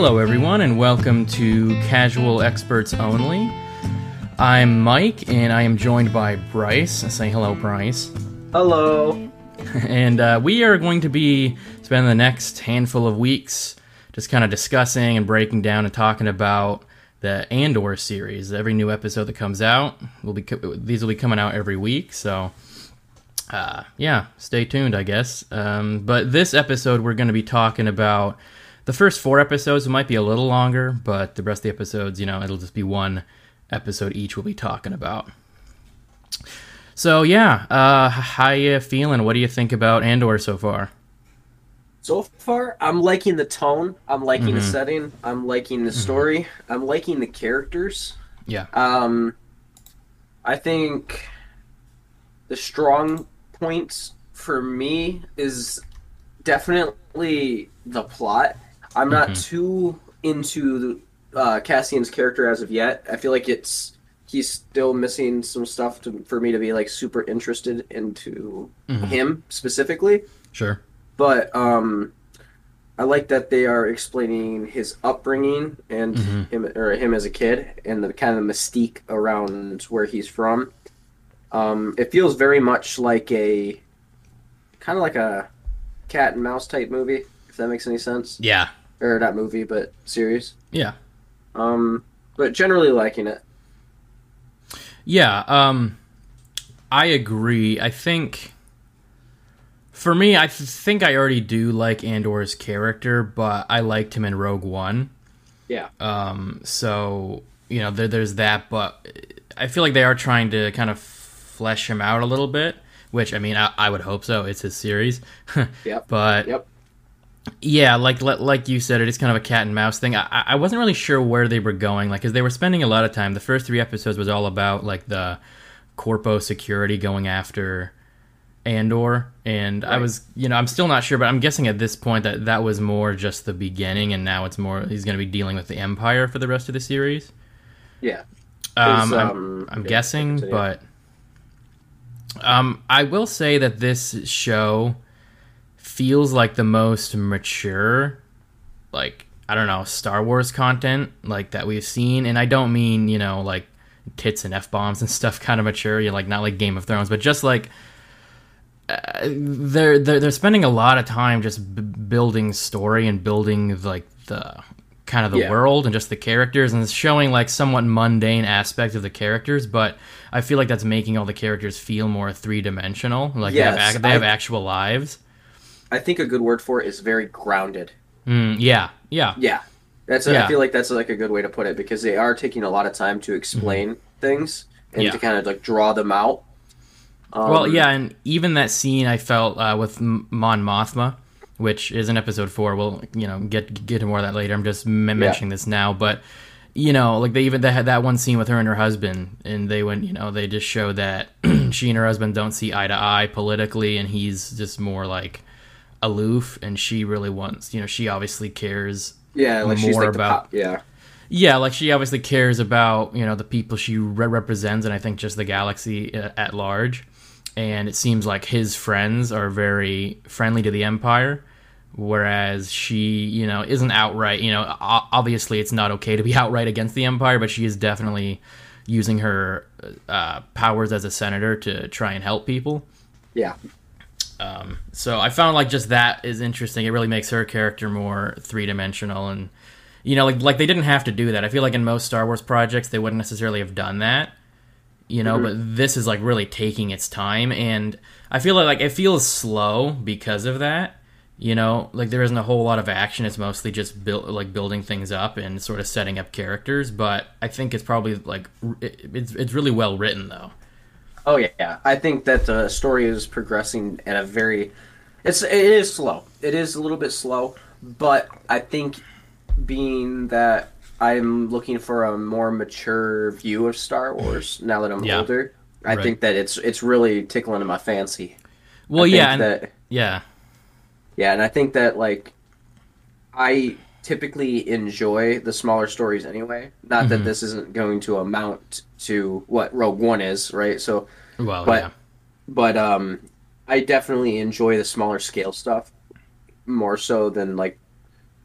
Hello, 0.00 0.18
everyone, 0.18 0.60
and 0.60 0.78
welcome 0.78 1.26
to 1.26 1.70
Casual 1.88 2.40
Experts 2.40 2.94
Only. 2.94 3.52
I'm 4.38 4.80
Mike, 4.80 5.28
and 5.28 5.52
I 5.52 5.62
am 5.62 5.76
joined 5.76 6.12
by 6.12 6.36
Bryce. 6.36 7.12
Say 7.12 7.30
hello, 7.30 7.56
Bryce. 7.56 8.12
Hello. 8.52 9.28
and 9.88 10.20
uh, 10.20 10.40
we 10.40 10.62
are 10.62 10.78
going 10.78 11.00
to 11.00 11.08
be 11.08 11.56
spending 11.82 12.08
the 12.08 12.14
next 12.14 12.60
handful 12.60 13.08
of 13.08 13.18
weeks 13.18 13.74
just 14.12 14.30
kind 14.30 14.44
of 14.44 14.50
discussing 14.50 15.16
and 15.16 15.26
breaking 15.26 15.62
down 15.62 15.84
and 15.84 15.92
talking 15.92 16.28
about 16.28 16.84
the 17.18 17.52
Andor 17.52 17.96
series. 17.96 18.52
Every 18.52 18.74
new 18.74 18.92
episode 18.92 19.24
that 19.24 19.34
comes 19.34 19.60
out 19.60 20.00
will 20.22 20.32
be 20.32 20.44
these 20.76 21.02
will 21.02 21.08
be 21.08 21.16
coming 21.16 21.40
out 21.40 21.56
every 21.56 21.76
week. 21.76 22.12
So, 22.12 22.52
uh, 23.50 23.82
yeah, 23.96 24.26
stay 24.36 24.64
tuned, 24.64 24.94
I 24.94 25.02
guess. 25.02 25.44
Um, 25.50 26.06
but 26.06 26.30
this 26.30 26.54
episode, 26.54 27.00
we're 27.00 27.14
going 27.14 27.26
to 27.26 27.34
be 27.34 27.42
talking 27.42 27.88
about 27.88 28.38
the 28.88 28.94
first 28.94 29.20
four 29.20 29.38
episodes. 29.38 29.86
Might 29.86 30.08
be 30.08 30.14
a 30.14 30.22
little 30.22 30.46
longer, 30.46 30.92
but 30.92 31.34
the 31.34 31.42
rest 31.42 31.58
of 31.58 31.62
the 31.64 31.68
episodes, 31.68 32.18
you 32.18 32.24
know, 32.24 32.42
it'll 32.42 32.56
just 32.56 32.72
be 32.72 32.82
one 32.82 33.22
episode 33.70 34.16
each. 34.16 34.34
We'll 34.34 34.44
be 34.44 34.54
talking 34.54 34.94
about. 34.94 35.30
So 36.94 37.22
yeah, 37.22 37.66
uh, 37.68 38.08
how 38.08 38.52
you 38.52 38.80
feeling? 38.80 39.24
What 39.24 39.34
do 39.34 39.40
you 39.40 39.46
think 39.46 39.72
about 39.72 40.04
Andor 40.04 40.38
so 40.38 40.56
far? 40.56 40.90
So 42.00 42.22
far, 42.38 42.78
I'm 42.80 43.02
liking 43.02 43.36
the 43.36 43.44
tone. 43.44 43.94
I'm 44.08 44.24
liking 44.24 44.46
mm-hmm. 44.46 44.54
the 44.54 44.62
setting. 44.62 45.12
I'm 45.22 45.46
liking 45.46 45.84
the 45.84 45.90
mm-hmm. 45.90 46.00
story. 46.00 46.38
Mm-hmm. 46.38 46.72
I'm 46.72 46.86
liking 46.86 47.20
the 47.20 47.26
characters. 47.26 48.14
Yeah. 48.46 48.68
Um, 48.72 49.34
I 50.46 50.56
think 50.56 51.28
the 52.48 52.56
strong 52.56 53.26
points 53.52 54.12
for 54.32 54.62
me 54.62 55.24
is 55.36 55.78
definitely 56.42 57.68
the 57.84 58.04
plot. 58.04 58.56
I'm 58.98 59.10
not 59.10 59.28
mm-hmm. 59.28 59.56
too 59.56 60.00
into 60.22 61.02
uh, 61.34 61.60
Cassian's 61.60 62.10
character 62.10 62.48
as 62.48 62.62
of 62.62 62.70
yet. 62.70 63.06
I 63.10 63.16
feel 63.16 63.30
like 63.30 63.48
it's 63.48 63.98
he's 64.28 64.50
still 64.50 64.92
missing 64.92 65.42
some 65.42 65.64
stuff 65.64 66.02
to, 66.02 66.24
for 66.26 66.40
me 66.40 66.52
to 66.52 66.58
be 66.58 66.72
like 66.72 66.88
super 66.88 67.22
interested 67.22 67.86
into 67.90 68.70
mm-hmm. 68.88 69.04
him 69.04 69.42
specifically. 69.48 70.22
Sure. 70.52 70.82
But 71.16 71.54
um 71.56 72.12
I 72.98 73.04
like 73.04 73.28
that 73.28 73.48
they 73.48 73.64
are 73.64 73.86
explaining 73.86 74.66
his 74.66 74.96
upbringing 75.04 75.76
and 75.88 76.16
mm-hmm. 76.16 76.42
him 76.44 76.64
or 76.76 76.92
him 76.92 77.14
as 77.14 77.24
a 77.24 77.30
kid 77.30 77.80
and 77.84 78.02
the 78.02 78.12
kind 78.12 78.36
of 78.36 78.44
mystique 78.44 78.98
around 79.08 79.82
where 79.84 80.04
he's 80.04 80.28
from. 80.28 80.72
Um 81.52 81.94
it 81.96 82.12
feels 82.12 82.36
very 82.36 82.60
much 82.60 82.98
like 82.98 83.32
a 83.32 83.80
kind 84.80 84.98
of 84.98 85.02
like 85.02 85.16
a 85.16 85.48
cat 86.08 86.34
and 86.34 86.42
mouse 86.42 86.66
type 86.66 86.90
movie 86.90 87.24
if 87.48 87.56
that 87.56 87.68
makes 87.68 87.86
any 87.86 87.98
sense. 87.98 88.38
Yeah. 88.40 88.68
Or 89.00 89.18
not 89.18 89.36
movie 89.36 89.64
but 89.64 89.92
series. 90.04 90.54
Yeah. 90.70 90.92
Um 91.54 92.04
but 92.36 92.52
generally 92.52 92.90
liking 92.90 93.26
it. 93.26 93.42
Yeah, 95.04 95.42
um, 95.46 95.96
I 96.92 97.06
agree. 97.06 97.80
I 97.80 97.88
think 97.88 98.52
for 99.90 100.14
me, 100.14 100.36
I 100.36 100.48
think 100.48 101.02
I 101.02 101.16
already 101.16 101.40
do 101.40 101.72
like 101.72 102.04
Andor's 102.04 102.54
character, 102.54 103.22
but 103.22 103.64
I 103.70 103.80
liked 103.80 104.14
him 104.14 104.26
in 104.26 104.34
Rogue 104.34 104.62
One. 104.62 105.08
Yeah. 105.66 105.88
Um. 105.98 106.60
So 106.62 107.42
you 107.70 107.80
know, 107.80 107.90
there, 107.90 108.06
there's 108.06 108.34
that, 108.34 108.68
but 108.68 109.06
I 109.56 109.66
feel 109.68 109.82
like 109.82 109.94
they 109.94 110.04
are 110.04 110.14
trying 110.14 110.50
to 110.50 110.72
kind 110.72 110.90
of 110.90 110.98
flesh 110.98 111.88
him 111.88 112.02
out 112.02 112.22
a 112.22 112.26
little 112.26 112.48
bit. 112.48 112.76
Which 113.10 113.32
I 113.32 113.38
mean, 113.38 113.56
I, 113.56 113.72
I 113.78 113.88
would 113.88 114.02
hope 114.02 114.26
so. 114.26 114.44
It's 114.44 114.60
his 114.60 114.76
series. 114.76 115.22
yep. 115.84 116.04
But 116.06 116.46
yep. 116.46 116.66
Yeah, 117.60 117.96
like 117.96 118.22
like 118.22 118.68
you 118.68 118.80
said, 118.80 119.00
it 119.00 119.08
is 119.08 119.18
kind 119.18 119.30
of 119.30 119.36
a 119.36 119.44
cat 119.44 119.62
and 119.62 119.74
mouse 119.74 119.98
thing. 119.98 120.14
I, 120.16 120.44
I 120.46 120.54
wasn't 120.56 120.78
really 120.78 120.94
sure 120.94 121.20
where 121.20 121.48
they 121.48 121.60
were 121.60 121.72
going, 121.72 122.10
like, 122.10 122.20
because 122.20 122.32
they 122.32 122.42
were 122.42 122.50
spending 122.50 122.82
a 122.82 122.86
lot 122.86 123.04
of 123.04 123.12
time. 123.12 123.34
The 123.34 123.40
first 123.40 123.66
three 123.66 123.80
episodes 123.80 124.16
was 124.18 124.28
all 124.28 124.46
about 124.46 124.84
like 124.84 125.06
the 125.06 125.38
corpo 125.96 126.38
security 126.38 126.96
going 126.96 127.26
after 127.26 127.92
Andor, 128.64 129.32
and 129.44 129.82
right. 129.82 129.94
I 129.94 129.98
was, 129.98 130.22
you 130.36 130.48
know, 130.48 130.56
I'm 130.56 130.66
still 130.66 130.88
not 130.88 131.02
sure, 131.02 131.18
but 131.18 131.26
I'm 131.26 131.40
guessing 131.40 131.68
at 131.68 131.78
this 131.78 131.96
point 131.96 132.24
that 132.24 132.44
that 132.44 132.62
was 132.62 132.80
more 132.80 133.14
just 133.14 133.46
the 133.46 133.52
beginning, 133.52 134.12
and 134.12 134.24
now 134.24 134.44
it's 134.44 134.58
more 134.58 134.82
he's 134.82 135.04
going 135.04 135.16
to 135.18 135.24
be 135.24 135.30
dealing 135.30 135.56
with 135.56 135.68
the 135.68 135.76
Empire 135.76 136.28
for 136.28 136.38
the 136.38 136.48
rest 136.48 136.68
of 136.68 136.74
the 136.74 136.80
series. 136.80 137.32
Yeah, 138.00 138.22
um, 138.76 139.12
I'm, 139.12 139.14
um, 139.14 139.68
I'm 139.70 139.82
guessing, 139.82 140.38
but 140.50 140.82
um, 142.40 142.82
I 142.88 143.04
will 143.04 143.26
say 143.26 143.58
that 143.58 143.80
this 143.80 144.28
show 144.28 144.96
feels 145.98 146.32
like 146.32 146.54
the 146.54 146.62
most 146.62 147.16
mature, 147.16 148.22
like 148.92 149.26
I 149.48 149.56
don't 149.56 149.66
know, 149.66 149.82
Star 149.82 150.22
Wars 150.22 150.52
content 150.52 151.10
like 151.24 151.50
that 151.50 151.66
we've 151.66 151.82
seen, 151.82 152.24
and 152.24 152.38
I 152.38 152.44
don't 152.44 152.72
mean 152.72 153.08
you 153.08 153.18
know 153.18 153.40
like 153.40 153.66
tits 154.16 154.44
and 154.44 154.54
f 154.54 154.70
bombs 154.70 155.00
and 155.00 155.10
stuff 155.18 155.40
kind 155.40 155.58
of 155.58 155.64
mature. 155.64 156.00
You 156.00 156.10
know, 156.10 156.14
like 156.14 156.28
not 156.28 156.42
like 156.42 156.56
Game 156.56 156.76
of 156.76 156.84
Thrones, 156.84 157.08
but 157.08 157.18
just 157.18 157.42
like 157.42 157.68
uh, 158.88 159.22
they're, 159.24 159.98
they're 159.98 160.20
they're 160.20 160.30
spending 160.30 160.62
a 160.62 160.68
lot 160.68 160.98
of 160.98 161.04
time 161.04 161.42
just 161.42 161.74
b- 161.74 161.82
building 161.82 162.52
story 162.52 163.08
and 163.08 163.24
building 163.24 163.82
like 163.82 164.06
the 164.26 164.62
kind 165.04 165.26
of 165.26 165.32
the 165.32 165.38
yeah. 165.38 165.50
world 165.50 165.84
and 165.84 165.92
just 165.92 166.10
the 166.10 166.16
characters 166.16 166.72
and 166.74 166.88
showing 166.88 167.32
like 167.32 167.48
somewhat 167.48 167.82
mundane 167.82 168.44
aspects 168.44 168.94
of 168.94 169.00
the 169.00 169.08
characters 169.08 169.66
but 169.66 169.96
i 170.32 170.42
feel 170.42 170.58
like 170.58 170.68
that's 170.68 170.84
making 170.84 171.16
all 171.16 171.24
the 171.24 171.32
characters 171.32 171.78
feel 171.78 172.06
more 172.08 172.30
three-dimensional 172.30 173.32
like 173.34 173.54
yes, 173.54 173.74
they, 173.74 173.80
have, 173.80 174.02
they 174.02 174.10
have 174.10 174.22
actual 174.22 174.62
lives 174.62 175.18
I 175.90 175.98
think 175.98 176.18
a 176.18 176.26
good 176.26 176.40
word 176.40 176.60
for 176.60 176.80
it 176.80 176.86
is 176.86 177.00
very 177.00 177.26
grounded. 177.26 177.92
Mm, 178.26 178.56
yeah, 178.58 178.90
yeah, 179.10 179.34
yeah. 179.38 179.62
That's 180.06 180.26
a, 180.26 180.32
yeah. 180.32 180.44
I 180.44 180.48
feel 180.48 180.58
like 180.58 180.72
that's 180.72 180.90
like 180.90 181.10
a 181.10 181.16
good 181.16 181.30
way 181.30 181.42
to 181.42 181.48
put 181.48 181.66
it 181.66 181.76
because 181.76 182.02
they 182.02 182.16
are 182.16 182.34
taking 182.34 182.62
a 182.62 182.70
lot 182.70 182.86
of 182.86 182.92
time 182.94 183.20
to 183.20 183.34
explain 183.34 183.90
mm-hmm. 183.90 184.20
things 184.20 184.64
and 184.92 185.02
yeah. 185.02 185.10
to 185.10 185.18
kind 185.18 185.36
of 185.36 185.46
like 185.46 185.62
draw 185.62 185.92
them 185.92 186.10
out. 186.10 186.42
Um, 187.32 187.50
well, 187.50 187.68
yeah, 187.68 187.90
and 187.90 188.14
even 188.24 188.54
that 188.54 188.70
scene 188.70 189.06
I 189.06 189.18
felt 189.18 189.58
uh, 189.58 189.76
with 189.78 190.00
Mon 190.00 190.62
Mothma, 190.62 191.16
which 191.58 191.92
is 191.92 192.08
in 192.08 192.16
episode 192.16 192.50
four. 192.50 192.74
We'll 192.74 193.02
you 193.14 193.26
know 193.26 193.40
get 193.40 193.86
get 193.86 193.98
to 194.00 194.06
more 194.06 194.18
of 194.18 194.24
that 194.24 194.34
later. 194.34 194.54
I'm 194.54 194.64
just 194.64 194.86
m- 194.86 195.06
mentioning 195.06 195.50
yeah. 195.50 195.54
this 195.54 195.66
now, 195.66 195.92
but 195.92 196.22
you 196.74 196.92
know, 196.92 197.18
like 197.18 197.32
they 197.32 197.42
even 197.42 197.60
they 197.60 197.72
had 197.72 197.86
that 197.86 198.02
one 198.02 198.16
scene 198.16 198.38
with 198.38 198.48
her 198.48 198.58
and 198.58 198.68
her 198.68 198.76
husband, 198.76 199.36
and 199.44 199.68
they 199.68 199.82
went, 199.82 200.04
you 200.04 200.12
know, 200.12 200.30
they 200.30 200.46
just 200.46 200.66
show 200.66 200.92
that 200.92 201.28
she 201.70 201.90
and 201.90 201.98
her 201.98 202.06
husband 202.06 202.34
don't 202.34 202.52
see 202.52 202.72
eye 202.72 202.86
to 202.86 202.94
eye 202.94 203.28
politically, 203.30 203.98
and 203.98 204.08
he's 204.08 204.52
just 204.52 204.80
more 204.80 205.06
like 205.06 205.42
aloof 206.02 206.58
and 206.62 206.78
she 206.78 207.04
really 207.04 207.30
wants 207.30 207.74
you 207.74 207.80
know 207.80 207.86
she 207.86 208.08
obviously 208.08 208.48
cares 208.48 209.14
yeah 209.34 209.62
like 209.62 209.78
more 209.78 210.04
like 210.04 210.14
about 210.14 210.44
pop, 210.44 210.54
yeah. 210.54 210.80
Yeah 211.28 211.56
like 211.56 211.72
she 211.72 211.92
obviously 211.92 212.20
cares 212.20 212.58
about 212.58 213.14
you 213.16 213.26
know 213.26 213.34
the 213.34 213.44
people 213.44 213.76
she 213.76 213.98
re- 213.98 214.26
represents 214.26 214.86
and 214.86 214.94
i 214.94 214.98
think 214.98 215.18
just 215.18 215.36
the 215.36 215.44
galaxy 215.44 216.14
uh, 216.14 216.30
at 216.36 216.54
large. 216.54 217.04
And 217.56 217.88
it 217.88 217.96
seems 217.96 218.24
like 218.24 218.44
his 218.44 218.76
friends 218.76 219.32
are 219.32 219.50
very 219.50 220.20
friendly 220.28 220.62
to 220.62 220.70
the 220.70 220.84
empire 220.84 221.44
whereas 221.96 222.70
she 222.70 223.24
you 223.24 223.48
know 223.48 223.62
isn't 223.62 223.90
outright 223.90 224.40
you 224.40 224.52
know 224.52 224.76
obviously 224.80 225.58
it's 225.58 225.72
not 225.72 225.90
okay 225.90 226.14
to 226.14 226.22
be 226.22 226.34
outright 226.40 226.68
against 226.68 226.94
the 226.94 227.04
empire 227.04 227.40
but 227.40 227.50
she 227.50 227.64
is 227.64 227.74
definitely 227.74 228.40
using 228.86 229.18
her 229.18 229.66
uh, 230.08 230.40
powers 230.54 230.92
as 230.92 231.04
a 231.04 231.10
senator 231.10 231.56
to 231.56 231.88
try 231.88 232.12
and 232.12 232.24
help 232.24 232.46
people. 232.46 232.86
Yeah 233.34 233.54
um, 234.40 234.78
so 234.92 235.18
I 235.18 235.30
found 235.30 235.54
like 235.54 235.68
just 235.68 235.88
that 235.88 236.24
is 236.24 236.40
interesting. 236.40 236.86
It 236.86 236.90
really 236.90 237.08
makes 237.08 237.30
her 237.30 237.44
character 237.44 237.88
more 237.88 238.36
three 238.40 238.66
dimensional, 238.66 239.28
and 239.28 239.48
you 240.02 240.16
know, 240.16 240.24
like 240.24 240.40
like 240.40 240.58
they 240.58 240.66
didn't 240.66 240.84
have 240.84 241.04
to 241.04 241.12
do 241.12 241.32
that. 241.32 241.44
I 241.44 241.48
feel 241.48 241.62
like 241.62 241.74
in 241.74 241.84
most 241.84 242.06
Star 242.06 242.24
Wars 242.24 242.42
projects 242.42 242.88
they 242.88 242.98
wouldn't 242.98 243.18
necessarily 243.18 243.58
have 243.58 243.74
done 243.74 243.98
that, 243.98 244.32
you 245.08 245.24
know. 245.24 245.34
Mm-hmm. 245.38 245.44
But 245.44 245.76
this 245.76 245.96
is 245.96 246.06
like 246.06 246.20
really 246.22 246.46
taking 246.46 246.90
its 246.90 247.08
time, 247.08 247.50
and 247.50 247.98
I 248.30 248.38
feel 248.38 248.54
like 248.54 248.66
like 248.66 248.80
it 248.80 248.90
feels 248.90 249.26
slow 249.26 249.90
because 249.90 250.44
of 250.44 250.60
that. 250.60 250.94
You 251.40 251.54
know, 251.54 251.90
like 251.92 252.10
there 252.10 252.22
isn't 252.22 252.36
a 252.36 252.42
whole 252.42 252.64
lot 252.64 252.80
of 252.80 252.88
action. 252.88 253.24
It's 253.24 253.38
mostly 253.38 253.70
just 253.70 254.04
build 254.04 254.28
like 254.28 254.52
building 254.52 254.82
things 254.82 255.12
up 255.12 255.36
and 255.36 255.62
sort 255.62 255.78
of 255.80 255.86
setting 255.86 256.18
up 256.18 256.32
characters. 256.32 256.90
But 256.90 257.26
I 257.40 257.48
think 257.48 257.74
it's 257.74 257.84
probably 257.84 258.16
like 258.16 258.48
it, 258.80 259.10
it's 259.14 259.34
it's 259.34 259.52
really 259.52 259.70
well 259.70 259.98
written 259.98 260.28
though. 260.28 260.52
Oh 261.28 261.36
yeah, 261.36 261.50
yeah. 261.60 261.76
I 261.84 261.96
think 261.96 262.24
that 262.24 262.46
the 262.46 262.70
story 262.70 263.04
is 263.04 263.26
progressing 263.26 264.00
at 264.06 264.16
a 264.16 264.24
very 264.24 264.72
it's 265.24 265.42
it 265.42 265.52
is 265.52 265.92
slow. 265.92 266.24
It 266.40 266.54
is 266.54 266.74
a 266.74 266.80
little 266.80 266.96
bit 266.96 267.12
slow, 267.12 267.54
but 267.82 268.30
I 268.48 268.60
think 268.60 268.96
being 269.66 270.28
that 270.28 270.72
I'm 270.98 271.50
looking 271.50 271.80
for 271.80 272.04
a 272.04 272.16
more 272.16 272.50
mature 272.50 273.32
view 273.32 273.68
of 273.68 273.76
Star 273.76 274.14
Wars 274.14 274.58
now 274.64 274.80
that 274.80 274.90
I'm 274.90 275.04
yeah. 275.04 275.18
older, 275.18 275.52
I 275.84 275.96
right. 275.96 276.02
think 276.02 276.20
that 276.20 276.34
it's 276.34 276.56
it's 276.56 276.82
really 276.82 277.24
tickling 277.24 277.60
to 277.60 277.66
my 277.66 277.76
fancy. 277.76 278.36
Well, 278.88 279.06
yeah, 279.06 279.36
that, 279.36 279.72
yeah, 279.90 280.22
yeah, 281.16 281.34
and 281.34 281.42
I 281.42 281.48
think 281.48 281.74
that 281.74 281.98
like 281.98 282.32
I 283.34 283.76
typically 284.02 284.68
enjoy 284.68 285.38
the 285.40 285.52
smaller 285.52 285.86
stories 285.86 286.24
anyway. 286.24 286.70
Not 286.82 287.00
mm-hmm. 287.00 287.08
that 287.10 287.18
this 287.24 287.42
isn't 287.42 287.72
going 287.72 288.00
to 288.00 288.18
amount 288.18 288.82
to 289.00 289.44
what 289.46 289.74
Rogue 289.74 289.98
One 289.98 290.20
is, 290.20 290.52
right? 290.52 290.80
So, 290.80 291.08
well, 291.38 291.64
but, 291.64 291.82
yeah. 291.82 291.90
But 292.48 292.76
um, 292.76 293.20
I 293.66 293.80
definitely 293.80 294.38
enjoy 294.38 294.76
the 294.76 294.84
smaller 294.84 295.18
scale 295.18 295.52
stuff 295.52 295.92
more 296.66 296.98
so 296.98 297.30
than 297.30 297.56
like 297.56 297.78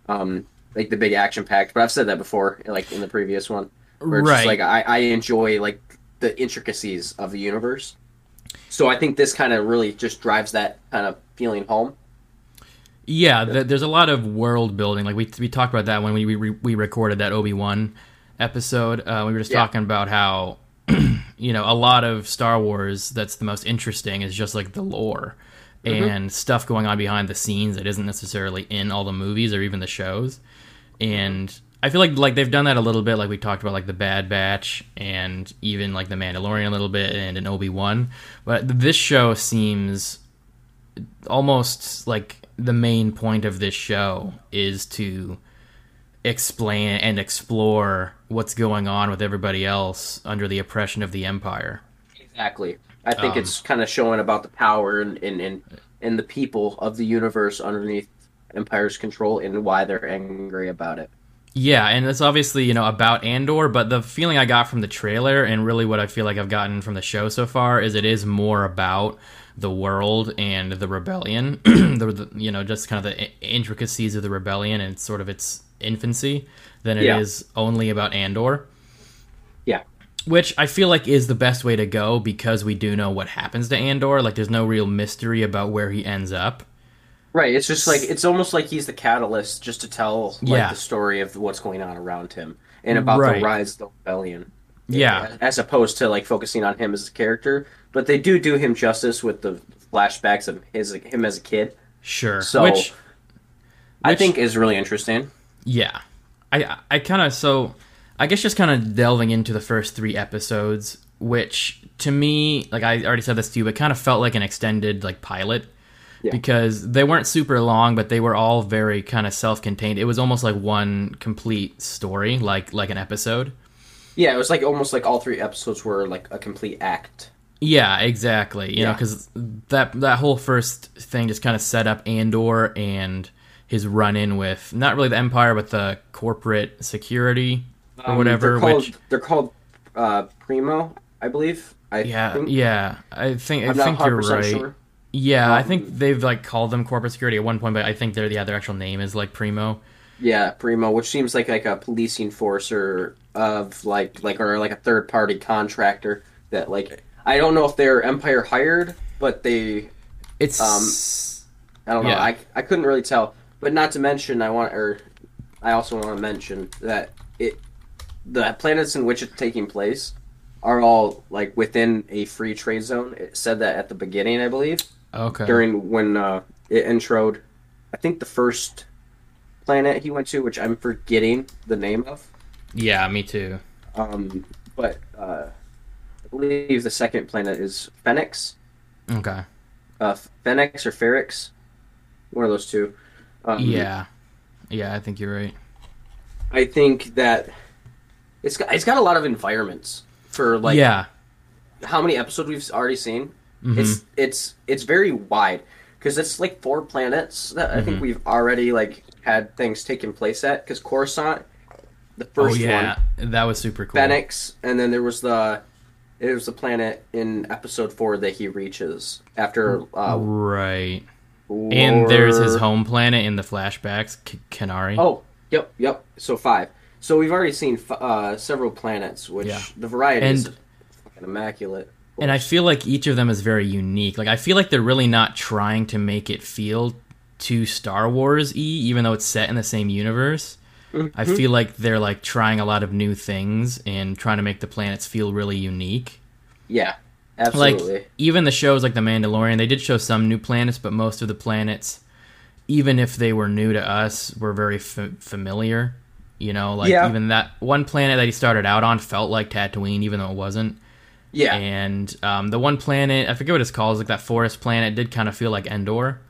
um 0.08 0.48
like 0.76 0.90
the 0.90 0.98
big 0.98 1.14
action 1.14 1.44
packed. 1.44 1.74
But 1.74 1.84
I've 1.84 1.92
said 1.92 2.08
that 2.08 2.18
before, 2.18 2.62
like 2.66 2.92
in 2.92 3.02
the 3.02 3.08
previous 3.08 3.50
one, 3.50 3.70
where 4.00 4.20
it's 4.20 4.30
Right. 4.30 4.36
just 4.38 4.48
like 4.48 4.60
I, 4.60 4.82
I 4.82 4.98
enjoy 5.00 5.62
like 5.62 5.82
the 6.20 6.40
intricacies 6.42 7.14
of 7.14 7.32
the 7.32 7.40
universe. 7.40 7.96
So 8.70 8.88
I 8.90 8.98
think 8.98 9.18
this 9.18 9.34
kind 9.34 9.54
of 9.54 9.66
really 9.66 9.94
just 9.94 10.22
drives 10.22 10.52
that 10.54 10.80
kind 10.92 11.06
of 11.06 11.18
feeling 11.36 11.66
home. 11.68 11.96
Yeah, 13.06 13.46
th- 13.46 13.68
there's 13.68 13.82
a 13.82 13.88
lot 13.88 14.10
of 14.10 14.26
world 14.26 14.78
building. 14.78 15.06
Like 15.06 15.16
we 15.16 15.30
we 15.40 15.50
talked 15.50 15.74
about 15.74 15.86
that 15.86 16.04
when 16.04 16.14
we 16.14 16.26
we, 16.36 16.50
we 16.52 16.76
recorded 16.76 17.20
that 17.20 17.32
Obi 17.34 17.54
Wan 17.54 17.96
episode. 18.40 19.02
Uh, 19.02 19.24
we 19.28 19.34
were 19.34 19.40
just 19.40 19.52
Yeah. 19.52 19.60
talking 19.60 19.82
about 19.84 20.08
how 20.08 20.58
you 21.38 21.52
know 21.54 21.64
a 21.70 21.74
lot 21.76 22.04
of 22.04 22.28
Star 22.28 22.60
Wars 22.62 23.10
that's 23.10 23.36
the 23.36 23.46
most 23.46 23.66
interesting 23.66 24.22
is 24.22 24.34
just 24.34 24.56
like 24.56 24.74
the 24.74 24.82
lore 24.82 25.36
Mm-hmm. 25.86 26.04
and 26.10 26.32
stuff 26.32 26.66
going 26.66 26.86
on 26.86 26.98
behind 26.98 27.28
the 27.28 27.36
scenes 27.36 27.76
that 27.76 27.86
isn't 27.86 28.06
necessarily 28.06 28.64
in 28.70 28.90
all 28.90 29.04
the 29.04 29.12
movies 29.12 29.54
or 29.54 29.62
even 29.62 29.82
the 29.82 29.88
shows. 29.88 30.40
And 31.02 31.54
I 31.84 31.90
feel 31.90 32.00
like 32.00 32.18
like 32.18 32.36
they've 32.36 32.50
done 32.50 32.64
that 32.66 32.78
a 32.78 32.80
little 32.80 33.02
bit, 33.02 33.18
like 33.18 33.28
we 33.28 33.38
talked 33.38 33.64
about, 33.64 33.74
like 33.74 33.86
the 33.86 33.92
Bad 33.92 34.30
Batch 34.30 34.86
and 34.96 35.54
even 35.62 35.94
like 35.94 36.08
the 36.08 36.16
Mandalorian 36.16 36.68
a 36.68 36.70
little 36.70 36.88
bit 36.88 37.14
and 37.14 37.38
an 37.38 37.48
Obi 37.48 37.68
Wan. 37.68 38.12
But 38.46 38.80
this 38.80 38.96
show 38.96 39.34
seems 39.34 40.20
almost 41.28 42.08
like 42.08 42.38
the 42.58 42.74
main 42.74 43.12
point 43.12 43.46
of 43.46 43.60
this 43.60 43.74
show 43.74 44.34
is 44.52 44.86
to 44.86 45.38
explain 46.24 46.98
and 46.98 47.20
explore 47.20 48.14
what's 48.28 48.54
going 48.54 48.88
on 48.88 49.10
with 49.10 49.22
everybody 49.22 49.66
else 49.66 50.22
under 50.26 50.48
the 50.48 50.60
oppression 50.60 51.04
of 51.04 51.12
the 51.12 51.26
empire. 51.26 51.82
Exactly. 52.20 52.78
I 53.06 53.14
think 53.14 53.36
Um, 53.36 53.40
it's 53.40 53.62
kind 53.62 53.82
of 53.82 53.90
showing 53.90 54.20
about 54.20 54.44
the 54.44 54.50
power 54.50 55.02
and, 55.02 55.22
and, 55.24 55.42
and, 55.42 55.64
and 56.02 56.18
the 56.18 56.24
people 56.24 56.76
of 56.80 56.98
the 56.98 57.06
universe 57.06 57.60
underneath 57.60 58.08
Empire's 58.54 58.98
control 58.98 59.40
and 59.40 59.66
why 59.66 59.86
they're 59.86 60.08
angry 60.08 60.70
about 60.70 61.00
it. 61.00 61.10
Yeah, 61.56 61.88
and 61.88 62.06
it's 62.08 62.22
obviously, 62.22 62.64
you 62.64 62.74
know, 62.74 62.86
about 62.88 63.24
Andor, 63.24 63.68
but 63.70 63.90
the 63.90 64.02
feeling 64.02 64.40
I 64.40 64.46
got 64.46 64.68
from 64.68 64.82
the 64.82 64.88
trailer 64.88 65.44
and 65.44 65.66
really 65.66 65.86
what 65.86 66.00
I 66.00 66.08
feel 66.08 66.26
like 66.26 66.38
I've 66.38 66.50
gotten 66.50 66.82
from 66.82 66.96
the 66.96 67.02
show 67.02 67.30
so 67.30 67.46
far 67.46 67.80
is 67.80 67.94
it 67.94 68.06
is 68.06 68.26
more 68.26 68.64
about 68.66 69.20
the 69.58 69.70
world 69.72 70.34
and 70.38 70.72
the 70.74 70.88
rebellion, 70.88 71.60
the, 71.64 72.28
the 72.32 72.40
you 72.40 72.52
know, 72.52 72.64
just 72.64 72.88
kind 72.88 73.06
of 73.06 73.12
the 73.16 73.30
intricacies 73.42 74.16
of 74.16 74.24
the 74.24 74.30
rebellion 74.30 74.82
and 74.82 75.00
sort 75.00 75.22
of 75.22 75.30
its 75.30 75.64
infancy 75.80 76.48
than 76.84 76.98
it 76.98 77.04
is 77.06 77.46
Yeah. 77.56 77.62
only 77.62 77.90
about 77.90 78.14
Andor. 78.14 78.66
Yeah. 79.66 79.84
Which 80.26 80.54
I 80.58 80.66
feel 80.68 80.88
like 80.88 81.08
is 81.08 81.28
the 81.28 81.36
best 81.36 81.64
way 81.64 81.76
to 81.76 81.86
go 81.86 82.20
because 82.20 82.64
we 82.66 82.76
do 82.76 82.96
know 82.96 83.10
what 83.12 83.28
happens 83.28 83.70
to 83.70 83.78
Andor. 83.78 84.22
Like, 84.22 84.36
there's 84.36 84.50
no 84.50 84.66
real 84.66 84.86
mystery 84.88 85.44
about 85.44 85.70
where 85.72 85.92
he 85.92 86.06
ends 86.06 86.32
up. 86.32 86.64
Right. 87.34 87.54
It's 87.56 87.68
just 87.68 87.88
like 87.88 88.02
it's 88.04 88.24
almost 88.26 88.54
like 88.54 88.66
he's 88.68 88.86
the 88.86 88.94
catalyst 88.94 89.64
just 89.64 89.82
to 89.82 89.90
tell 89.90 90.38
like 90.42 90.50
Yeah. 90.50 90.70
the 90.70 90.76
story 90.76 91.20
of 91.20 91.36
what's 91.36 91.60
going 91.60 91.82
on 91.82 91.98
around 91.98 92.34
him 92.34 92.58
and 92.84 92.98
about 92.98 93.20
Right. 93.20 93.40
the 93.40 93.46
rise 93.46 93.72
of 93.74 93.78
the 93.80 93.88
rebellion. 94.06 94.52
Yeah. 94.88 95.38
As 95.42 95.58
opposed 95.58 95.98
to 95.98 96.10
like 96.10 96.26
focusing 96.26 96.64
on 96.64 96.78
him 96.78 96.94
as 96.94 97.08
a 97.08 97.12
character, 97.12 97.66
but 97.94 98.06
they 98.08 98.18
do 98.18 98.38
do 98.40 98.56
him 98.58 98.76
justice 98.76 99.24
with 99.24 99.42
the 99.42 99.62
flashbacks 99.94 100.48
of 100.50 100.62
his 100.74 100.92
him 100.92 101.24
as 101.24 101.38
a 101.38 101.42
kid. 101.42 101.76
Sure. 102.02 102.42
So 102.42 102.64
which 102.64 102.94
I 104.04 104.16
think 104.16 104.38
is 104.38 104.58
really 104.58 104.76
interesting. 104.76 105.32
Yeah, 105.64 106.02
I 106.52 106.78
I 106.92 107.00
kind 107.00 107.22
of 107.22 107.34
so 107.34 107.76
I 108.20 108.28
guess 108.28 108.42
just 108.42 108.58
kind 108.58 108.70
of 108.72 108.96
delving 108.96 109.32
into 109.32 109.54
the 109.54 109.62
first 109.62 109.96
three 109.96 110.18
episodes, 110.18 110.98
which 111.20 111.82
to 112.00 112.12
me, 112.12 112.68
like 112.72 112.84
I 112.84 113.04
already 113.06 113.22
said 113.22 113.36
this 113.38 113.50
to 113.54 113.60
you, 113.60 113.66
but 113.66 113.76
kind 113.76 113.92
of 113.92 113.98
felt 113.98 114.20
like 114.20 114.36
an 114.36 114.42
extended 114.44 115.04
like 115.06 115.22
pilot 115.22 115.66
Yeah. 116.22 116.32
because 116.32 116.90
they 116.92 117.04
weren't 117.06 117.28
super 117.28 117.62
long, 117.62 117.96
but 117.96 118.10
they 118.10 118.20
were 118.20 118.36
all 118.36 118.62
very 118.64 119.02
kind 119.02 119.26
of 119.26 119.34
self-contained. 119.34 119.98
It 119.98 120.06
was 120.06 120.20
almost 120.20 120.44
like 120.44 120.56
one 120.56 121.16
complete 121.20 121.82
story, 121.82 122.38
like 122.40 122.74
like 122.74 122.90
an 122.90 122.98
episode. 122.98 123.54
Yeah, 124.16 124.34
it 124.34 124.38
was 124.38 124.50
like 124.50 124.64
almost 124.64 124.92
like 124.94 125.06
all 125.06 125.20
three 125.20 125.40
episodes 125.40 125.86
were 125.86 126.08
like 126.08 126.28
a 126.30 126.38
complete 126.38 126.78
act. 126.82 127.30
Yeah, 127.66 128.00
exactly. 128.00 128.78
You 128.78 128.86
know, 128.86 128.94
because 128.94 129.30
that 129.70 129.94
that 130.02 130.20
whole 130.20 130.38
first 130.38 130.88
thing 130.96 131.28
just 131.28 131.42
kind 131.42 131.56
of 131.56 131.62
set 131.62 131.88
up 131.88 132.02
Andor 132.08 132.74
and 132.78 133.30
his 133.68 133.88
run-in 133.88 134.38
with 134.38 134.74
not 134.74 134.96
really 134.96 135.10
the 135.10 135.18
Empire, 135.18 135.56
but 135.56 135.70
the 135.70 136.00
corporate 136.12 136.84
security 136.84 137.64
or 138.06 138.14
Um, 138.14 138.18
whatever. 138.18 138.60
They're 138.60 138.60
called, 138.60 138.88
which 138.88 138.94
they're 139.10 139.20
called 139.20 139.54
uh, 139.96 140.24
Pre-Mor, 140.40 140.94
I 141.22 141.28
believe. 141.30 141.76
I 141.92 142.02
Yeah, 142.02 142.32
think. 142.32 142.50
yeah. 142.50 143.00
I 143.12 143.36
think 143.36 143.66
I 143.66 143.70
I'm 143.70 143.78
not 143.78 143.96
think 143.96 144.04
you're 144.04 144.22
100% 144.22 144.42
right. 144.42 144.44
sure. 144.44 144.78
Yeah, 145.12 145.54
I 145.54 145.62
Um, 145.62 145.64
think 145.64 145.88
they've 145.88 146.22
like 146.24 146.44
called 146.44 146.72
them 146.72 146.86
corporate 146.86 147.12
security 147.14 147.38
at 147.38 147.44
one 147.44 147.60
point, 147.60 147.74
but 147.76 147.86
I 147.86 147.94
think 147.94 148.16
their 148.16 148.32
yeah 148.32 148.44
their 148.44 148.56
actual 148.56 148.74
name 148.74 149.00
is 149.00 149.14
like 149.16 149.34
Pre-Mor. 149.34 149.80
Yeah, 150.18 150.52
Pre-Mor, 150.52 150.94
which 150.94 151.10
seems 151.10 151.34
like 151.36 151.48
like 151.50 151.66
a 151.66 151.78
policing 151.78 152.32
force 152.32 152.72
or 152.72 153.20
of 153.36 153.84
like 153.86 154.24
like 154.24 154.40
or 154.40 154.60
like 154.60 154.72
a 154.72 154.76
third 154.76 155.08
party 155.10 155.40
contractor 155.40 156.24
that 156.52 156.70
like 156.70 157.04
I 157.26 157.38
don't 157.38 157.56
know 157.56 157.66
if 157.66 157.76
they're 157.76 158.04
Empire 158.04 158.42
hired, 158.42 158.96
but 159.20 159.44
they 159.44 159.90
It's 160.40 160.60
Um, 160.60 160.84
I 161.88 161.94
don't 161.94 162.04
know. 162.04 162.12
Yeah. 162.12 162.22
I, 162.22 162.38
I 162.56 162.62
couldn't 162.62 162.86
really 162.86 163.02
tell. 163.02 163.36
But 163.60 163.74
not 163.74 163.92
to 163.92 164.00
mention, 164.00 164.42
I 164.42 164.50
want 164.50 164.74
or 164.74 165.00
I 165.62 165.72
also 165.72 165.96
want 165.96 166.16
to 166.16 166.22
mention 166.22 166.70
that 166.82 167.12
it 167.40 167.60
the 168.26 168.56
planets 168.60 168.96
in 168.96 169.06
which 169.06 169.22
it's 169.22 169.36
taking 169.36 169.68
place 169.68 170.14
are 170.62 170.82
all 170.82 171.24
like 171.30 171.56
within 171.56 172.04
a 172.10 172.26
free 172.26 172.54
trade 172.54 172.84
zone. 172.84 173.16
It 173.18 173.38
said 173.38 173.60
that 173.60 173.76
at 173.76 173.90
the 173.90 173.96
beginning, 173.96 174.42
I 174.42 174.48
believe, 174.48 174.80
okay. 175.14 175.46
during 175.46 175.90
when 175.90 176.18
uh, 176.18 176.42
it 176.70 176.86
introed. 176.86 177.42
I 177.94 177.98
think 177.98 178.20
the 178.20 178.26
first 178.26 178.86
planet 179.66 180.02
he 180.02 180.10
went 180.12 180.28
to, 180.28 180.42
which 180.42 180.58
I'm 180.60 180.76
forgetting 180.76 181.48
the 181.68 181.76
name 181.76 182.04
of. 182.08 182.26
yeah, 182.74 183.08
me 183.08 183.24
too. 183.24 183.60
Um, 183.96 184.46
but 184.76 184.98
uh, 185.18 185.48
believe 186.38 186.84
the 186.84 186.90
second 186.90 187.28
planet 187.28 187.60
is 187.60 187.90
Phoenix. 188.04 188.56
Okay. 189.12 189.42
Uh, 190.00 190.16
Phoenix 190.44 190.86
or 190.86 190.92
Ferrix, 190.92 191.50
one 192.32 192.46
of 192.46 192.52
those 192.52 192.66
two. 192.70 192.94
Um, 193.46 193.60
Yeah, 193.60 194.06
yeah, 194.70 194.94
I 194.94 195.00
think 195.00 195.20
you're 195.20 195.34
right. 195.36 195.54
I 196.52 196.66
think 196.66 197.16
that 197.16 197.50
it's 198.44 198.58
got, 198.58 198.74
it's 198.74 198.86
got 198.86 198.98
a 198.98 199.02
lot 199.02 199.18
of 199.18 199.26
environments 199.26 200.04
for 200.28 200.58
like 200.58 200.78
yeah, 200.78 201.06
how 201.84 202.02
many 202.02 202.18
episodes 202.18 202.50
we've 202.50 202.72
already 202.72 202.96
seen. 202.96 203.32
Mhm. 203.64 203.78
It's 203.78 204.06
it's 204.18 204.56
it's 204.68 204.84
very 204.84 205.12
wide 205.12 205.64
because 206.00 206.18
it's 206.18 206.40
like 206.40 206.62
four 206.62 206.82
planets 206.82 207.52
that 207.52 207.72
I 207.72 207.76
Mm-hmm. 207.78 207.86
think 207.86 208.02
we've 208.02 208.28
already 208.28 208.72
like 208.72 209.04
had 209.22 209.56
things 209.56 209.84
taking 209.84 210.12
place 210.14 210.44
at. 210.44 210.66
Because 210.66 210.80
Coruscant, 210.80 211.44
the 212.18 212.26
oh 212.26 212.30
first 212.34 212.58
yeah, 212.60 212.98
one, 213.18 213.32
that 213.32 213.44
was 213.44 213.58
super 213.60 213.86
cool. 213.86 214.02
Phoenix, 214.02 214.56
and 214.64 214.80
then 214.80 214.92
there 214.92 215.04
was 215.04 215.22
the 215.22 215.62
it 216.24 216.34
was 216.34 216.46
the 216.46 216.52
planet 216.52 217.04
in 217.14 217.52
episode 217.52 217.92
four 217.94 218.18
that 218.18 218.32
he 218.34 218.48
reaches 218.48 219.22
after. 219.38 219.84
Uh, 219.96 220.18
right. 220.18 221.04
And 221.50 222.08
there's 222.10 222.38
his 222.38 222.56
home 222.56 222.86
planet 222.86 223.26
in 223.26 223.36
the 223.36 223.44
flashbacks, 223.44 224.18
K- 224.26 224.40
Kenari. 224.50 224.98
Oh, 224.98 225.22
yep, 225.52 225.72
yep. 225.78 226.04
So 226.18 226.38
five. 226.38 226.70
So 227.00 227.18
we've 227.18 227.32
already 227.32 227.52
seen 227.52 227.76
f- 227.76 227.92
uh, 227.92 228.38
several 228.38 228.72
planets, 228.72 229.30
which 229.30 229.48
Yeah. 229.48 229.62
the 229.78 229.88
variety 229.88 230.26
is 230.28 230.48
fucking 231.04 231.24
immaculate. 231.24 231.92
And 232.20 232.32
I 232.32 232.38
feel 232.38 232.64
like 232.64 232.88
each 232.88 233.08
of 233.08 233.16
them 233.16 233.30
is 233.30 233.42
very 233.42 233.66
unique. 233.66 234.18
Like 234.18 234.28
I 234.28 234.36
feel 234.38 234.56
like 234.56 234.70
they're 234.70 234.82
really 234.82 235.08
not 235.08 235.36
trying 235.36 235.86
to 235.88 235.98
make 235.98 236.30
it 236.30 236.42
feel 236.42 236.94
too 237.40 237.66
Star 237.66 238.10
Wars 238.10 238.54
y, 238.54 238.60
even 238.62 239.04
though 239.04 239.14
it's 239.14 239.26
set 239.26 239.50
in 239.50 239.56
the 239.56 239.64
same 239.64 239.90
universe. 239.90 240.58
I 241.16 241.26
feel 241.26 241.52
like 241.52 241.78
they're 241.78 242.00
like 242.00 242.24
trying 242.24 242.60
a 242.60 242.66
lot 242.66 242.84
of 242.84 242.92
new 242.94 243.16
things 243.16 243.80
and 243.86 244.18
trying 244.18 244.38
to 244.38 244.44
make 244.44 244.60
the 244.62 244.68
planets 244.68 245.06
feel 245.08 245.34
really 245.34 245.58
unique. 245.58 246.22
Yeah, 246.68 246.96
absolutely. 247.38 248.06
Like 248.06 248.12
even 248.18 248.44
the 248.46 248.52
shows 248.52 248.84
like 248.84 248.94
The 248.94 249.02
Mandalorian, 249.02 249.58
they 249.58 249.68
did 249.68 249.82
show 249.82 249.98
some 249.98 250.28
new 250.28 250.38
planets, 250.38 250.78
but 250.78 250.94
most 250.94 251.22
of 251.22 251.28
the 251.28 251.36
planets, 251.36 252.00
even 252.68 253.00
if 253.00 253.18
they 253.18 253.34
were 253.34 253.50
new 253.50 253.74
to 253.74 253.88
us, 253.90 254.36
were 254.38 254.54
very 254.54 254.78
f- 254.78 255.00
familiar. 255.20 255.96
You 256.40 256.54
know, 256.54 256.76
like 256.76 257.02
Yeah. 257.02 257.04
even 257.04 257.30
that 257.30 257.52
one 257.60 257.86
planet 257.86 258.18
that 258.18 258.26
he 258.26 258.32
started 258.32 258.66
out 258.66 258.84
on 258.84 259.00
felt 259.00 259.32
like 259.32 259.50
Tatooine, 259.52 260.04
even 260.04 260.20
though 260.20 260.32
it 260.32 260.38
wasn't. 260.38 260.80
yeah, 261.32 261.62
And 261.62 262.16
um, 262.24 262.50
the 262.50 262.60
one 262.60 262.78
planet, 262.78 263.30
I 263.30 263.36
forget 263.36 263.54
what 263.54 263.62
it's 263.62 263.72
called, 263.72 263.98
like 264.00 264.08
that 264.08 264.22
forest 264.22 264.62
planet, 264.62 264.96
did 264.96 265.12
kind 265.12 265.30
of 265.30 265.38
feel 265.38 265.52
like 265.52 265.68
Endor. 265.68 266.22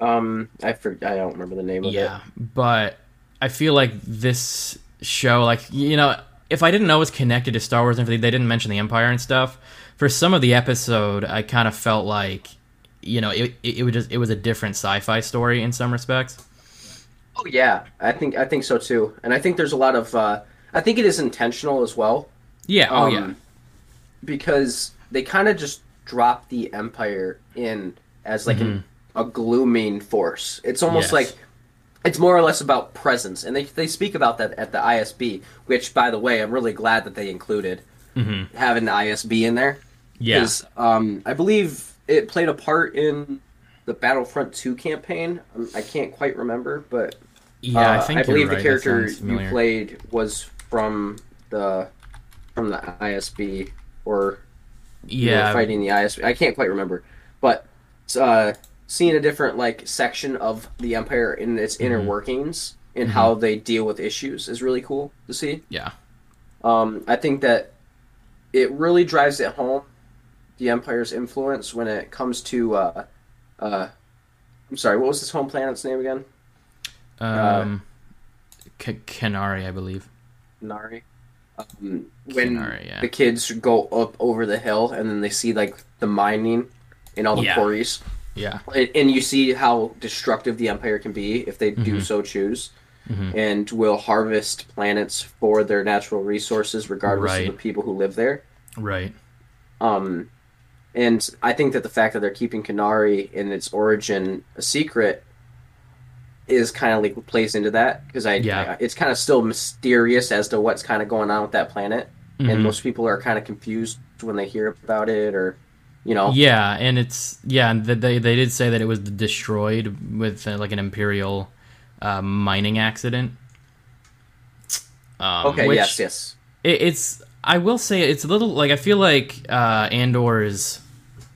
um, 0.00 0.48
I 0.62 0.72
for, 0.72 0.92
I 1.02 1.16
don't 1.16 1.32
remember 1.32 1.54
the 1.54 1.62
name 1.62 1.84
of 1.86 1.96
Yeah, 1.96 2.00
it. 2.00 2.14
Yeah, 2.14 2.20
but 2.36 2.98
I 3.42 3.48
feel 3.48 3.74
like 3.74 4.00
this 4.02 4.78
show, 5.00 5.44
like 5.44 5.60
you 5.72 5.96
know, 5.96 6.18
if 6.48 6.62
I 6.62 6.70
didn't 6.70 6.86
know 6.86 6.96
it 6.96 7.00
was 7.00 7.10
connected 7.10 7.52
to 7.54 7.60
Star 7.60 7.82
Wars 7.82 7.98
and 7.98 8.04
everything, 8.04 8.20
they 8.22 8.30
didn't 8.30 8.48
mention 8.48 8.70
the 8.70 8.78
Empire 8.78 9.06
and 9.06 9.20
stuff. 9.20 9.58
For 9.96 10.08
some 10.08 10.32
of 10.32 10.40
the 10.40 10.54
episode, 10.54 11.24
I 11.24 11.42
kind 11.42 11.66
of 11.68 11.74
felt 11.76 12.06
like, 12.06 12.46
you 13.02 13.20
know, 13.20 13.30
it, 13.30 13.54
it, 13.62 13.78
it 13.78 13.82
was 13.82 13.92
just 13.92 14.12
it 14.12 14.18
was 14.18 14.30
a 14.30 14.36
different 14.36 14.76
sci-fi 14.76 15.20
story 15.20 15.62
in 15.62 15.72
some 15.72 15.92
respects. 15.92 16.38
Oh 17.36 17.44
yeah, 17.46 17.84
I 18.00 18.12
think 18.12 18.36
I 18.36 18.44
think 18.44 18.62
so 18.64 18.78
too, 18.78 19.14
and 19.22 19.34
I 19.34 19.38
think 19.40 19.56
there's 19.56 19.72
a 19.72 19.76
lot 19.76 19.96
of. 19.96 20.14
Uh, 20.14 20.42
I 20.72 20.80
think 20.80 20.98
it 20.98 21.04
is 21.04 21.18
intentional 21.18 21.82
as 21.82 21.96
well. 21.96 22.28
Yeah. 22.66 22.88
Oh 22.90 23.06
um, 23.06 23.12
yeah. 23.12 23.32
because 24.24 24.92
they 25.10 25.22
kind 25.22 25.48
of 25.48 25.56
just 25.56 25.80
drop 26.04 26.48
the 26.48 26.72
Empire 26.72 27.38
in 27.54 27.94
as 28.24 28.46
like 28.46 28.60
an, 28.60 28.84
a 29.16 29.24
glooming 29.24 30.00
force. 30.00 30.60
It's 30.64 30.82
almost 30.82 31.08
Mm-hmm. 31.08 31.16
Yes. 31.16 31.30
like 31.32 31.38
it's 32.04 32.18
more 32.18 32.36
or 32.36 32.42
less 32.42 32.60
about 32.60 32.94
presence, 32.94 33.44
and 33.44 33.54
they 33.54 33.64
they 33.64 33.86
speak 33.86 34.14
about 34.14 34.38
that 34.38 34.52
at 34.54 34.72
the 34.72 34.78
ISB, 34.78 35.42
which 35.66 35.94
by 35.94 36.10
the 36.10 36.18
way, 36.18 36.42
I'm 36.42 36.50
really 36.50 36.72
glad 36.72 37.04
that 37.04 37.14
they 37.14 37.30
included 37.30 37.82
Mm-hmm. 38.14 38.54
having 38.58 38.84
the 38.84 38.92
ISB 38.92 39.44
in 39.46 39.54
there. 39.54 39.78
Yeah. 40.18 40.40
'Cause, 40.40 40.66
um, 40.76 41.22
I 41.24 41.32
believe 41.32 41.92
it 42.06 42.28
played 42.28 42.50
a 42.50 42.52
part 42.54 42.94
in 42.94 43.40
the 43.86 43.94
Battlefront 43.94 44.52
2 44.52 44.74
campaign. 44.74 45.40
Um, 45.56 45.68
I 45.74 45.80
can't 45.80 46.12
quite 46.12 46.36
remember, 46.36 46.84
but 46.90 47.14
Yeah, 47.62 47.78
I 47.90 47.96
uh, 47.96 48.02
think 48.02 48.18
I 48.20 48.22
believe 48.24 48.48
right. 48.50 48.58
the 48.58 48.62
character 48.62 49.08
you 49.08 49.48
played 49.48 49.98
was 50.10 50.42
from 50.68 51.16
the 51.48 51.88
from 52.54 52.68
the 52.68 52.78
ISB 53.00 53.70
or 54.04 54.38
you 55.06 55.26
were 55.28 55.32
Yeah, 55.32 55.52
fighting 55.54 55.80
the 55.80 55.88
ISB. 55.88 56.22
I 56.22 56.34
can't 56.34 56.54
quite 56.54 56.68
remember, 56.68 57.02
but 57.40 57.64
uh, 58.20 58.52
seeing 58.92 59.16
a 59.16 59.20
different 59.20 59.56
like 59.56 59.80
section 59.88 60.36
of 60.36 60.68
the 60.76 60.94
Empire 60.94 61.32
in 61.32 61.58
its 61.58 61.76
inner 61.76 61.98
Mhm. 61.98 62.04
workings 62.04 62.74
and 62.94 63.08
how 63.08 63.32
they 63.32 63.56
deal 63.56 63.84
with 63.86 63.98
issues 63.98 64.50
is 64.50 64.60
really 64.62 64.82
cool 64.82 65.10
to 65.26 65.32
see. 65.32 65.62
yeah, 65.70 65.92
Um, 66.62 67.02
I 67.08 67.16
think 67.16 67.40
that 67.40 67.72
it 68.52 68.70
really 68.70 69.02
drives 69.04 69.40
it 69.40 69.54
home 69.54 69.84
the 70.58 70.68
Empire's 70.68 71.10
influence 71.10 71.72
when 71.72 71.88
it 71.88 72.10
comes 72.10 72.42
to. 72.42 72.74
Uh, 72.76 73.04
uh, 73.58 73.88
I'm 74.70 74.76
sorry, 74.76 74.98
what 74.98 75.08
was 75.08 75.20
this 75.20 75.30
home 75.30 75.48
planet's 75.48 75.84
name 75.86 75.98
again? 76.00 76.26
um, 77.18 77.82
K- 78.78 79.00
Kenari, 79.06 79.66
I 79.66 79.70
believe. 79.70 80.06
Nari. 80.60 81.02
Um, 81.58 82.06
when 82.26 82.56
yeah. 82.84 83.00
the 83.00 83.08
kids 83.08 83.50
go 83.52 83.84
up 83.86 84.16
over 84.20 84.44
the 84.44 84.58
hill 84.58 84.90
and 84.92 85.08
then 85.08 85.22
they 85.22 85.30
see 85.30 85.54
like 85.54 85.78
the 85.98 86.06
mining 86.06 86.68
in 87.16 87.26
all 87.26 87.36
the 87.36 87.42
Yeah. 87.44 87.54
quarries, 87.54 88.00
Yeah, 88.34 88.60
and, 88.74 88.88
and 88.94 89.10
you 89.10 89.20
see 89.20 89.52
how 89.52 89.94
destructive 90.00 90.56
the 90.58 90.68
Empire 90.68 90.98
can 90.98 91.12
be 91.12 91.40
if 91.48 91.58
they 91.58 91.70
do 91.72 91.96
Mhm. 91.96 92.02
so 92.02 92.22
choose. 92.22 92.70
Mhm. 93.10 93.34
And 93.36 93.70
will 93.72 93.96
harvest 93.96 94.68
planets 94.74 95.20
for 95.20 95.64
their 95.64 95.82
natural 95.82 96.22
resources, 96.22 96.88
regardless 96.88 97.30
Right. 97.32 97.48
of 97.48 97.56
the 97.56 97.60
people 97.60 97.82
who 97.82 97.92
live 97.92 98.14
there. 98.14 98.42
right. 98.78 99.12
Um, 99.80 100.30
and 100.94 101.28
I 101.42 101.52
think 101.52 101.72
that 101.72 101.82
the 101.82 101.88
fact 101.88 102.12
that 102.14 102.20
they're 102.20 102.30
keeping 102.30 102.62
Kenari 102.62 103.30
in 103.32 103.50
its 103.50 103.72
origin 103.72 104.44
a 104.56 104.62
secret 104.62 105.24
is 106.46 106.70
kind 106.70 106.92
of 106.94 107.02
like 107.02 107.26
plays 107.26 107.54
into 107.54 107.70
that 107.72 108.06
because 108.06 108.24
I, 108.26 108.36
Yeah. 108.36 108.72
I- 108.72 108.76
it's 108.80 108.94
kind 108.94 109.10
of 109.10 109.18
still 109.18 109.42
mysterious 109.42 110.30
as 110.32 110.48
to 110.48 110.60
what's 110.60 110.82
kind 110.82 111.02
of 111.02 111.08
going 111.08 111.30
on 111.30 111.42
with 111.42 111.52
that 111.52 111.68
planet, 111.70 112.08
Mhm. 112.38 112.50
and 112.52 112.62
most 112.62 112.82
people 112.82 113.06
are 113.06 113.20
kind 113.20 113.36
of 113.38 113.44
confused 113.44 113.98
when 114.20 114.36
they 114.36 114.46
hear 114.46 114.68
about 114.84 115.08
it, 115.08 115.34
or 115.34 115.56
you 116.04 116.14
know, 116.14 116.34
Yeah, 116.34 116.76
and 116.78 116.98
it's 116.98 117.38
yeah, 117.44 117.70
and 117.70 117.84
they 117.84 118.18
they 118.18 118.36
did 118.36 118.52
say 118.52 118.70
that 118.70 118.80
it 118.80 118.84
was 118.84 119.00
destroyed 119.00 119.96
with 120.16 120.46
uh, 120.46 120.56
like 120.56 120.70
an 120.70 120.78
imperial 120.78 121.50
uh, 122.00 122.22
mining 122.22 122.78
accident. 122.78 123.32
Um, 125.20 125.54
okay, 125.54 125.68
yes, 125.68 125.98
yes, 125.98 126.36
it, 126.64 126.82
it's 126.82 127.22
I 127.44 127.58
will 127.58 127.78
say 127.78 128.02
it's 128.02 128.24
a 128.24 128.28
little 128.28 128.48
like 128.48 128.70
I 128.70 128.76
feel 128.76 128.98
like 128.98 129.36
uh, 129.48 129.88
Andor's 129.90 130.80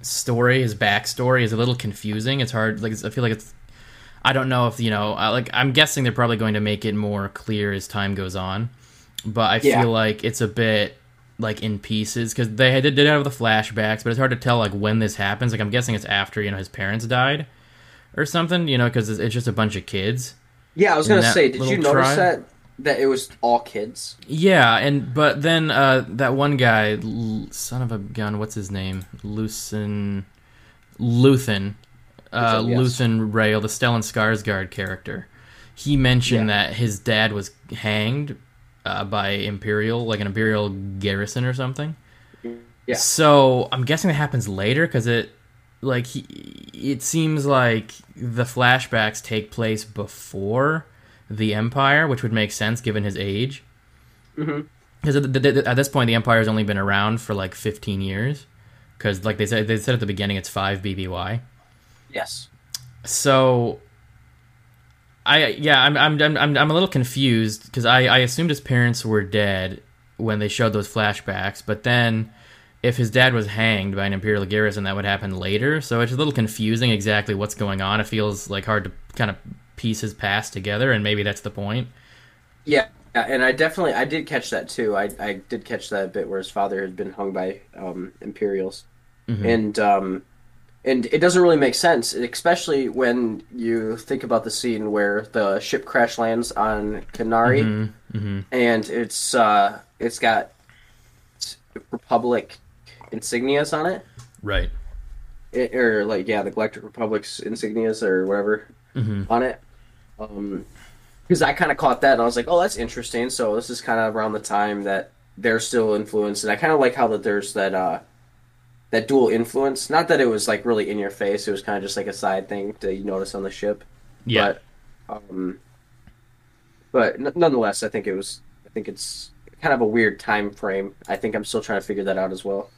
story, 0.02 0.62
his 0.62 0.74
backstory, 0.74 1.42
is 1.42 1.52
a 1.52 1.56
little 1.56 1.74
confusing. 1.74 2.40
It's 2.40 2.52
hard. 2.52 2.82
Like 2.82 2.92
it's, 2.92 3.04
I 3.04 3.10
feel 3.10 3.22
like 3.22 3.32
it's. 3.32 3.54
I 4.24 4.32
don't 4.32 4.48
know 4.48 4.68
if 4.68 4.80
you 4.80 4.90
know. 4.90 5.12
Like 5.12 5.50
I'm 5.52 5.72
guessing 5.72 6.04
they're 6.04 6.12
probably 6.12 6.36
going 6.36 6.54
to 6.54 6.60
make 6.60 6.84
it 6.84 6.94
more 6.94 7.28
clear 7.30 7.72
as 7.72 7.88
time 7.88 8.14
goes 8.14 8.36
on, 8.36 8.70
but 9.24 9.50
I 9.50 9.60
Yeah. 9.62 9.80
feel 9.80 9.90
like 9.90 10.24
it's 10.24 10.40
a 10.40 10.48
bit 10.48 10.98
like 11.38 11.62
in 11.62 11.78
pieces 11.78 12.32
because 12.32 12.50
they 12.54 12.72
had- 12.72 12.82
did 12.82 12.98
have 13.06 13.24
the 13.24 13.30
flashbacks, 13.30 14.02
but 14.02 14.10
it's 14.10 14.18
hard 14.18 14.30
to 14.30 14.36
tell 14.36 14.58
like 14.58 14.72
when 14.72 14.98
this 15.00 15.16
happens. 15.16 15.52
Like 15.52 15.60
I'm 15.60 15.70
guessing 15.70 15.94
it's 15.94 16.04
after 16.06 16.40
you 16.42 16.50
know 16.50 16.56
his 16.56 16.68
parents 16.68 17.04
died 17.06 17.46
or 18.16 18.24
something. 18.26 18.68
You 18.68 18.78
know, 18.78 18.86
because 18.88 19.08
it's, 19.10 19.20
it's 19.20 19.34
just 19.34 19.46
a 19.48 19.52
bunch 19.52 19.76
of 19.76 19.86
kids. 19.86 20.34
yeah. 20.74 20.94
I 20.94 20.98
was 20.98 21.08
gonna 21.08 21.22
say, 21.22 21.50
did 21.50 21.62
you 21.64 21.76
notice 21.78 22.14
tribe? 22.14 22.16
that 22.16 22.42
that 22.78 23.00
it 23.00 23.06
was 23.06 23.30
all 23.40 23.60
kids? 23.60 24.16
Yeah, 24.26 24.76
and 24.78 25.12
but 25.14 25.42
then 25.42 25.70
uh, 25.70 26.04
that 26.08 26.34
one 26.34 26.56
guy, 26.56 26.92
L- 27.02 27.48
son 27.50 27.82
of 27.82 27.90
a 27.92 27.98
gun, 27.98 28.38
what's 28.38 28.54
his 28.54 28.70
name? 28.70 29.04
Lucen, 29.24 30.24
Luthen, 30.98 31.74
uh, 32.32 32.64
yes. 32.66 32.78
Luthen 32.78 33.32
Rael, 33.32 33.60
the 33.60 33.68
Stellan 33.68 34.00
Skarsgård 34.00 34.70
character. 34.70 35.26
He 35.74 35.96
mentioned 35.96 36.48
Yeah. 36.48 36.68
that 36.68 36.76
his 36.76 36.98
dad 36.98 37.32
was 37.32 37.50
hanged 37.74 38.36
uh, 38.86 39.04
by 39.04 39.30
Imperial, 39.30 40.06
like 40.06 40.20
an 40.20 40.26
Imperial 40.26 40.68
garrison 40.70 41.44
or 41.44 41.52
something. 41.52 41.96
Yeah. 42.86 42.94
So 42.94 43.68
I'm 43.72 43.84
guessing 43.84 44.08
that 44.08 44.14
happens 44.14 44.48
later 44.48 44.86
because 44.86 45.06
it, 45.06 45.30
like, 45.80 46.06
he, 46.06 46.20
it 46.72 47.02
seems 47.02 47.44
like 47.44 47.92
the 48.14 48.44
flashbacks 48.44 49.22
take 49.22 49.50
place 49.50 49.84
before 49.84 50.86
the 51.28 51.52
Empire, 51.54 52.06
which 52.06 52.22
would 52.22 52.32
make 52.32 52.52
sense 52.52 52.80
given 52.80 53.02
his 53.02 53.16
age. 53.16 53.64
Because 54.36 55.16
at, 55.16 55.32
the- 55.32 55.64
at 55.66 55.74
this 55.74 55.88
point, 55.88 56.06
the 56.06 56.14
Empire 56.14 56.38
has 56.38 56.48
only 56.48 56.62
been 56.64 56.78
around 56.78 57.20
for 57.20 57.34
like 57.34 57.54
15 57.54 58.00
years. 58.00 58.46
Because, 58.96 59.24
like 59.24 59.36
they 59.36 59.46
said, 59.46 59.66
they 59.66 59.76
said 59.76 59.94
at 59.94 60.00
the 60.00 60.06
beginning, 60.06 60.36
it's 60.36 60.48
five 60.48 60.80
BBY. 60.80 61.40
Yes. 62.12 62.48
So, 63.04 63.80
I 65.26 65.46
yeah, 65.48 65.82
I'm 65.82 65.96
I'm 65.96 66.20
I'm 66.22 66.36
I'm, 66.36 66.56
I'm 66.56 66.70
a 66.70 66.74
little 66.74 66.88
confused 66.88 67.66
because 67.66 67.84
I 67.84 68.04
I 68.04 68.18
assumed 68.18 68.50
his 68.50 68.60
parents 68.60 69.04
were 69.04 69.22
dead 69.22 69.82
when 70.16 70.38
they 70.38 70.48
showed 70.48 70.72
those 70.72 70.88
flashbacks, 70.88 71.62
but 71.64 71.82
then 71.82 72.32
if 72.82 72.96
his 72.96 73.10
dad 73.10 73.34
was 73.34 73.46
hanged 73.48 73.96
by 73.96 74.06
an 74.06 74.12
Imperial 74.12 74.44
garrison, 74.44 74.84
that 74.84 74.94
would 74.94 75.04
happen 75.04 75.36
later. 75.36 75.80
So 75.80 76.00
it's 76.00 76.12
a 76.12 76.16
little 76.16 76.32
confusing 76.32 76.90
exactly 76.90 77.34
what's 77.34 77.54
going 77.54 77.80
on. 77.80 78.00
It 78.00 78.06
feels 78.06 78.48
like 78.48 78.64
hard 78.64 78.84
to 78.84 78.92
kind 79.14 79.30
of 79.30 79.36
piece 79.76 80.00
his 80.00 80.14
past 80.14 80.52
together, 80.52 80.92
and 80.92 81.02
maybe 81.02 81.22
that's 81.22 81.40
the 81.40 81.50
point. 81.50 81.88
Yeah, 82.64 82.86
and 83.14 83.44
I 83.44 83.52
definitely 83.52 83.94
I 83.94 84.04
did 84.04 84.26
catch 84.26 84.50
that 84.50 84.68
too. 84.68 84.96
I 84.96 85.10
I 85.18 85.40
did 85.48 85.64
catch 85.64 85.90
that 85.90 86.12
bit 86.12 86.28
where 86.28 86.38
his 86.38 86.50
father 86.50 86.80
had 86.80 86.96
been 86.96 87.12
hung 87.12 87.32
by 87.32 87.60
um, 87.76 88.12
Imperials, 88.20 88.84
Mhm. 89.28 89.44
and 89.44 89.78
um, 89.78 90.22
and 90.86 91.06
it 91.06 91.18
doesn't 91.18 91.42
really 91.42 91.56
make 91.56 91.74
sense, 91.74 92.14
especially 92.14 92.88
when 92.88 93.42
you 93.54 93.96
think 93.96 94.22
about 94.24 94.44
the 94.44 94.50
scene 94.50 94.92
where 94.92 95.22
the 95.32 95.58
ship 95.60 95.84
crash 95.84 96.16
lands 96.16 96.52
on 96.52 97.02
Kenari, 97.12 97.62
Mhm, 97.64 97.92
mhm. 98.14 98.44
and 98.52 98.88
it's 98.88 99.34
uh 99.34 99.78
it's 99.98 100.18
got 100.18 100.52
Republic 101.90 102.56
insignias 103.12 103.76
on 103.76 103.86
it, 103.86 104.04
Right. 104.42 104.70
it, 105.52 105.74
or 105.74 106.04
like 106.04 106.26
yeah, 106.28 106.42
the 106.42 106.50
Galactic 106.50 106.82
Republic's 106.82 107.40
insignias 107.44 108.02
or 108.02 108.26
whatever 108.26 108.66
hmm 108.94 109.24
on 109.28 109.42
it. 109.42 109.60
Um, 110.18 110.64
because 111.28 111.42
I 111.42 111.52
kind 111.52 111.72
of 111.72 111.76
caught 111.76 112.00
that 112.02 112.12
and 112.14 112.22
I 112.22 112.24
was 112.24 112.36
like, 112.36 112.46
oh, 112.48 112.60
that's 112.60 112.76
interesting. 112.76 113.28
So 113.30 113.56
this 113.56 113.68
is 113.68 113.80
kind 113.80 113.98
of 113.98 114.14
around 114.14 114.32
the 114.32 114.38
time 114.38 114.84
that 114.84 115.10
they're 115.36 115.58
still 115.60 115.94
influenced, 115.94 116.44
and 116.44 116.50
I 116.52 116.56
kind 116.56 116.72
of 116.72 116.78
like 116.80 116.94
how 116.94 117.08
that 117.08 117.22
there's 117.24 117.52
that 117.54 117.74
uh 117.74 117.98
that 118.90 119.08
dual 119.08 119.28
influence. 119.28 119.90
Not 119.90 120.08
that 120.08 120.20
it 120.20 120.26
was 120.26 120.48
like 120.48 120.64
really 120.64 120.90
in 120.90 120.98
your 120.98 121.10
face; 121.10 121.48
it 121.48 121.52
was 121.52 121.62
kind 121.62 121.76
of 121.76 121.82
just 121.82 121.96
like 121.96 122.06
a 122.06 122.12
side 122.12 122.48
thing 122.48 122.76
that 122.80 122.94
you 122.94 123.04
notice 123.04 123.34
on 123.34 123.42
the 123.42 123.50
ship. 123.50 123.84
Yeah. 124.24 124.54
But, 125.08 125.22
um, 125.30 125.60
but 126.92 127.14
n- 127.14 127.32
nonetheless, 127.34 127.82
I 127.82 127.88
think 127.88 128.06
it 128.06 128.14
was. 128.14 128.40
I 128.64 128.68
think 128.70 128.88
it's 128.88 129.30
kind 129.62 129.74
of 129.74 129.80
a 129.80 129.86
weird 129.86 130.20
time 130.20 130.50
frame. 130.50 130.94
I 131.08 131.16
think 131.16 131.34
I'm 131.34 131.44
still 131.44 131.62
trying 131.62 131.80
to 131.80 131.86
figure 131.86 132.04
that 132.04 132.18
out 132.18 132.32
as 132.32 132.44
well. 132.44 132.70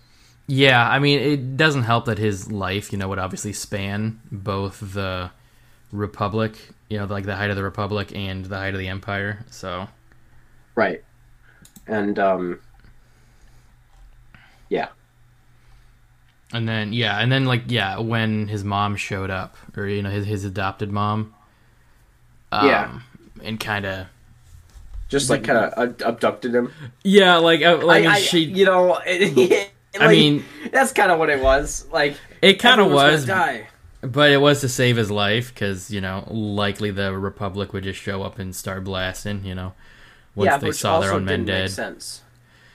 Yeah, 0.47 0.89
I 0.89 0.99
mean, 0.99 1.21
it 1.21 1.57
doesn't 1.59 1.83
help 1.83 2.07
that 2.07 2.17
his 2.17 2.51
life, 2.51 2.91
you 2.91 2.99
know, 2.99 3.09
would 3.09 3.19
obviously 3.19 3.53
span 3.53 4.21
both 4.33 4.81
the 4.95 5.31
Republic, 5.93 6.57
you 6.89 6.99
know, 6.99 7.05
like 7.05 7.25
the 7.27 7.37
height 7.37 7.51
of 7.51 7.57
the 7.57 7.63
Republic 7.63 8.13
and 8.15 8.47
the 8.47 8.57
height 8.57 8.73
of 8.73 8.81
the 8.81 8.89
Empire. 8.89 9.45
So, 9.51 9.89
Right. 10.75 11.03
And 11.87 12.19
um, 12.19 12.61
yeah. 14.69 14.89
And 16.53 16.69
then 16.69 16.93
yeah, 16.93 17.19
and 17.19 17.31
then 17.31 17.45
like 17.45 17.65
yeah, 17.69 17.99
when 17.99 18.49
his 18.49 18.65
mom 18.65 18.97
showed 18.97 19.31
up, 19.31 19.57
or 19.77 19.87
you 19.87 20.03
know, 20.03 20.11
his 20.11 20.27
his 20.27 20.45
adopted 20.45 20.91
mom, 20.91 21.35
um, 22.53 22.67
Yeah. 22.69 23.01
and 23.43 23.59
kind 23.61 23.85
of 23.85 24.07
Just 25.09 25.31
like 25.31 25.45
kind 25.45 25.59
of 25.59 26.01
abducted 26.03 26.55
him. 26.55 26.73
yeah, 27.05 27.37
like 27.37 27.63
uh, 27.63 27.79
like 27.79 28.05
I, 28.07 28.15
I- 28.15 28.21
she, 28.21 28.41
you 28.41 28.65
know, 28.65 28.99
it, 29.07 29.71
I 29.99 30.07
like, 30.07 30.11
mean, 30.11 30.45
that's 30.73 30.93
kind 30.93 31.11
of 31.11 31.19
what 31.19 31.31
it 31.31 31.41
was. 31.43 31.87
Like 31.93 32.17
it 32.43 32.55
kind 32.55 32.81
of 32.81 32.91
was, 32.91 33.27
die. 33.27 33.67
but 34.01 34.31
it 34.31 34.37
was 34.39 34.61
to 34.61 34.69
save 34.69 34.97
his 34.97 35.11
life 35.11 35.53
because 35.53 35.91
you 35.91 36.01
know, 36.01 36.25
likely 36.31 36.91
the 36.91 37.17
Republic 37.17 37.73
would 37.73 37.85
just 37.85 38.01
show 38.01 38.23
up 38.23 38.39
and 38.39 38.55
start 38.55 38.85
blasting, 38.85 39.45
you 39.45 39.55
know, 39.55 39.73
once 40.35 40.47
yeah, 40.51 40.59
they 40.59 40.73
saw 40.73 41.01
their 41.01 41.13
own 41.13 41.25
men 41.25 41.45
dead. 41.45 41.71
Sense. 41.71 42.23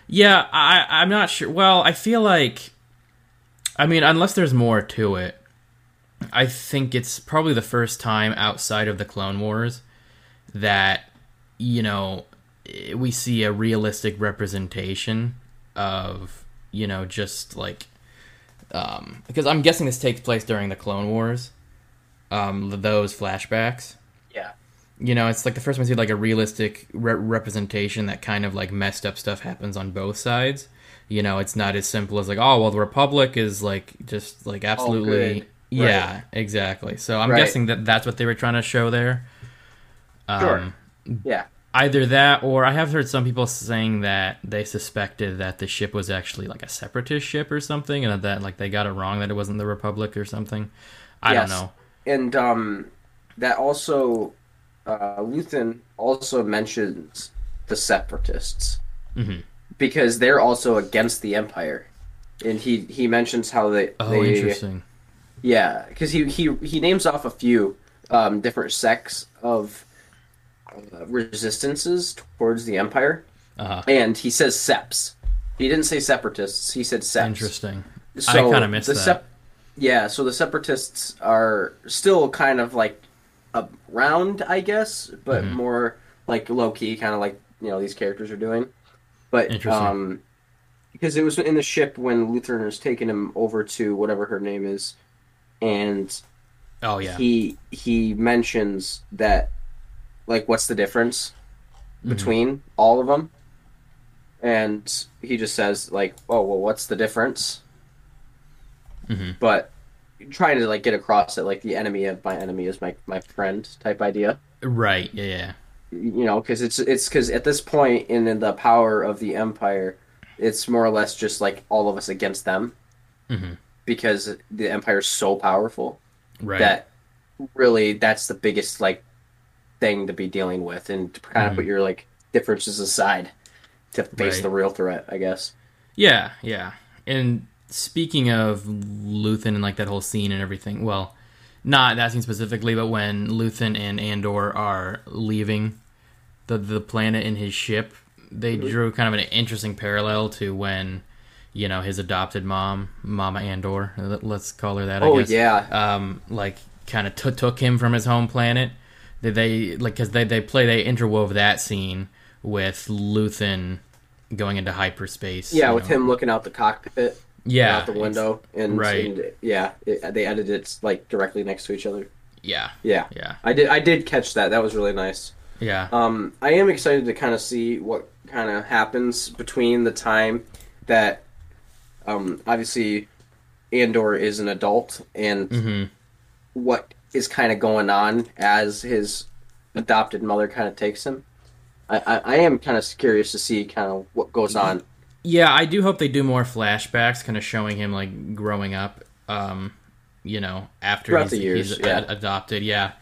Yeah, 0.08 0.48
I 0.52 0.86
I'm 0.90 1.10
not 1.10 1.30
sure. 1.30 1.50
Well, 1.50 1.82
I 1.82 1.94
feel 1.94 2.22
like 2.22 2.72
I 3.78 3.86
mean, 3.88 4.04
unless 4.04 4.34
there's 4.34 4.54
more 4.54 4.82
to 4.82 5.16
it, 5.16 5.36
I 6.32 6.46
think 6.46 6.94
it's 6.96 7.20
probably 7.20 7.54
the 7.54 7.62
first 7.62 8.00
time 8.00 8.34
outside 8.38 8.88
of 8.88 8.98
the 8.98 9.06
Clone 9.06 9.40
Wars 9.40 9.82
that 10.54 11.10
you 11.58 11.82
know 11.84 12.26
eh, 12.68 12.94
we 12.94 13.12
see 13.12 13.44
a 13.44 13.52
realistic 13.52 14.16
representation 14.20 15.36
of 15.76 16.46
you 16.72 16.86
know 16.88 17.06
just 17.06 17.58
like 17.58 17.88
um 18.72 19.24
because 19.28 19.46
I'm 19.48 19.62
guessing 19.64 19.86
this 19.86 19.98
takes 20.00 20.22
place 20.22 20.44
during 20.44 20.70
the 20.70 20.76
Clone 20.76 21.10
Wars 21.10 21.52
um 22.32 22.70
those 22.82 23.18
flashbacks 23.18 23.96
Yeah. 24.34 24.52
you 25.00 25.16
know, 25.16 25.28
it's 25.28 25.46
like 25.46 25.56
the 25.56 25.62
first 25.62 25.80
one 25.80 25.88
see 25.88 25.96
like 25.96 26.10
a 26.12 26.16
realistic 26.16 26.88
re- 26.94 27.14
representation 27.14 28.06
that 28.06 28.22
kind 28.22 28.46
of 28.46 28.54
like 28.56 28.72
messed 28.72 29.06
up 29.06 29.18
stuff 29.18 29.42
happens 29.42 29.76
on 29.76 29.92
both 29.92 30.18
sides. 30.18 30.68
You 31.10 31.22
know, 31.22 31.40
it's 31.40 31.56
not 31.56 31.76
as 31.76 31.88
simple 31.88 32.20
as 32.20 32.28
like, 32.28 32.38
oh, 32.38 32.62
well, 32.62 32.72
the 32.72 32.80
Republic 32.80 33.38
is 33.38 33.62
like 33.62 33.94
just 34.06 34.46
like 34.46 34.64
absolutely, 34.64 35.46
yeah, 35.70 36.16
right. 36.16 36.24
exactly. 36.32 36.98
So 36.98 37.20
I'm 37.20 37.32
right. 37.32 37.38
guessing 37.38 37.68
that 37.68 37.86
that's 37.86 38.06
what 38.06 38.18
they 38.18 38.26
were 38.26 38.34
trying 38.36 38.54
to 38.56 38.62
show 38.62 38.90
there. 38.90 39.26
Sure. 40.28 40.60
Um, 40.60 40.74
yeah. 41.24 41.46
Either 41.76 42.06
that, 42.06 42.44
or 42.44 42.66
I 42.66 42.72
have 42.72 42.92
heard 42.92 43.10
some 43.10 43.26
people 43.26 43.48
saying 43.48 44.02
that 44.02 44.38
they 44.44 44.64
suspected 44.64 45.40
that 45.40 45.58
the 45.58 45.66
ship 45.66 45.94
was 45.94 46.12
actually 46.12 46.48
like 46.48 46.62
a 46.62 46.70
separatist 46.70 47.26
ship 47.26 47.52
or 47.52 47.60
something, 47.60 48.06
and 48.06 48.22
that 48.22 48.42
like 48.44 48.58
they 48.58 48.70
got 48.70 48.86
it 48.86 48.92
wrong 48.92 49.20
that 49.20 49.32
it 49.32 49.34
wasn't 49.34 49.58
the 49.58 49.66
Republic 49.66 50.16
or 50.16 50.24
something. 50.24 50.70
I 51.22 51.34
yes. 51.34 51.50
don't 51.50 51.60
know. 51.60 51.72
And 52.06 52.36
um, 52.36 52.92
that 53.38 53.58
also, 53.58 54.34
uh, 54.86 55.18
Luthen 55.18 55.80
also 55.98 56.44
mentions 56.44 57.32
the 57.68 57.76
separatists 57.76 58.80
mm-hmm. 59.16 59.40
Because 59.78 60.20
they're 60.20 60.40
also 60.40 60.78
against 60.78 61.22
the 61.22 61.36
Empire, 61.36 61.88
and 62.44 62.60
he 62.60 62.82
he 62.82 63.08
mentions 63.08 63.52
how 63.52 63.70
they. 63.70 63.92
Oh, 64.00 64.10
they, 64.10 64.36
interesting. 64.36 64.84
Yeah, 65.42 65.86
because 65.90 66.12
he 66.12 66.26
he 66.26 66.56
he 66.56 66.80
names 66.80 67.06
off 67.06 67.26
a 67.26 67.30
few 67.30 67.76
um, 68.10 68.42
different 68.42 68.72
sects 68.72 69.28
of 69.42 69.86
uh, 70.72 71.06
resistances 71.08 72.16
towards 72.38 72.66
the 72.66 72.78
empire, 72.78 73.26
uh-huh. 73.58 73.84
and 73.88 74.18
he 74.18 74.30
says 74.30 74.56
seps. 74.56 75.14
He 75.58 75.68
didn't 75.68 75.86
say 75.86 76.00
separatists. 76.00 76.74
He 76.74 76.84
said 76.84 77.02
seps. 77.02 77.28
Interesting. 77.28 77.84
So 78.18 78.50
I 78.50 78.52
kind 78.52 78.64
of 78.64 78.72
missed 78.72 78.88
that. 78.88 78.96
Sep- 78.96 79.26
yeah, 79.76 80.08
so 80.08 80.24
the 80.24 80.34
separatists 80.34 81.16
are 81.20 81.74
still 81.88 82.30
kind 82.30 82.60
of 82.60 82.74
like 82.74 83.02
around, 83.92 84.44
I 84.44 84.62
guess, 84.62 85.12
but 85.26 85.44
mm-hmm. 85.44 85.56
more 85.56 85.98
like 86.28 86.50
low 86.50 86.72
key, 86.72 86.96
kind 86.96 87.14
of 87.14 87.20
like 87.20 87.40
you 87.62 87.70
know 87.70 87.80
these 87.80 87.94
characters 87.94 88.32
are 88.32 88.38
doing. 88.38 88.68
But 89.34 89.66
um, 89.66 90.22
because 90.92 91.18
it 91.18 91.24
was 91.24 91.40
in 91.40 91.56
the 91.56 91.64
ship 91.64 91.98
when 91.98 92.28
Luthen 92.28 92.64
was 92.64 92.78
taking 92.78 93.10
him 93.10 93.32
over 93.34 93.64
to 93.64 93.96
whatever 93.96 94.28
her 94.28 94.40
name 94.40 94.64
is, 94.64 94.94
and 95.60 96.22
oh 96.84 97.00
yeah, 97.00 97.18
he 97.18 97.58
he 97.72 98.14
mentions 98.14 99.02
that 99.12 99.50
like 100.28 100.48
what's 100.48 100.68
the 100.68 100.76
difference 100.76 101.34
mm-hmm. 101.98 102.10
between 102.10 102.62
all 102.78 103.02
of 103.02 103.08
them 103.08 103.32
and 104.44 105.06
he 105.24 105.36
just 105.36 105.56
says 105.56 105.92
like 105.92 106.14
oh 106.30 106.44
well 106.44 106.60
what's 106.60 106.86
the 106.86 106.96
difference? 106.96 107.62
Mm-hmm. 109.10 109.32
but 109.40 109.72
trying 110.30 110.60
to 110.60 110.68
like 110.68 110.84
get 110.84 110.94
across 110.94 111.40
it 111.40 111.44
like 111.44 111.64
the 111.64 111.76
enemy 111.76 112.06
of 112.06 112.24
my 112.24 112.38
enemy 112.38 112.68
is 112.68 112.80
my 112.82 112.94
my 113.08 113.20
friend 113.20 113.68
type 113.80 114.00
idea. 114.00 114.38
Right 114.62 115.10
yeah 115.12 115.26
yeah 115.26 115.52
you 116.02 116.26
know 116.26 116.40
because 116.40 116.62
it's 116.62 116.80
it's 116.80 117.08
because 117.08 117.30
at 117.30 117.44
this 117.44 117.62
point 117.62 118.10
in, 118.10 118.28
in 118.28 118.40
the 118.40 118.54
power 118.54 119.04
of 119.04 119.20
the 119.20 119.36
empire 119.36 119.98
it's 120.38 120.68
more 120.68 120.84
or 120.84 120.90
less 120.90 121.16
just 121.16 121.42
like 121.42 121.64
all 121.70 121.90
of 121.90 121.98
us 121.98 122.10
against 122.10 122.46
them 122.46 122.74
mm-hmm. 123.30 123.54
because 123.86 124.38
the 124.52 124.70
empire 124.70 125.00
is 125.00 125.08
so 125.08 125.36
powerful 125.36 126.00
right 126.42 126.60
that 126.60 126.90
really 127.56 127.94
that's 127.94 128.28
the 128.28 128.34
biggest 128.34 128.82
like 128.82 129.04
thing 129.80 130.08
to 130.08 130.14
be 130.14 130.28
dealing 130.28 130.64
with 130.64 130.90
and 130.90 131.14
to 131.14 131.20
kind 131.20 131.48
of 131.48 131.54
mm. 131.54 131.56
put 131.58 131.66
your 131.66 131.82
like 131.82 132.08
differences 132.32 132.80
aside 132.80 133.32
to 133.94 134.04
face 134.04 134.36
right. 134.36 134.44
the 134.44 134.50
real 134.50 134.70
threat, 134.70 135.06
I 135.10 135.18
guess. 135.18 135.54
Yeah, 135.96 136.32
yeah. 136.42 136.74
And 137.06 137.48
speaking 137.70 138.30
of 138.30 138.62
Luthen 138.64 139.48
and 139.48 139.62
like 139.62 139.76
that 139.78 139.88
whole 139.88 140.02
scene 140.02 140.32
and 140.32 140.42
everything, 140.42 140.84
well, 140.84 141.16
not 141.64 141.96
that 141.96 142.12
scene 142.12 142.22
specifically, 142.22 142.76
but 142.76 142.88
when 142.88 143.28
Luthen 143.28 143.78
and 143.78 144.00
Andor 144.00 144.56
are 144.56 145.02
leaving 145.06 145.80
the 146.48 146.58
the 146.58 146.82
planet 146.82 147.26
in 147.26 147.36
his 147.36 147.54
ship, 147.54 147.94
they 148.32 148.58
drew 148.58 148.92
kind 148.92 149.14
of 149.14 149.20
an 149.20 149.28
interesting 149.30 149.76
parallel 149.76 150.30
to 150.30 150.56
when 150.56 151.04
you 151.54 151.68
know 151.68 151.82
his 151.82 152.00
adopted 152.00 152.44
mom, 152.44 152.90
Mama 153.04 153.42
Andor, 153.42 153.94
let's 153.98 154.52
call 154.52 154.78
her 154.78 154.86
that. 154.86 155.04
Oh 155.04 155.16
I 155.16 155.20
guess, 155.20 155.30
yeah. 155.30 155.68
Um, 155.72 156.22
like 156.30 156.58
kind 156.88 157.08
of 157.08 157.16
t- 157.16 157.32
took 157.32 157.60
him 157.60 157.78
from 157.78 157.94
his 157.94 158.06
home 158.06 158.28
planet 158.28 158.72
they, 159.24 159.32
they 159.32 159.78
like 159.78 159.94
because 159.94 160.12
they 160.12 160.26
they 160.26 160.42
play 160.42 160.66
they 160.66 160.84
interwove 160.84 161.30
that 161.30 161.60
scene 161.60 162.10
with 162.44 162.88
Luthen 162.90 163.80
going 164.36 164.58
into 164.58 164.74
hyperspace. 164.74 165.54
Yeah, 165.54 165.72
with 165.72 165.90
know. 165.90 165.96
him 165.96 166.08
looking 166.08 166.30
out 166.30 166.44
the 166.44 166.52
cockpit. 166.52 167.20
Yeah, 167.46 167.80
out 167.80 167.86
the 167.88 167.94
window, 167.94 168.42
and, 168.54 168.78
right. 168.78 169.06
And, 169.06 169.32
yeah, 169.42 169.72
it, 169.86 170.14
they 170.14 170.26
edited 170.26 170.62
it 170.62 170.78
like 170.82 171.10
directly 171.10 171.44
next 171.44 171.66
to 171.66 171.74
each 171.74 171.86
other. 171.86 172.08
Yeah, 172.42 172.72
yeah, 172.84 173.08
yeah. 173.16 173.36
I 173.44 173.54
did 173.54 173.68
I 173.68 173.80
did 173.80 174.06
catch 174.06 174.34
that. 174.34 174.50
That 174.50 174.62
was 174.62 174.76
really 174.76 174.94
nice. 174.94 175.32
Yeah. 175.60 175.88
Um, 175.92 176.34
I 176.42 176.54
am 176.54 176.70
excited 176.70 177.06
to 177.06 177.14
kind 177.14 177.34
of 177.34 177.42
see 177.42 177.80
what 177.80 178.10
kind 178.28 178.50
of 178.50 178.66
happens 178.66 179.30
between 179.30 179.84
the 179.84 179.92
time 179.92 180.44
that, 180.88 181.24
um, 182.06 182.42
obviously, 182.46 183.08
Andor 183.72 184.16
is 184.16 184.40
an 184.40 184.48
adult 184.48 185.02
and 185.16 185.50
mm-hmm. 185.50 185.84
what 186.54 186.94
is 187.14 187.28
kind 187.28 187.52
of 187.52 187.60
going 187.60 187.90
on 187.90 188.28
as 188.38 188.82
his 188.82 189.26
adopted 189.76 190.22
mother 190.24 190.48
kind 190.48 190.68
of 190.68 190.76
takes 190.76 191.06
him. 191.06 191.24
I, 191.90 191.98
I, 191.98 192.18
I 192.18 192.36
am 192.38 192.60
kind 192.60 192.78
of 192.78 192.86
curious 192.98 193.32
to 193.34 193.40
see 193.40 193.66
kind 193.66 193.92
of 193.92 194.06
what 194.14 194.32
goes 194.32 194.56
on. 194.56 194.84
Yeah, 195.24 195.54
I 195.54 195.66
do 195.66 195.82
hope 195.82 196.00
they 196.00 196.08
do 196.08 196.24
more 196.24 196.44
flashbacks, 196.44 197.24
kind 197.24 197.38
of 197.38 197.44
showing 197.44 197.78
him 197.78 197.94
like 197.94 198.36
growing 198.36 198.74
up. 198.74 199.04
Um, 199.30 199.74
you 200.24 200.42
know, 200.42 200.68
after 200.82 201.12
Throughout 201.14 201.32
he's, 201.32 201.40
years, 201.40 201.70
he's 201.70 201.80
yeah. 201.80 202.06
adopted. 202.08 202.64
Yeah, 202.64 202.94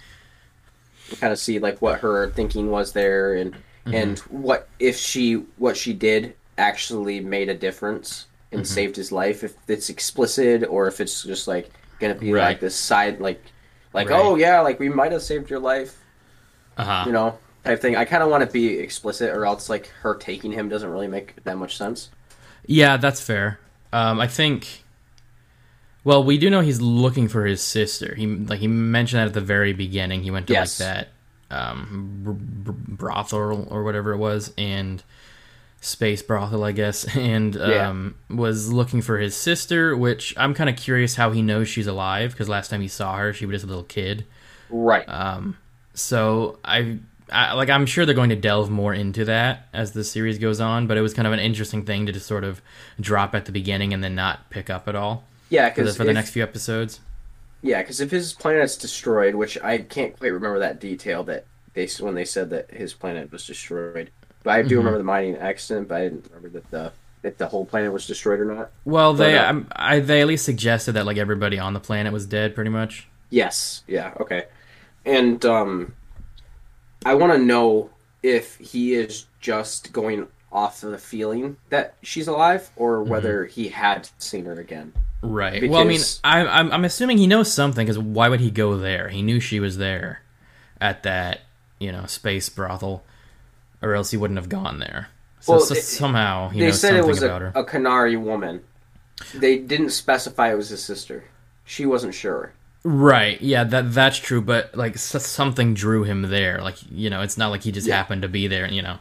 kind 1.18 1.34
of 1.34 1.40
see 1.40 1.60
like 1.60 1.82
what 1.82 2.00
her 2.00 2.30
thinking 2.32 2.70
was 2.70 2.94
there, 2.94 3.36
and 3.36 3.54
mm-hmm. 3.54 3.94
and 3.94 4.20
what 4.20 4.70
if 4.80 4.98
she 4.98 5.34
what 5.58 5.78
she 5.78 5.94
did 5.94 6.36
actually 6.58 7.20
made 7.20 7.50
a 7.50 7.56
difference 7.56 8.28
and 8.52 8.62
mm-hmm. 8.62 8.74
saved 8.74 8.96
his 8.96 9.12
life. 9.12 9.44
If 9.44 9.56
it's 9.68 9.90
explicit 9.90 10.66
or 10.68 10.88
if 10.88 11.00
it's 11.00 11.24
just 11.24 11.48
like 11.48 11.72
gonna 12.02 12.16
be 12.16 12.34
right. 12.34 12.44
like 12.48 12.60
this 12.60 12.76
side 12.76 13.22
like 13.22 13.42
like 13.94 14.10
right. 14.10 14.20
oh 14.20 14.36
yeah 14.36 14.60
like 14.60 14.80
we 14.80 14.90
might 14.90 15.12
have 15.12 15.22
saved 15.22 15.50
your 15.50 15.60
life 15.60 15.98
uh-huh. 16.76 17.04
you 17.06 17.14
know 17.14 17.38
type 17.64 17.80
thing 17.80 17.96
i 17.96 18.04
kind 18.04 18.24
of 18.24 18.30
want 18.30 18.44
to 18.44 18.52
be 18.52 18.80
explicit 18.80 19.30
or 19.30 19.46
else 19.46 19.70
like 19.70 19.88
her 20.02 20.16
taking 20.16 20.52
him 20.52 20.68
doesn't 20.68 20.90
really 20.90 21.08
make 21.08 21.42
that 21.44 21.58
much 21.58 21.78
sense 21.78 22.10
yeah 22.66 22.98
that's 22.98 23.22
fair 23.22 23.60
um, 23.94 24.20
i 24.20 24.28
think 24.28 24.84
well 26.04 26.24
we 26.24 26.38
do 26.38 26.50
know 26.50 26.62
he's 26.62 26.82
looking 26.82 27.28
for 27.28 27.46
his 27.46 27.62
sister 27.62 28.16
he 28.16 28.26
like 28.26 28.60
he 28.60 28.68
mentioned 28.68 29.20
that 29.20 29.28
at 29.28 29.34
the 29.34 29.42
very 29.42 29.74
beginning 29.74 30.24
he 30.24 30.32
went 30.32 30.48
to 30.48 30.54
yes. 30.54 30.80
like 30.80 30.88
that 30.88 31.08
um, 31.52 32.22
br- 32.24 32.32
br- 32.32 32.96
brothel 32.96 33.68
or 33.70 33.84
whatever 33.84 34.14
it 34.14 34.18
was 34.18 34.54
and 34.58 35.04
space 35.82 36.22
brothel, 36.22 36.64
I 36.64 36.72
guess, 36.72 37.06
and 37.18 37.58
um, 37.58 38.16
yeah. 38.30 38.36
was 38.36 38.72
looking 38.72 39.02
for 39.02 39.18
his 39.18 39.36
sister. 39.36 39.98
Which 39.98 40.34
I'm 40.38 40.54
kind 40.54 40.70
of 40.70 40.78
curious 40.78 41.16
how 41.16 41.32
he 41.32 41.42
knows 41.42 41.68
she's 41.68 41.88
alive 41.88 42.32
because 42.32 42.48
last 42.48 42.70
time 42.70 42.82
he 42.82 42.88
saw 42.88 43.18
her, 43.18 43.34
she 43.34 43.46
was 43.46 43.56
just 43.56 43.66
a 43.66 43.68
little 43.68 43.84
kid. 43.84 44.26
Right. 44.70 45.08
Um. 45.08 45.58
So 45.94 46.60
I, 46.64 47.00
I, 47.30 47.54
like 47.54 47.70
I'm 47.70 47.86
sure 47.86 48.06
they're 48.06 48.16
going 48.16 48.30
to 48.30 48.36
delve 48.38 48.70
more 48.70 48.94
into 48.94 49.26
that 49.26 49.68
as 49.74 49.92
the 49.92 50.06
series 50.06 50.38
goes 50.38 50.62
on. 50.62 50.88
But 50.88 50.98
it 50.98 51.02
was 51.02 51.14
kind 51.14 51.28
of 51.28 51.34
an 51.34 51.40
interesting 51.40 51.84
thing 51.84 52.06
to 52.06 52.14
just 52.14 52.28
sort 52.28 52.46
of 52.46 52.62
drop 53.00 53.36
at 53.36 53.46
the 53.46 53.52
beginning 53.52 53.94
and 53.94 54.02
then 54.02 54.16
not 54.16 54.50
pick 54.50 54.70
up 54.70 54.88
at 54.88 54.96
all. 54.96 55.26
Yeah, 55.52 55.70
because 55.70 55.90
for, 55.90 55.92
the, 55.92 55.98
for 55.98 56.04
the 56.06 56.14
next 56.14 56.32
few 56.32 56.42
episodes. 56.42 57.02
Yeah, 57.62 57.82
because 57.82 58.02
if 58.02 58.10
his 58.10 58.34
planet's 58.34 58.78
destroyed, 58.78 59.36
which 59.36 59.62
I 59.62 59.80
can't 59.80 60.18
quite 60.18 60.32
remember 60.32 60.60
that 60.60 60.80
detail 60.80 61.24
that 61.26 61.46
they 61.74 61.88
when 62.00 62.16
they 62.16 62.26
said 62.26 62.50
that 62.50 62.72
his 62.72 62.94
planet 62.94 63.32
was 63.32 63.46
destroyed. 63.46 64.10
But 64.44 64.52
I 64.52 64.62
do 64.62 64.70
mm-hmm. 64.70 64.78
remember 64.78 64.98
the 64.98 65.04
mining 65.04 65.36
accident, 65.36 65.90
but 65.90 65.98
I 65.98 66.04
didn't 66.06 66.26
remember 66.32 66.50
that 66.60 66.72
the 66.72 66.92
if 67.24 67.38
the 67.38 67.48
whole 67.48 67.66
planet 67.66 67.92
was 67.92 68.08
destroyed 68.08 68.40
or 68.40 68.46
not. 68.46 68.72
Well, 68.86 69.14
they 69.14 69.34
but, 69.34 69.56
uh, 69.56 69.62
I, 69.76 70.00
they 70.00 70.22
at 70.22 70.28
least 70.28 70.46
suggested 70.46 70.94
that 70.94 71.06
like 71.06 71.18
everybody 71.18 71.60
on 71.60 71.74
the 71.74 71.80
planet 71.80 72.14
was 72.14 72.26
dead, 72.26 72.56
pretty 72.56 72.72
much. 72.72 73.08
Yes. 73.30 73.84
Yeah. 73.88 74.14
Okay. 74.20 74.46
And 75.06 75.44
um, 75.46 75.94
I 77.06 77.16
want 77.16 77.34
to 77.34 77.40
know 77.40 77.92
if 78.24 78.58
he 78.58 78.94
is 78.94 79.26
just 79.40 79.92
going 79.92 80.28
off 80.52 80.84
of 80.84 80.92
the 80.92 80.98
feeling 80.98 81.58
that 81.70 81.96
she's 82.02 82.28
alive, 82.28 82.70
or 82.76 82.98
mm-hmm. 82.98 83.10
whether 83.10 83.46
mm-hmm. 83.46 83.54
he 83.54 83.70
had 83.70 84.10
seen 84.18 84.46
her 84.46 84.60
again. 84.60 84.94
Right. 85.22 85.62
Because... 85.62 85.70
Well, 85.70 85.82
I 85.82 85.86
mean, 85.86 86.02
I, 86.24 86.60
I'm 86.60 86.72
I'm 86.72 86.86
assuming 86.86 87.18
he 87.18 87.28
knows 87.28 87.52
something 87.54 87.86
because 87.86 88.00
why 88.00 88.30
would 88.30 88.40
he 88.40 88.52
go 88.52 88.78
there? 88.78 89.10
He 89.10 89.22
knew 89.22 89.40
she 89.40 89.60
was 89.60 89.78
there 89.78 90.22
at 90.80 91.04
that 91.04 91.42
you 91.80 91.92
know 91.92 92.06
space 92.06 92.50
brothel 92.50 93.04
or 93.82 93.94
else 93.94 94.12
he 94.12 94.18
wouldn't 94.18 94.40
have 94.40 94.50
gone 94.50 94.80
there. 94.80 95.10
So, 95.40 95.54
well, 95.54 95.62
so 95.62 95.76
it, 95.76 95.82
somehow 95.82 96.50
he 96.50 96.60
they 96.60 96.72
said 96.72 96.96
it 96.96 97.06
was 97.06 97.24
a, 97.24 97.52
a 97.56 97.64
Kenari 97.64 98.20
woman. 98.20 98.64
They 99.34 99.58
didn't 99.58 99.92
specify 99.92 100.52
it 100.52 100.56
was 100.56 100.70
his 100.70 100.84
sister. 100.84 101.26
She 101.66 101.86
wasn't 101.86 102.14
sure. 102.14 102.54
Right. 102.84 103.40
Yeah, 103.42 103.64
that 103.66 103.94
that's 103.94 104.18
true. 104.18 104.42
But 104.42 104.76
like 104.76 104.98
something 104.98 105.74
drew 105.74 106.04
him 106.04 106.24
there. 106.24 106.62
Like 106.62 106.78
you 106.92 107.10
know, 107.10 107.22
it's 107.22 107.38
not 107.38 107.50
like 107.50 107.64
he 107.64 107.72
just 107.72 107.88
yeah. 107.88 107.96
happened 107.96 108.24
to 108.24 108.28
be 108.28 108.48
there. 108.48 108.68
You 108.68 108.82
know. 108.82 109.00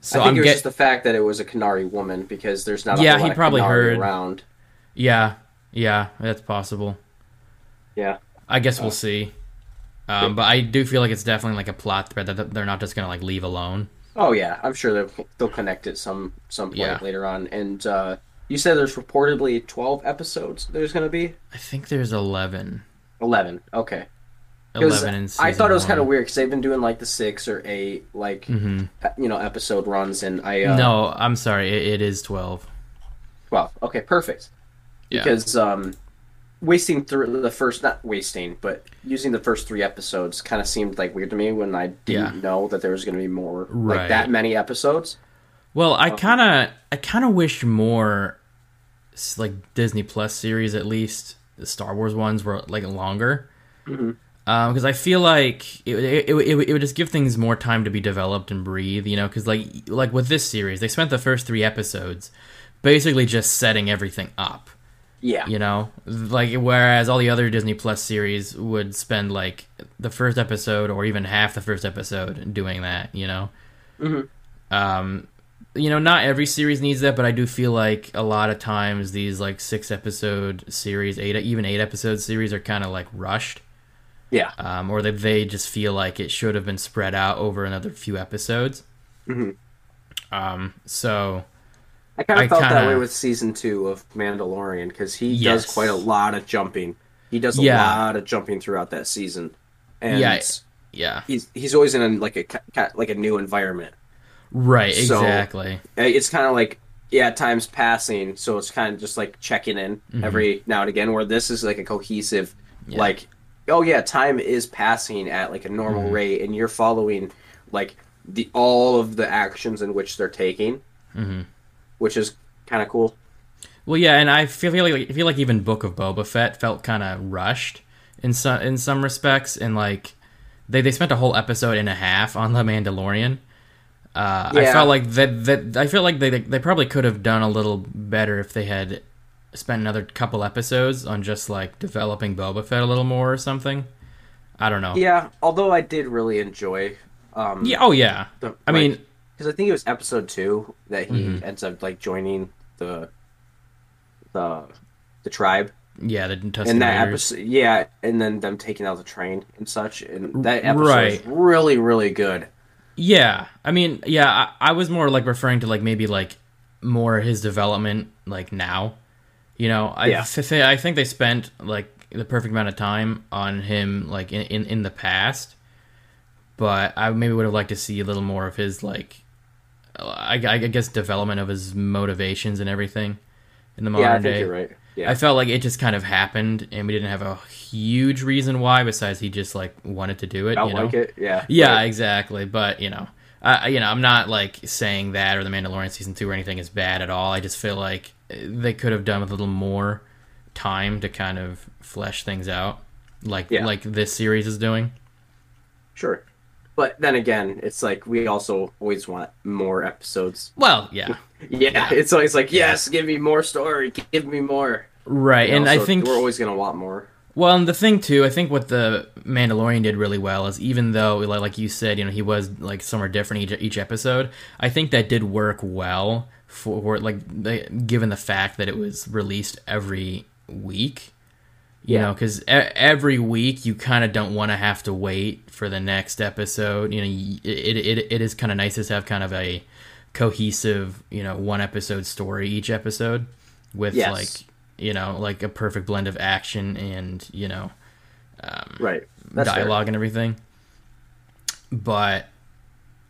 So 0.00 0.20
I 0.20 0.24
think 0.24 0.30
I'm 0.30 0.36
it 0.36 0.40
was 0.40 0.44
get- 0.44 0.52
just 0.52 0.64
the 0.64 0.72
fact 0.72 1.04
that 1.04 1.14
it 1.14 1.20
was 1.20 1.40
a 1.40 1.44
Kenari 1.44 1.90
woman 1.90 2.24
because 2.24 2.64
there's 2.64 2.86
not. 2.86 3.00
yeah, 3.00 3.18
he 3.18 3.30
probably 3.32 3.60
heard 3.60 3.98
around. 3.98 4.42
Yeah. 4.94 5.34
Yeah, 5.72 6.08
that's 6.18 6.40
possible. 6.40 6.96
Yeah. 7.94 8.18
I 8.48 8.60
guess 8.60 8.78
uh, 8.78 8.82
we'll 8.82 8.90
see. 8.90 9.32
Um, 10.08 10.34
but 10.34 10.42
I 10.42 10.60
do 10.60 10.84
feel 10.86 11.02
like 11.02 11.10
it's 11.10 11.22
definitely 11.22 11.56
like 11.56 11.68
a 11.68 11.74
plot 11.74 12.08
thread 12.08 12.26
that 12.26 12.54
they're 12.54 12.64
not 12.64 12.80
just 12.80 12.96
gonna 12.96 13.08
like 13.08 13.22
leave 13.22 13.44
alone. 13.44 13.90
Oh 14.16 14.32
yeah, 14.32 14.58
I'm 14.62 14.72
sure 14.72 14.92
they'll 14.94 15.26
they'll 15.36 15.48
connect 15.48 15.86
it 15.86 15.98
some 15.98 16.32
some 16.48 16.70
point 16.70 16.78
yeah. 16.78 16.98
later 17.02 17.26
on. 17.26 17.46
And 17.48 17.86
uh, 17.86 18.16
you 18.48 18.56
said 18.56 18.78
there's 18.78 18.96
reportedly 18.96 19.66
12 19.66 20.06
episodes. 20.06 20.66
There's 20.72 20.92
gonna 20.92 21.10
be. 21.10 21.34
I 21.52 21.58
think 21.58 21.88
there's 21.88 22.12
11. 22.12 22.82
11. 23.20 23.60
Okay. 23.74 24.06
11 24.80 25.14
in 25.14 25.28
I 25.38 25.52
thought 25.52 25.70
it 25.70 25.74
was 25.74 25.84
kind 25.84 26.00
of 26.00 26.06
weird 26.06 26.22
because 26.22 26.34
they've 26.34 26.50
been 26.50 26.60
doing 26.60 26.80
like 26.80 26.98
the 26.98 27.06
six 27.06 27.48
or 27.48 27.62
eight 27.64 28.06
like 28.14 28.46
mm-hmm. 28.46 28.84
you 29.20 29.28
know 29.28 29.38
episode 29.38 29.86
runs, 29.86 30.22
and 30.22 30.40
I 30.42 30.64
uh, 30.64 30.76
no, 30.76 31.12
I'm 31.14 31.36
sorry, 31.36 31.68
it, 31.68 31.94
it 31.94 32.02
is 32.02 32.22
12. 32.22 32.66
12. 33.48 33.78
Okay, 33.82 34.00
perfect. 34.02 34.50
Yeah. 35.10 35.22
Because 35.22 35.56
um, 35.56 35.94
wasting 36.60 37.04
through 37.04 37.40
the 37.40 37.50
first 37.50 37.82
not 37.82 38.04
wasting 38.04 38.56
but 38.60 38.84
using 39.04 39.30
the 39.30 39.38
first 39.38 39.68
three 39.68 39.82
episodes 39.82 40.42
kind 40.42 40.60
of 40.60 40.66
seemed 40.66 40.98
like 40.98 41.14
weird 41.14 41.30
to 41.30 41.36
me 41.36 41.52
when 41.52 41.74
i 41.74 41.86
didn't 41.86 42.34
yeah. 42.34 42.40
know 42.40 42.66
that 42.68 42.82
there 42.82 42.90
was 42.90 43.04
going 43.04 43.14
to 43.14 43.20
be 43.20 43.28
more 43.28 43.68
right. 43.70 43.98
like 43.98 44.08
that 44.08 44.28
many 44.28 44.56
episodes 44.56 45.18
well 45.72 45.94
i 45.94 46.10
kind 46.10 46.40
of 46.40 46.74
i 46.90 46.96
kind 46.96 47.24
of 47.24 47.32
wish 47.32 47.62
more 47.62 48.40
like 49.36 49.52
disney 49.74 50.02
plus 50.02 50.34
series 50.34 50.74
at 50.74 50.84
least 50.84 51.36
the 51.56 51.66
star 51.66 51.94
wars 51.94 52.14
ones 52.14 52.42
were 52.42 52.62
like 52.68 52.84
longer 52.84 53.48
because 54.48 54.76
mm-hmm. 54.76 54.86
um, 54.86 54.86
i 54.86 54.92
feel 54.92 55.20
like 55.20 55.86
it, 55.86 55.96
it, 55.96 56.28
it, 56.30 56.68
it 56.68 56.72
would 56.72 56.80
just 56.80 56.94
give 56.94 57.10
things 57.10 57.36
more 57.36 57.54
time 57.54 57.84
to 57.84 57.90
be 57.90 58.00
developed 58.00 58.50
and 58.50 58.64
breathe 58.64 59.06
you 59.06 59.16
know 59.16 59.28
because 59.28 59.46
like 59.46 59.66
like 59.88 60.12
with 60.12 60.28
this 60.28 60.48
series 60.48 60.80
they 60.80 60.88
spent 60.88 61.10
the 61.10 61.18
first 61.18 61.46
three 61.46 61.62
episodes 61.62 62.30
basically 62.80 63.26
just 63.26 63.54
setting 63.54 63.90
everything 63.90 64.30
up 64.38 64.70
yeah. 65.20 65.46
You 65.46 65.58
know, 65.58 65.90
like 66.06 66.54
whereas 66.54 67.08
all 67.08 67.18
the 67.18 67.30
other 67.30 67.50
Disney 67.50 67.74
Plus 67.74 68.00
series 68.00 68.56
would 68.56 68.94
spend 68.94 69.32
like 69.32 69.66
the 69.98 70.10
first 70.10 70.38
episode 70.38 70.90
or 70.90 71.04
even 71.04 71.24
half 71.24 71.54
the 71.54 71.60
first 71.60 71.84
episode 71.84 72.54
doing 72.54 72.82
that, 72.82 73.14
you 73.14 73.26
know. 73.26 73.50
hmm 73.98 74.20
Um 74.70 75.26
you 75.74 75.90
know, 75.90 75.98
not 75.98 76.24
every 76.24 76.46
series 76.46 76.80
needs 76.80 77.00
that, 77.00 77.14
but 77.14 77.24
I 77.24 77.30
do 77.30 77.46
feel 77.46 77.72
like 77.72 78.10
a 78.14 78.22
lot 78.22 78.50
of 78.50 78.58
times 78.58 79.12
these 79.12 79.38
like 79.38 79.60
6 79.60 79.90
episode 79.90 80.64
series, 80.72 81.18
8 81.18 81.36
even 81.36 81.64
8 81.64 81.80
episode 81.80 82.20
series 82.20 82.52
are 82.52 82.58
kind 82.60 82.84
of 82.84 82.90
like 82.90 83.06
rushed. 83.12 83.60
Yeah. 84.30 84.52
Um 84.58 84.90
or 84.90 85.02
that 85.02 85.18
they 85.18 85.44
just 85.44 85.68
feel 85.68 85.92
like 85.92 86.20
it 86.20 86.30
should 86.30 86.54
have 86.54 86.64
been 86.64 86.78
spread 86.78 87.14
out 87.14 87.38
over 87.38 87.64
another 87.64 87.90
few 87.90 88.16
episodes. 88.16 88.82
hmm 89.26 89.50
Um 90.30 90.74
so 90.84 91.44
I 92.18 92.24
kind 92.24 92.40
of 92.40 92.48
felt 92.48 92.62
kinda... 92.62 92.74
that 92.74 92.88
way 92.88 92.96
with 92.96 93.12
season 93.12 93.54
two 93.54 93.88
of 93.88 94.08
Mandalorian 94.10 94.88
because 94.88 95.14
he 95.14 95.28
yes. 95.28 95.64
does 95.64 95.72
quite 95.72 95.88
a 95.88 95.94
lot 95.94 96.34
of 96.34 96.46
jumping. 96.46 96.96
He 97.30 97.38
does 97.38 97.58
a 97.58 97.62
yeah. 97.62 97.84
lot 97.84 98.16
of 98.16 98.24
jumping 98.24 98.60
throughout 98.60 98.90
that 98.90 99.06
season, 99.06 99.54
and 100.00 100.18
yeah, 100.18 100.40
yeah, 100.92 101.22
he's 101.26 101.48
he's 101.54 101.74
always 101.74 101.94
in 101.94 102.02
a, 102.02 102.08
like 102.18 102.36
a 102.36 102.90
like 102.94 103.10
a 103.10 103.14
new 103.14 103.38
environment. 103.38 103.94
Right, 104.50 104.94
so 104.94 105.20
exactly. 105.20 105.80
It's 105.96 106.30
kind 106.30 106.46
of 106.46 106.54
like 106.54 106.80
yeah, 107.10 107.30
time's 107.30 107.66
passing, 107.66 108.34
so 108.36 108.58
it's 108.58 108.70
kind 108.70 108.94
of 108.94 109.00
just 109.00 109.16
like 109.16 109.38
checking 109.40 109.78
in 109.78 109.96
mm-hmm. 109.96 110.24
every 110.24 110.62
now 110.66 110.80
and 110.80 110.88
again. 110.88 111.12
Where 111.12 111.24
this 111.24 111.50
is 111.50 111.62
like 111.62 111.78
a 111.78 111.84
cohesive, 111.84 112.54
yeah. 112.86 112.98
like 112.98 113.28
oh 113.68 113.82
yeah, 113.82 114.00
time 114.00 114.38
is 114.38 114.66
passing 114.66 115.28
at 115.28 115.50
like 115.50 115.64
a 115.64 115.70
normal 115.70 116.04
mm-hmm. 116.04 116.12
rate, 116.12 116.42
and 116.42 116.54
you're 116.54 116.68
following 116.68 117.30
like 117.72 117.96
the 118.26 118.48
all 118.52 119.00
of 119.00 119.16
the 119.16 119.28
actions 119.28 119.82
in 119.82 119.94
which 119.94 120.16
they're 120.16 120.28
taking. 120.28 120.82
Mm-hmm 121.14 121.42
which 121.98 122.16
is 122.16 122.34
kind 122.66 122.82
of 122.82 122.88
cool. 122.88 123.16
Well, 123.84 123.98
yeah, 123.98 124.18
and 124.18 124.30
I 124.30 124.46
feel 124.46 124.72
like 124.72 125.10
I 125.10 125.12
feel 125.12 125.26
like 125.26 125.38
even 125.38 125.62
Book 125.62 125.84
of 125.84 125.96
Boba 125.96 126.26
Fett 126.26 126.58
felt 126.60 126.82
kind 126.82 127.02
of 127.02 127.32
rushed 127.32 127.82
in 128.22 128.32
some 128.32 128.60
in 128.62 128.78
some 128.78 129.02
respects, 129.02 129.56
and 129.56 129.74
like 129.74 130.14
they 130.68 130.80
they 130.80 130.92
spent 130.92 131.12
a 131.12 131.16
whole 131.16 131.36
episode 131.36 131.76
and 131.76 131.88
a 131.88 131.94
half 131.94 132.36
on 132.36 132.52
the 132.52 132.62
Mandalorian. 132.62 133.38
Uh, 134.14 134.50
yeah. 134.54 134.60
I 134.60 134.72
felt 134.72 134.88
like 134.88 135.10
that 135.10 135.44
that 135.44 135.76
I 135.76 135.86
feel 135.86 136.02
like 136.02 136.18
they 136.18 136.30
they 136.30 136.58
probably 136.58 136.86
could 136.86 137.04
have 137.04 137.22
done 137.22 137.42
a 137.42 137.48
little 137.48 137.78
better 137.78 138.38
if 138.38 138.52
they 138.52 138.64
had 138.64 139.02
spent 139.54 139.80
another 139.80 140.04
couple 140.04 140.44
episodes 140.44 141.06
on 141.06 141.22
just 141.22 141.48
like 141.48 141.78
developing 141.78 142.36
Boba 142.36 142.64
Fett 142.64 142.82
a 142.82 142.86
little 142.86 143.04
more 143.04 143.32
or 143.32 143.36
something. 143.38 143.84
I 144.58 144.68
don't 144.68 144.82
know. 144.82 144.96
Yeah, 144.96 145.30
although 145.42 145.70
I 145.70 145.80
did 145.80 146.06
really 146.06 146.40
enjoy. 146.40 146.96
Um, 147.34 147.64
yeah. 147.64 147.78
Oh 147.80 147.92
yeah. 147.92 148.26
The, 148.40 148.56
I 148.66 148.72
like, 148.72 148.80
mean, 148.80 148.98
because 149.32 149.52
I 149.52 149.56
think 149.56 149.68
it 149.68 149.72
was 149.72 149.86
episode 149.86 150.28
two 150.28 150.74
that 150.88 151.08
he 151.08 151.22
mm-hmm. 151.22 151.44
ends 151.44 151.62
up 151.62 151.82
like 151.82 151.98
joining 152.00 152.50
the 152.78 153.08
the 154.32 154.64
the 155.22 155.30
tribe. 155.30 155.72
Yeah, 156.00 156.28
the 156.28 156.36
Tusken 156.36 156.68
and 156.68 156.82
that 156.82 157.04
Raiders. 157.04 157.32
episode, 157.32 157.48
yeah, 157.48 157.86
and 158.02 158.20
then 158.20 158.40
them 158.40 158.56
taking 158.56 158.86
out 158.86 158.98
the 158.98 159.04
train 159.04 159.44
and 159.56 159.68
such, 159.68 160.02
and 160.02 160.44
that 160.44 160.64
episode 160.64 160.86
right. 160.86 161.22
really, 161.26 161.76
really 161.76 162.10
good. 162.10 162.46
Yeah, 162.94 163.46
I 163.64 163.72
mean, 163.72 164.02
yeah, 164.06 164.28
I, 164.28 164.70
I, 164.70 164.72
was 164.72 164.90
more 164.90 165.10
like 165.10 165.26
referring 165.26 165.60
to 165.60 165.66
like 165.66 165.82
maybe 165.82 166.06
like 166.06 166.36
more 166.82 167.18
his 167.20 167.40
development 167.40 168.12
like 168.26 168.52
now. 168.52 168.94
You 169.58 169.68
know, 169.68 169.88
I 169.88 170.06
yeah. 170.06 170.22
th- 170.22 170.52
I 170.52 170.76
think 170.76 170.96
they 170.96 171.04
spent 171.04 171.50
like 171.60 171.88
the 172.10 172.24
perfect 172.24 172.52
amount 172.52 172.68
of 172.68 172.76
time 172.76 173.24
on 173.30 173.60
him 173.60 174.08
like 174.08 174.32
in, 174.32 174.42
in, 174.42 174.64
in 174.66 174.82
the 174.82 174.90
past, 174.90 175.56
but 176.56 176.94
I 176.96 177.10
maybe 177.10 177.34
would 177.34 177.44
have 177.44 177.52
liked 177.52 177.68
to 177.70 177.76
see 177.76 178.00
a 178.00 178.04
little 178.04 178.22
more 178.22 178.46
of 178.46 178.56
his 178.56 178.82
like 178.82 179.22
I, 179.98 180.40
I 180.46 180.58
guess 180.58 180.88
development 180.88 181.40
of 181.40 181.48
his 181.48 181.74
motivations 181.74 182.60
and 182.60 182.70
everything 182.70 183.18
in 183.76 183.84
the 183.84 183.90
modern 183.90 184.06
yeah, 184.06 184.12
I 184.12 184.20
think 184.20 184.34
day. 184.34 184.38
You're 184.40 184.52
right. 184.52 184.70
Yeah. 184.96 185.10
I 185.10 185.14
felt 185.14 185.36
like 185.36 185.48
it 185.48 185.62
just 185.62 185.78
kind 185.78 185.94
of 185.94 186.02
happened, 186.02 186.66
and 186.72 186.86
we 186.86 186.92
didn't 186.92 187.10
have 187.10 187.22
a 187.22 187.36
huge 187.46 188.22
reason 188.22 188.58
why, 188.58 188.82
besides 188.82 189.20
he 189.20 189.28
just 189.28 189.54
like 189.54 189.74
wanted 189.84 190.18
to 190.18 190.26
do 190.26 190.48
it. 190.48 190.58
I 190.58 190.66
you 190.66 190.74
know? 190.74 190.84
like 190.84 190.94
it. 190.94 191.14
Yeah. 191.16 191.46
Yeah, 191.48 191.72
right. 191.72 191.84
exactly. 191.84 192.44
But 192.46 192.80
you 192.80 192.90
know, 192.90 193.06
I 193.40 193.68
you 193.68 193.80
know 193.80 193.86
I'm 193.86 194.00
not 194.00 194.28
like 194.28 194.58
saying 194.64 195.12
that 195.12 195.36
or 195.36 195.44
the 195.44 195.50
Mandalorian 195.50 195.90
season 195.90 196.14
two 196.14 196.28
or 196.28 196.32
anything 196.32 196.58
is 196.58 196.68
bad 196.68 197.02
at 197.02 197.10
all. 197.10 197.32
I 197.32 197.40
just 197.40 197.58
feel 197.58 197.76
like 197.76 198.12
they 198.28 198.74
could 198.74 198.92
have 198.92 199.04
done 199.04 199.20
with 199.20 199.30
a 199.30 199.32
little 199.32 199.46
more 199.46 200.02
time 200.54 201.00
to 201.00 201.08
kind 201.08 201.38
of 201.38 201.68
flesh 201.80 202.24
things 202.24 202.48
out, 202.48 202.80
like 203.22 203.50
yeah. 203.50 203.64
like 203.64 203.82
this 203.82 204.12
series 204.12 204.46
is 204.46 204.58
doing. 204.58 204.92
Sure. 205.94 206.24
But 206.76 207.00
then 207.00 207.16
again, 207.16 207.58
it's 207.62 207.82
like 207.82 208.06
we 208.06 208.26
also 208.26 208.72
always 208.78 209.08
want 209.08 209.30
more 209.42 209.84
episodes. 209.84 210.52
Well, 210.56 210.88
yeah. 210.92 211.16
yeah, 211.50 211.70
yeah, 211.70 211.88
it's 211.92 212.12
always 212.12 212.34
like, 212.34 212.52
yes, 212.52 212.88
give 212.88 213.06
me 213.06 213.18
more 213.18 213.42
story, 213.42 213.92
give 214.12 214.26
me 214.26 214.40
more. 214.40 214.86
Right, 215.04 215.48
you 215.48 215.52
know, 215.52 215.56
and 215.56 215.66
so 215.66 215.82
I 215.82 215.86
think 215.86 216.06
we're 216.06 216.16
always 216.16 216.38
gonna 216.38 216.54
want 216.54 216.76
more. 216.76 217.08
Well, 217.34 217.56
and 217.56 217.68
the 217.68 217.74
thing 217.74 218.00
too, 218.00 218.24
I 218.24 218.30
think 218.30 218.50
what 218.50 218.68
the 218.68 219.08
Mandalorian 219.20 219.84
did 219.84 219.96
really 219.96 220.18
well 220.18 220.48
is 220.48 220.60
even 220.60 220.92
though, 220.92 221.18
like 221.18 221.56
you 221.56 221.68
said, 221.68 221.98
you 221.98 222.04
know, 222.04 222.10
he 222.10 222.22
was 222.22 222.50
like 222.58 222.82
somewhere 222.82 223.08
different 223.08 223.44
each 223.44 223.60
each 223.60 223.78
episode. 223.78 224.30
I 224.58 224.68
think 224.68 224.90
that 224.90 225.08
did 225.08 225.22
work 225.22 225.60
well 225.62 226.28
for 226.48 226.98
like 226.98 227.86
given 227.86 228.08
the 228.08 228.16
fact 228.16 228.56
that 228.56 228.68
it 228.68 228.76
was 228.76 229.06
released 229.06 229.58
every 229.66 230.24
week 230.48 231.12
you 231.84 231.94
yeah. 231.94 232.02
know 232.02 232.14
because 232.14 232.42
every 232.48 233.18
week 233.18 233.66
you 233.66 233.74
kind 233.74 234.02
of 234.02 234.12
don't 234.12 234.34
want 234.34 234.50
to 234.50 234.56
have 234.56 234.82
to 234.82 234.92
wait 234.92 235.50
for 235.50 235.68
the 235.68 235.78
next 235.78 236.20
episode 236.20 236.92
you 236.92 237.00
know 237.00 237.38
it, 237.44 237.76
it, 237.76 238.12
it 238.12 238.20
is 238.20 238.34
kind 238.34 238.50
of 238.50 238.56
nice 238.56 238.74
to 238.74 238.92
have 238.92 239.04
kind 239.04 239.22
of 239.22 239.32
a 239.32 239.62
cohesive 240.14 241.02
you 241.10 241.22
know 241.22 241.36
one 241.36 241.60
episode 241.60 242.06
story 242.06 242.48
each 242.48 242.70
episode 242.70 243.26
with 243.74 243.94
yes. 243.94 244.10
like 244.10 244.48
you 244.78 244.94
know 244.94 245.18
like 245.18 245.42
a 245.42 245.48
perfect 245.48 245.86
blend 245.86 246.08
of 246.08 246.16
action 246.18 246.76
and 246.78 247.28
you 247.30 247.46
know 247.46 247.70
um, 248.42 248.76
right 248.80 249.02
That's 249.30 249.50
dialogue 249.50 249.84
fair. 249.84 249.88
and 249.88 249.96
everything 249.96 250.36
but 251.70 252.26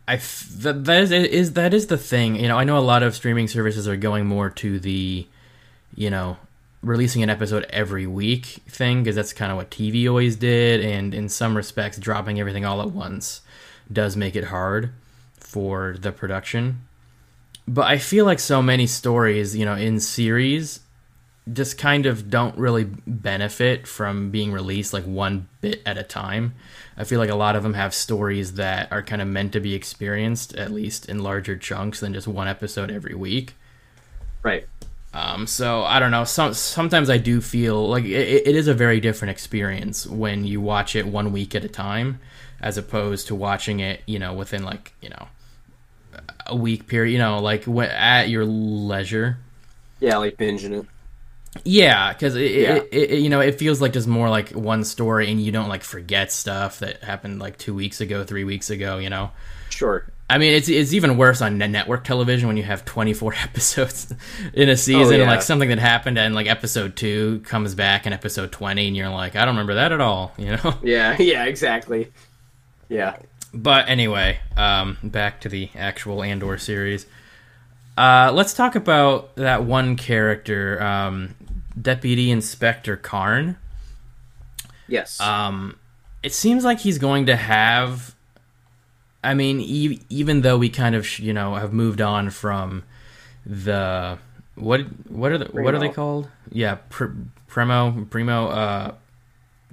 I 0.09 0.19
that, 0.57 0.85
that 0.85 1.03
is, 1.03 1.11
is 1.11 1.53
that 1.53 1.73
is 1.73 1.87
the 1.87 1.97
thing 1.97 2.35
you 2.35 2.47
know 2.47 2.57
I 2.57 2.63
know 2.63 2.77
a 2.77 2.81
lot 2.81 3.03
of 3.03 3.15
streaming 3.15 3.47
services 3.47 3.87
are 3.87 3.95
going 3.95 4.25
more 4.25 4.49
to 4.49 4.79
the 4.79 5.27
you 5.95 6.09
know 6.09 6.37
releasing 6.81 7.23
an 7.23 7.29
episode 7.29 7.65
every 7.69 8.07
week 8.07 8.45
thing 8.67 9.03
because 9.03 9.15
that's 9.15 9.33
kind 9.33 9.51
of 9.51 9.57
what 9.57 9.69
TV 9.69 10.09
always 10.09 10.35
did, 10.35 10.83
and 10.83 11.13
in 11.13 11.29
some 11.29 11.55
respects, 11.55 11.97
dropping 11.97 12.39
everything 12.39 12.65
all 12.65 12.81
at 12.81 12.91
once 12.91 13.41
does 13.91 14.15
make 14.15 14.35
it 14.35 14.45
hard 14.45 14.91
for 15.33 15.95
the 15.99 16.11
production. 16.11 16.81
But 17.67 17.87
I 17.87 17.97
feel 17.97 18.25
like 18.25 18.39
so 18.39 18.61
many 18.61 18.87
stories, 18.87 19.55
you 19.55 19.65
know, 19.65 19.75
in 19.75 19.99
series 19.99 20.79
just 21.51 21.77
kind 21.77 22.05
of 22.05 22.29
don't 22.29 22.57
really 22.57 22.83
benefit 22.83 23.87
from 23.87 24.29
being 24.29 24.51
released 24.51 24.93
like 24.93 25.05
one 25.05 25.47
bit 25.61 25.81
at 25.85 25.97
a 25.97 26.03
time. 26.03 26.53
I 26.97 27.03
feel 27.03 27.19
like 27.19 27.29
a 27.29 27.35
lot 27.35 27.55
of 27.55 27.63
them 27.63 27.73
have 27.73 27.93
stories 27.93 28.53
that 28.55 28.91
are 28.91 29.01
kind 29.01 29.21
of 29.21 29.27
meant 29.27 29.53
to 29.53 29.59
be 29.59 29.73
experienced, 29.73 30.55
at 30.55 30.71
least 30.71 31.07
in 31.07 31.23
larger 31.23 31.57
chunks 31.57 31.99
than 31.99 32.13
just 32.13 32.27
one 32.27 32.47
episode 32.47 32.91
every 32.91 33.15
week. 33.15 33.55
Right. 34.43 34.67
Um, 35.13 35.47
so 35.47 35.83
I 35.83 35.99
don't 35.99 36.11
know. 36.11 36.23
Some 36.23 36.53
sometimes 36.53 37.09
I 37.09 37.17
do 37.17 37.41
feel 37.41 37.87
like 37.87 38.03
it, 38.03 38.47
it 38.47 38.55
is 38.55 38.67
a 38.67 38.73
very 38.73 38.99
different 38.99 39.31
experience 39.31 40.05
when 40.05 40.43
you 40.43 40.61
watch 40.61 40.95
it 40.95 41.07
one 41.07 41.31
week 41.31 41.55
at 41.55 41.63
a 41.63 41.69
time, 41.69 42.19
as 42.61 42.77
opposed 42.77 43.27
to 43.27 43.35
watching 43.35 43.79
it, 43.79 44.01
you 44.05 44.19
know, 44.19 44.33
within 44.33 44.63
like 44.63 44.93
you 45.01 45.09
know 45.09 45.27
a 46.45 46.55
week 46.55 46.87
period. 46.87 47.11
You 47.11 47.17
know, 47.17 47.39
like 47.39 47.67
at 47.67 48.29
your 48.29 48.45
leisure. 48.45 49.37
Yeah, 49.99 50.17
like 50.17 50.37
binging 50.37 50.79
it. 50.81 50.85
Yeah, 51.63 52.13
because 52.13 52.35
it, 52.35 52.51
yeah. 52.51 52.75
It, 52.75 53.11
it, 53.11 53.19
you 53.19 53.29
know 53.29 53.39
it 53.39 53.57
feels 53.57 53.81
like 53.81 53.93
just 53.93 54.07
more 54.07 54.29
like 54.29 54.51
one 54.51 54.83
story, 54.83 55.31
and 55.31 55.41
you 55.41 55.51
don't 55.51 55.69
like 55.69 55.83
forget 55.83 56.31
stuff 56.31 56.79
that 56.79 57.03
happened 57.03 57.39
like 57.39 57.57
two 57.57 57.73
weeks 57.73 58.01
ago, 58.01 58.23
three 58.23 58.43
weeks 58.43 58.69
ago. 58.69 58.97
You 58.97 59.09
know. 59.09 59.31
Sure. 59.69 60.05
I 60.29 60.37
mean, 60.37 60.53
it's 60.53 60.69
it's 60.69 60.93
even 60.93 61.17
worse 61.17 61.41
on 61.41 61.57
network 61.57 62.03
television 62.03 62.47
when 62.47 62.55
you 62.55 62.63
have 62.63 62.85
24 62.85 63.33
episodes 63.43 64.13
in 64.53 64.69
a 64.69 64.77
season, 64.77 65.15
oh, 65.15 65.23
yeah. 65.23 65.29
like 65.29 65.41
something 65.41 65.69
that 65.69 65.79
happened 65.79 66.19
and 66.19 66.35
like 66.35 66.45
episode 66.47 66.95
two 66.95 67.39
comes 67.45 67.73
back 67.73 68.05
in 68.05 68.13
episode 68.13 68.51
20, 68.51 68.87
and 68.87 68.95
you're 68.95 69.09
like, 69.09 69.35
I 69.35 69.39
don't 69.45 69.55
remember 69.55 69.75
that 69.75 69.91
at 69.91 70.01
all, 70.01 70.33
you 70.37 70.51
know? 70.51 70.77
Yeah, 70.83 71.15
yeah, 71.19 71.45
exactly. 71.45 72.11
Yeah. 72.89 73.17
But 73.53 73.89
anyway, 73.89 74.39
um, 74.55 74.99
back 75.03 75.41
to 75.41 75.49
the 75.49 75.69
actual 75.75 76.21
Andor 76.21 76.59
series. 76.59 77.07
Uh, 77.97 78.31
let's 78.33 78.53
talk 78.53 78.75
about 78.75 79.35
that 79.35 79.63
one 79.63 79.95
character, 79.95 80.81
um, 80.81 81.35
Deputy 81.79 82.31
Inspector 82.31 82.95
Karn. 82.97 83.57
Yes. 84.87 85.19
Um, 85.19 85.77
it 86.23 86.33
seems 86.33 86.63
like 86.63 86.79
he's 86.79 86.97
going 86.97 87.27
to 87.27 87.35
have 87.35 88.15
I 89.23 89.33
mean, 89.33 89.59
e- 89.59 89.99
even 90.09 90.41
though 90.41 90.57
we 90.57 90.69
kind 90.69 90.95
of 90.95 91.19
you 91.19 91.33
know 91.33 91.55
have 91.55 91.73
moved 91.73 92.01
on 92.01 92.29
from 92.29 92.83
the 93.45 94.17
what 94.55 94.81
what 95.09 95.31
are 95.31 95.37
the 95.37 95.45
Pre-Mor. 95.45 95.63
what 95.63 95.75
are 95.75 95.79
they 95.79 95.89
called? 95.89 96.29
Yeah, 96.51 96.77
pr- 96.89 97.07
Pre-Mor 97.47 98.05
Pre-Mor 98.09 98.51
uh, 98.51 98.95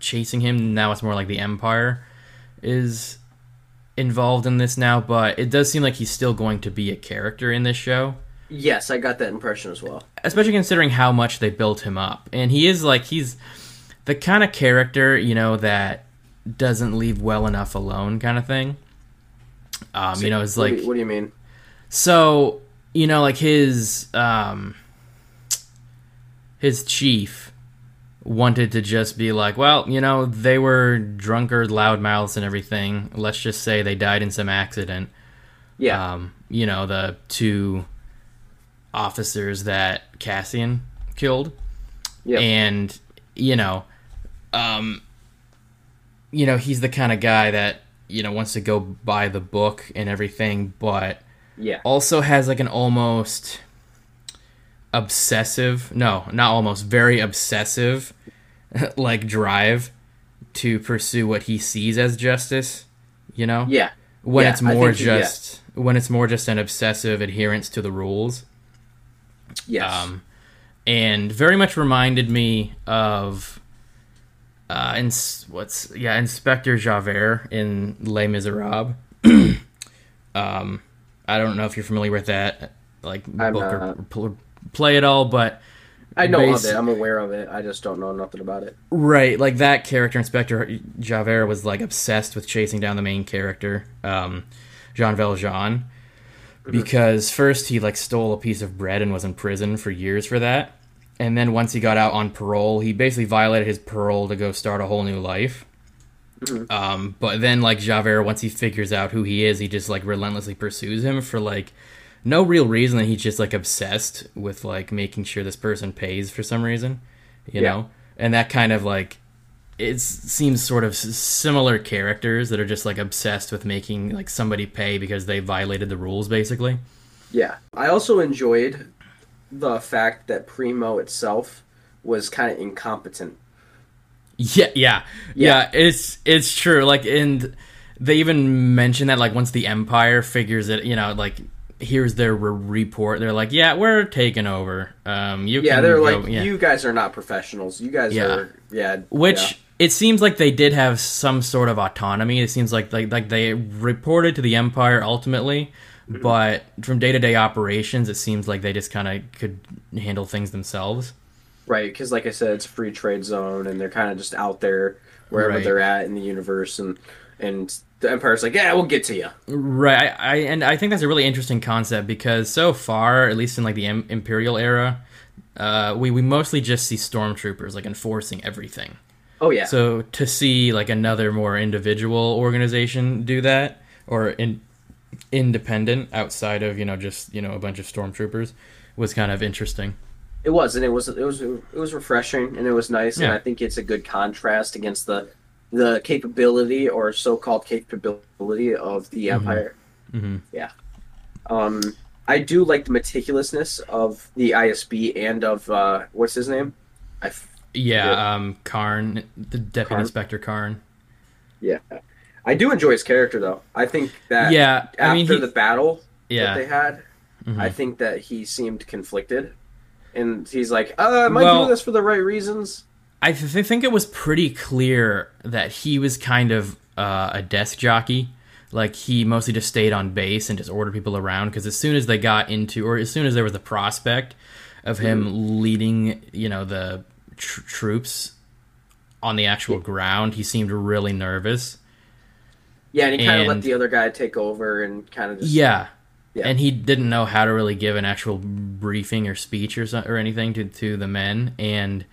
chasing 0.00 0.40
him. 0.40 0.74
Now 0.74 0.92
it's 0.92 1.02
more 1.02 1.14
like 1.14 1.28
the 1.28 1.38
Empire 1.38 2.04
is 2.62 3.18
involved 3.96 4.46
in 4.46 4.58
this 4.58 4.76
now, 4.76 5.00
but 5.00 5.38
it 5.38 5.48
does 5.50 5.70
seem 5.70 5.82
like 5.82 5.94
he's 5.94 6.10
still 6.10 6.34
going 6.34 6.60
to 6.60 6.70
be 6.70 6.90
a 6.90 6.96
character 6.96 7.52
in 7.52 7.62
this 7.62 7.76
show. 7.76 8.16
Yes, 8.48 8.90
I 8.90 8.98
got 8.98 9.18
that 9.18 9.28
impression 9.28 9.72
as 9.72 9.82
well. 9.82 10.02
Especially 10.22 10.52
considering 10.52 10.90
how 10.90 11.12
much 11.12 11.40
they 11.40 11.50
built 11.50 11.80
him 11.80 11.98
up, 11.98 12.28
and 12.32 12.50
he 12.50 12.66
is 12.66 12.84
like 12.84 13.04
he's 13.04 13.36
the 14.04 14.14
kind 14.14 14.44
of 14.44 14.52
character 14.52 15.16
you 15.18 15.34
know 15.34 15.56
that 15.56 16.04
doesn't 16.56 16.96
leave 16.96 17.20
well 17.20 17.46
enough 17.46 17.74
alone, 17.74 18.18
kind 18.20 18.38
of 18.38 18.46
thing. 18.46 18.76
Um, 19.94 20.22
you 20.22 20.30
know, 20.30 20.42
it's 20.42 20.56
like 20.56 20.72
what 20.72 20.76
do 20.76 20.82
you, 20.82 20.88
what 20.88 20.94
do 20.94 21.00
you 21.00 21.06
mean? 21.06 21.32
So 21.88 22.60
you 22.94 23.06
know, 23.06 23.20
like 23.20 23.36
his 23.36 24.08
um, 24.14 24.74
his 26.58 26.84
chief 26.84 27.52
wanted 28.24 28.72
to 28.72 28.82
just 28.82 29.16
be 29.16 29.32
like, 29.32 29.56
well, 29.56 29.88
you 29.88 30.00
know, 30.00 30.26
they 30.26 30.58
were 30.58 30.98
drunkard, 30.98 31.68
loudmouths, 31.68 32.36
and 32.36 32.44
everything. 32.44 33.10
Let's 33.14 33.40
just 33.40 33.62
say 33.62 33.82
they 33.82 33.94
died 33.94 34.22
in 34.22 34.30
some 34.30 34.48
accident. 34.48 35.10
Yeah. 35.78 36.14
Um, 36.14 36.32
you 36.48 36.66
know, 36.66 36.86
the 36.86 37.16
two 37.28 37.84
officers 38.96 39.64
that 39.64 40.18
Cassian 40.18 40.82
killed. 41.14 41.52
Yeah. 42.24 42.40
And 42.40 42.98
you 43.34 43.54
know, 43.54 43.84
um, 44.52 45.02
you 46.32 46.46
know, 46.46 46.56
he's 46.56 46.80
the 46.80 46.88
kind 46.88 47.12
of 47.12 47.20
guy 47.20 47.52
that 47.52 47.82
you 48.08 48.22
know 48.22 48.32
wants 48.32 48.54
to 48.54 48.60
go 48.60 48.80
by 48.80 49.28
the 49.28 49.40
book 49.40 49.90
and 49.94 50.08
everything, 50.08 50.72
but 50.78 51.20
yeah, 51.56 51.80
also 51.84 52.20
has 52.22 52.48
like 52.48 52.60
an 52.60 52.68
almost 52.68 53.60
obsessive 54.96 55.94
no 55.94 56.24
not 56.32 56.52
almost 56.52 56.86
very 56.86 57.20
obsessive 57.20 58.14
like 58.96 59.26
drive 59.26 59.90
to 60.54 60.78
pursue 60.80 61.26
what 61.26 61.42
he 61.42 61.58
sees 61.58 61.98
as 61.98 62.16
justice 62.16 62.86
you 63.34 63.46
know 63.46 63.66
yeah 63.68 63.90
when 64.22 64.44
yeah, 64.44 64.52
it's 64.52 64.62
more 64.62 64.92
just 64.92 65.60
yeah. 65.76 65.82
when 65.82 65.96
it's 65.98 66.08
more 66.08 66.26
just 66.26 66.48
an 66.48 66.58
obsessive 66.58 67.20
adherence 67.20 67.68
to 67.68 67.82
the 67.82 67.92
rules 67.92 68.46
yes 69.66 69.92
um 69.92 70.22
and 70.86 71.32
very 71.32 71.56
much 71.56 71.76
reminded 71.76 72.30
me 72.30 72.74
of 72.86 73.60
uh, 74.68 74.94
ins- 74.96 75.46
what's 75.48 75.94
yeah, 75.94 76.18
Inspector 76.18 76.76
Javert 76.78 77.48
in 77.50 77.96
Les 78.00 78.26
Miserables. 78.26 78.94
um, 80.34 80.82
I 81.28 81.38
don't 81.38 81.56
know 81.56 81.64
if 81.64 81.76
you're 81.76 81.84
familiar 81.84 82.10
with 82.10 82.26
that, 82.26 82.72
like 83.02 83.24
I'm 83.38 83.52
book 83.52 83.62
or, 83.62 84.06
or 84.16 84.36
play 84.72 84.96
at 84.96 85.04
all, 85.04 85.26
but 85.26 85.60
I 86.16 86.26
know 86.26 86.38
base- 86.38 86.64
of 86.64 86.70
it. 86.70 86.76
I'm 86.76 86.88
aware 86.88 87.18
of 87.18 87.32
it. 87.32 87.48
I 87.48 87.62
just 87.62 87.82
don't 87.82 88.00
know 88.00 88.12
nothing 88.12 88.40
about 88.40 88.62
it. 88.64 88.76
Right, 88.90 89.38
like 89.38 89.58
that 89.58 89.84
character, 89.84 90.18
Inspector 90.18 90.78
Javert, 90.98 91.46
was 91.46 91.64
like 91.64 91.80
obsessed 91.80 92.34
with 92.34 92.46
chasing 92.46 92.80
down 92.80 92.96
the 92.96 93.02
main 93.02 93.24
character, 93.24 93.86
um, 94.02 94.44
Jean 94.94 95.14
Valjean, 95.14 95.84
mm-hmm. 96.66 96.72
because 96.72 97.30
first 97.30 97.68
he 97.68 97.80
like 97.80 97.96
stole 97.96 98.32
a 98.32 98.38
piece 98.38 98.62
of 98.62 98.76
bread 98.76 99.02
and 99.02 99.12
was 99.12 99.24
in 99.24 99.34
prison 99.34 99.76
for 99.76 99.90
years 99.90 100.26
for 100.26 100.38
that 100.38 100.76
and 101.18 101.36
then 101.36 101.52
once 101.52 101.72
he 101.72 101.80
got 101.80 101.96
out 101.96 102.12
on 102.12 102.30
parole, 102.30 102.80
he 102.80 102.92
basically 102.92 103.24
violated 103.24 103.66
his 103.66 103.78
parole 103.78 104.28
to 104.28 104.36
go 104.36 104.52
start 104.52 104.80
a 104.80 104.86
whole 104.86 105.02
new 105.02 105.18
life. 105.18 105.64
Mm-hmm. 106.40 106.70
Um, 106.70 107.16
but 107.18 107.40
then, 107.40 107.62
like 107.62 107.78
Javert, 107.78 108.24
once 108.24 108.42
he 108.42 108.50
figures 108.50 108.92
out 108.92 109.12
who 109.12 109.22
he 109.22 109.44
is, 109.44 109.58
he 109.58 109.68
just 109.68 109.88
like 109.88 110.04
relentlessly 110.04 110.54
pursues 110.54 111.04
him 111.04 111.22
for 111.22 111.40
like 111.40 111.72
no 112.24 112.42
real 112.42 112.66
reason. 112.66 112.98
That 112.98 113.06
he's 113.06 113.22
just 113.22 113.38
like 113.38 113.54
obsessed 113.54 114.26
with 114.34 114.62
like 114.62 114.92
making 114.92 115.24
sure 115.24 115.42
this 115.42 115.56
person 115.56 115.92
pays 115.92 116.30
for 116.30 116.42
some 116.42 116.62
reason, 116.62 117.00
you 117.50 117.62
yeah. 117.62 117.70
know. 117.70 117.90
And 118.18 118.34
that 118.34 118.50
kind 118.50 118.72
of 118.72 118.84
like 118.84 119.16
it 119.78 120.00
seems 120.00 120.62
sort 120.62 120.84
of 120.84 120.96
similar 120.96 121.78
characters 121.78 122.48
that 122.48 122.58
are 122.58 122.64
just 122.64 122.86
like 122.86 122.98
obsessed 122.98 123.52
with 123.52 123.64
making 123.64 124.10
like 124.10 124.30
somebody 124.30 124.66
pay 124.66 124.98
because 124.98 125.26
they 125.26 125.40
violated 125.40 125.88
the 125.88 125.96
rules, 125.96 126.28
basically. 126.28 126.78
Yeah, 127.30 127.56
I 127.74 127.88
also 127.88 128.20
enjoyed 128.20 128.92
the 129.52 129.80
fact 129.80 130.28
that 130.28 130.46
Pre-Mor 130.46 131.00
itself 131.00 131.62
was 132.02 132.30
kind 132.30 132.50
of 132.50 132.58
incompetent. 132.58 133.36
Yeah, 134.38 134.66
yeah, 134.74 135.02
yeah, 135.34 135.70
yeah. 135.70 135.70
It's 135.72 136.18
it's 136.24 136.54
true. 136.54 136.84
Like, 136.84 137.04
and 137.04 137.56
they 138.00 138.16
even 138.16 138.74
mention 138.74 139.08
that 139.08 139.18
like 139.18 139.34
once 139.34 139.50
the 139.50 139.66
Empire 139.66 140.22
figures 140.22 140.68
it, 140.68 140.84
you 140.84 140.96
know, 140.96 141.12
like 141.12 141.36
here's 141.80 142.14
their 142.14 142.34
re- 142.34 142.84
report. 142.84 143.20
They're 143.20 143.32
like, 143.32 143.52
yeah, 143.52 143.74
we're 143.74 144.04
taking 144.04 144.46
over. 144.46 144.94
Um, 145.04 145.46
you 145.46 145.60
yeah, 145.62 145.80
they're 145.80 145.96
go, 145.96 146.02
like, 146.02 146.26
yeah. 146.28 146.42
you 146.42 146.56
guys 146.58 146.84
are 146.84 146.92
not 146.92 147.12
professionals. 147.12 147.80
You 147.80 147.90
guys 147.90 148.14
yeah. 148.14 148.24
are 148.24 148.54
yeah. 148.70 148.96
Which. 149.10 149.58
It 149.78 149.92
seems 149.92 150.22
like 150.22 150.36
they 150.36 150.50
did 150.50 150.72
have 150.72 151.00
some 151.00 151.42
sort 151.42 151.68
of 151.68 151.78
autonomy. 151.78 152.40
It 152.40 152.50
seems 152.50 152.72
like 152.72 152.92
like 152.92 153.10
like 153.10 153.28
they 153.28 153.54
reported 153.54 154.34
to 154.36 154.42
the 154.42 154.56
Empire 154.56 155.02
ultimately 155.02 155.72
Mm-hmm. 156.10 156.22
But 156.22 156.62
from 156.82 156.98
day 156.98 157.12
to 157.12 157.18
day 157.18 157.34
operations, 157.34 158.08
it 158.08 158.14
seems 158.14 158.46
like 158.46 158.62
they 158.62 158.72
just 158.72 158.90
kind 158.90 159.08
of 159.08 159.32
could 159.32 159.58
handle 159.92 160.24
things 160.24 160.52
themselves. 160.52 161.12
Right, 161.66 161.90
because 161.90 162.12
like 162.12 162.26
I 162.26 162.30
said, 162.30 162.52
it's 162.52 162.64
a 162.64 162.68
free 162.68 162.92
trade 162.92 163.24
zone, 163.24 163.66
and 163.66 163.80
they're 163.80 163.90
kind 163.90 164.12
of 164.12 164.18
just 164.18 164.34
out 164.34 164.60
there 164.60 164.98
wherever 165.30 165.54
right. 165.54 165.64
they're 165.64 165.80
at 165.80 166.04
in 166.04 166.14
the 166.14 166.20
universe, 166.20 166.78
and 166.78 166.96
and 167.40 167.76
the 167.98 168.10
Empire's 168.10 168.44
like, 168.44 168.54
yeah, 168.54 168.72
we'll 168.72 168.84
get 168.84 169.02
to 169.04 169.16
you. 169.16 169.28
Right, 169.48 169.96
I, 169.96 170.14
I 170.16 170.36
and 170.36 170.62
I 170.62 170.76
think 170.76 170.90
that's 170.90 171.02
a 171.02 171.08
really 171.08 171.24
interesting 171.24 171.60
concept 171.60 172.06
because 172.06 172.48
so 172.48 172.72
far, 172.72 173.28
at 173.28 173.36
least 173.36 173.58
in 173.58 173.64
like 173.64 173.74
the 173.74 173.86
Imperial 173.86 174.56
era, 174.56 175.00
uh, 175.56 175.96
we 175.98 176.12
we 176.12 176.22
mostly 176.22 176.60
just 176.60 176.86
see 176.86 176.96
stormtroopers 176.96 177.74
like 177.74 177.84
enforcing 177.84 178.44
everything. 178.44 178.96
Oh 179.40 179.50
yeah. 179.50 179.64
So 179.64 180.02
to 180.02 180.26
see 180.26 180.72
like 180.72 180.88
another 180.88 181.32
more 181.32 181.58
individual 181.58 182.36
organization 182.38 183.24
do 183.24 183.40
that, 183.42 183.82
or 184.06 184.30
in 184.30 184.60
independent 185.32 186.08
outside 186.12 186.62
of 186.62 186.78
you 186.78 186.84
know 186.84 186.96
just 186.96 187.34
you 187.34 187.42
know 187.42 187.52
a 187.52 187.58
bunch 187.58 187.78
of 187.78 187.86
stormtroopers 187.86 188.52
was 188.96 189.14
kind 189.14 189.30
of 189.30 189.42
interesting. 189.42 189.94
It 190.44 190.50
was, 190.50 190.76
and 190.76 190.84
it 190.84 190.88
was 190.88 191.08
it 191.08 191.24
was 191.24 191.42
it 191.42 191.74
was 191.74 191.92
refreshing, 191.92 192.56
and 192.56 192.66
it 192.66 192.72
was 192.72 192.88
nice, 192.88 193.18
yeah. 193.18 193.26
and 193.26 193.34
I 193.34 193.38
think 193.38 193.60
it's 193.60 193.76
a 193.76 193.82
good 193.82 194.04
contrast 194.04 194.76
against 194.76 195.06
the 195.06 195.28
the 195.72 196.00
capability 196.04 196.88
or 196.88 197.12
so-called 197.12 197.66
capability 197.66 198.74
of 198.74 199.10
the 199.10 199.26
mm-hmm. 199.26 199.34
Empire. 199.34 199.74
Mm-hmm. 200.12 200.36
Yeah, 200.52 200.70
um, 201.50 201.82
I 202.28 202.38
do 202.38 202.64
like 202.64 202.84
the 202.84 202.92
meticulousness 202.92 203.80
of 203.80 204.30
the 204.36 204.52
ISB 204.52 205.16
and 205.16 205.44
of 205.44 205.68
uh, 205.68 206.04
what's 206.12 206.34
his 206.34 206.48
name? 206.48 206.74
I 207.20 207.28
f- 207.28 207.48
yeah, 207.76 208.34
um, 208.34 208.56
Karn, 208.64 209.24
the 209.36 209.58
deputy 209.58 209.88
Karn? 209.88 210.00
inspector 210.00 210.38
Karn. 210.38 210.82
Yeah, 211.60 211.78
I 212.44 212.54
do 212.54 212.70
enjoy 212.70 212.92
his 212.92 213.02
character 213.02 213.40
though. 213.40 213.62
I 213.74 213.86
think 213.86 214.12
that 214.28 214.52
yeah, 214.52 214.88
after 214.98 215.02
I 215.02 215.14
mean, 215.14 215.26
he, 215.26 215.38
the 215.38 215.46
battle 215.46 216.02
yeah. 216.28 216.46
that 216.46 216.54
they 216.56 216.66
had, 216.66 217.02
mm-hmm. 217.44 217.60
I 217.60 217.70
think 217.70 217.98
that 217.98 218.20
he 218.20 218.44
seemed 218.44 218.86
conflicted, 218.86 219.52
and 220.14 220.48
he's 220.48 220.70
like, 220.70 220.94
uh, 220.98 221.26
"Am 221.26 221.36
I 221.36 221.42
well, 221.42 221.58
doing 221.58 221.70
this 221.70 221.82
for 221.82 221.90
the 221.90 222.02
right 222.02 222.16
reasons?" 222.22 222.84
I 223.22 223.32
th- 223.32 223.66
think 223.66 223.82
it 223.82 223.92
was 223.92 224.06
pretty 224.06 224.50
clear 224.50 225.30
that 225.42 225.72
he 225.72 225.98
was 225.98 226.16
kind 226.16 226.52
of 226.52 226.76
uh, 226.96 227.30
a 227.32 227.42
desk 227.42 227.78
jockey. 227.78 228.28
Like 228.72 228.94
he 228.94 229.24
mostly 229.24 229.52
just 229.52 229.68
stayed 229.68 229.92
on 229.92 230.10
base 230.10 230.50
and 230.50 230.58
just 230.58 230.70
ordered 230.70 230.92
people 230.92 231.16
around. 231.16 231.48
Because 231.48 231.66
as 231.66 231.76
soon 231.76 231.96
as 231.96 232.06
they 232.06 232.18
got 232.18 232.50
into, 232.50 232.86
or 232.86 232.96
as 232.96 233.10
soon 233.10 233.26
as 233.26 233.34
there 233.34 233.44
was 233.44 233.54
a 233.54 233.60
prospect 233.60 234.34
of 234.84 234.98
him 234.98 235.24
mm-hmm. 235.24 235.60
leading, 235.60 236.22
you 236.32 236.48
know, 236.48 236.64
the 236.64 237.04
tr- 237.36 237.62
troops 237.62 238.32
on 239.22 239.36
the 239.36 239.46
actual 239.46 239.78
ground, 239.78 240.34
he 240.34 240.42
seemed 240.42 240.70
really 240.70 241.12
nervous. 241.12 241.78
Yeah, 242.92 243.08
and 243.08 243.20
he 243.20 243.26
kind 243.26 243.42
of 243.42 243.48
let 243.48 243.62
the 243.62 243.74
other 243.74 243.88
guy 243.88 244.08
take 244.08 244.36
over 244.36 244.82
and 244.82 245.10
kind 245.10 245.32
of 245.32 245.40
just 245.40 245.50
yeah, 245.50 245.88
Yeah. 246.36 246.48
And 246.48 246.60
he 246.60 246.70
didn't 246.70 247.08
know 247.08 247.24
how 247.24 247.46
to 247.46 247.50
really 247.52 247.74
give 247.74 247.96
an 247.96 248.04
actual 248.04 248.38
briefing 248.38 249.26
or 249.26 249.34
speech 249.34 249.78
or 249.78 249.86
or 250.06 250.16
anything 250.16 250.52
to 250.54 250.64
to 250.64 250.96
the 250.96 251.08
men. 251.08 251.54
And 251.58 252.04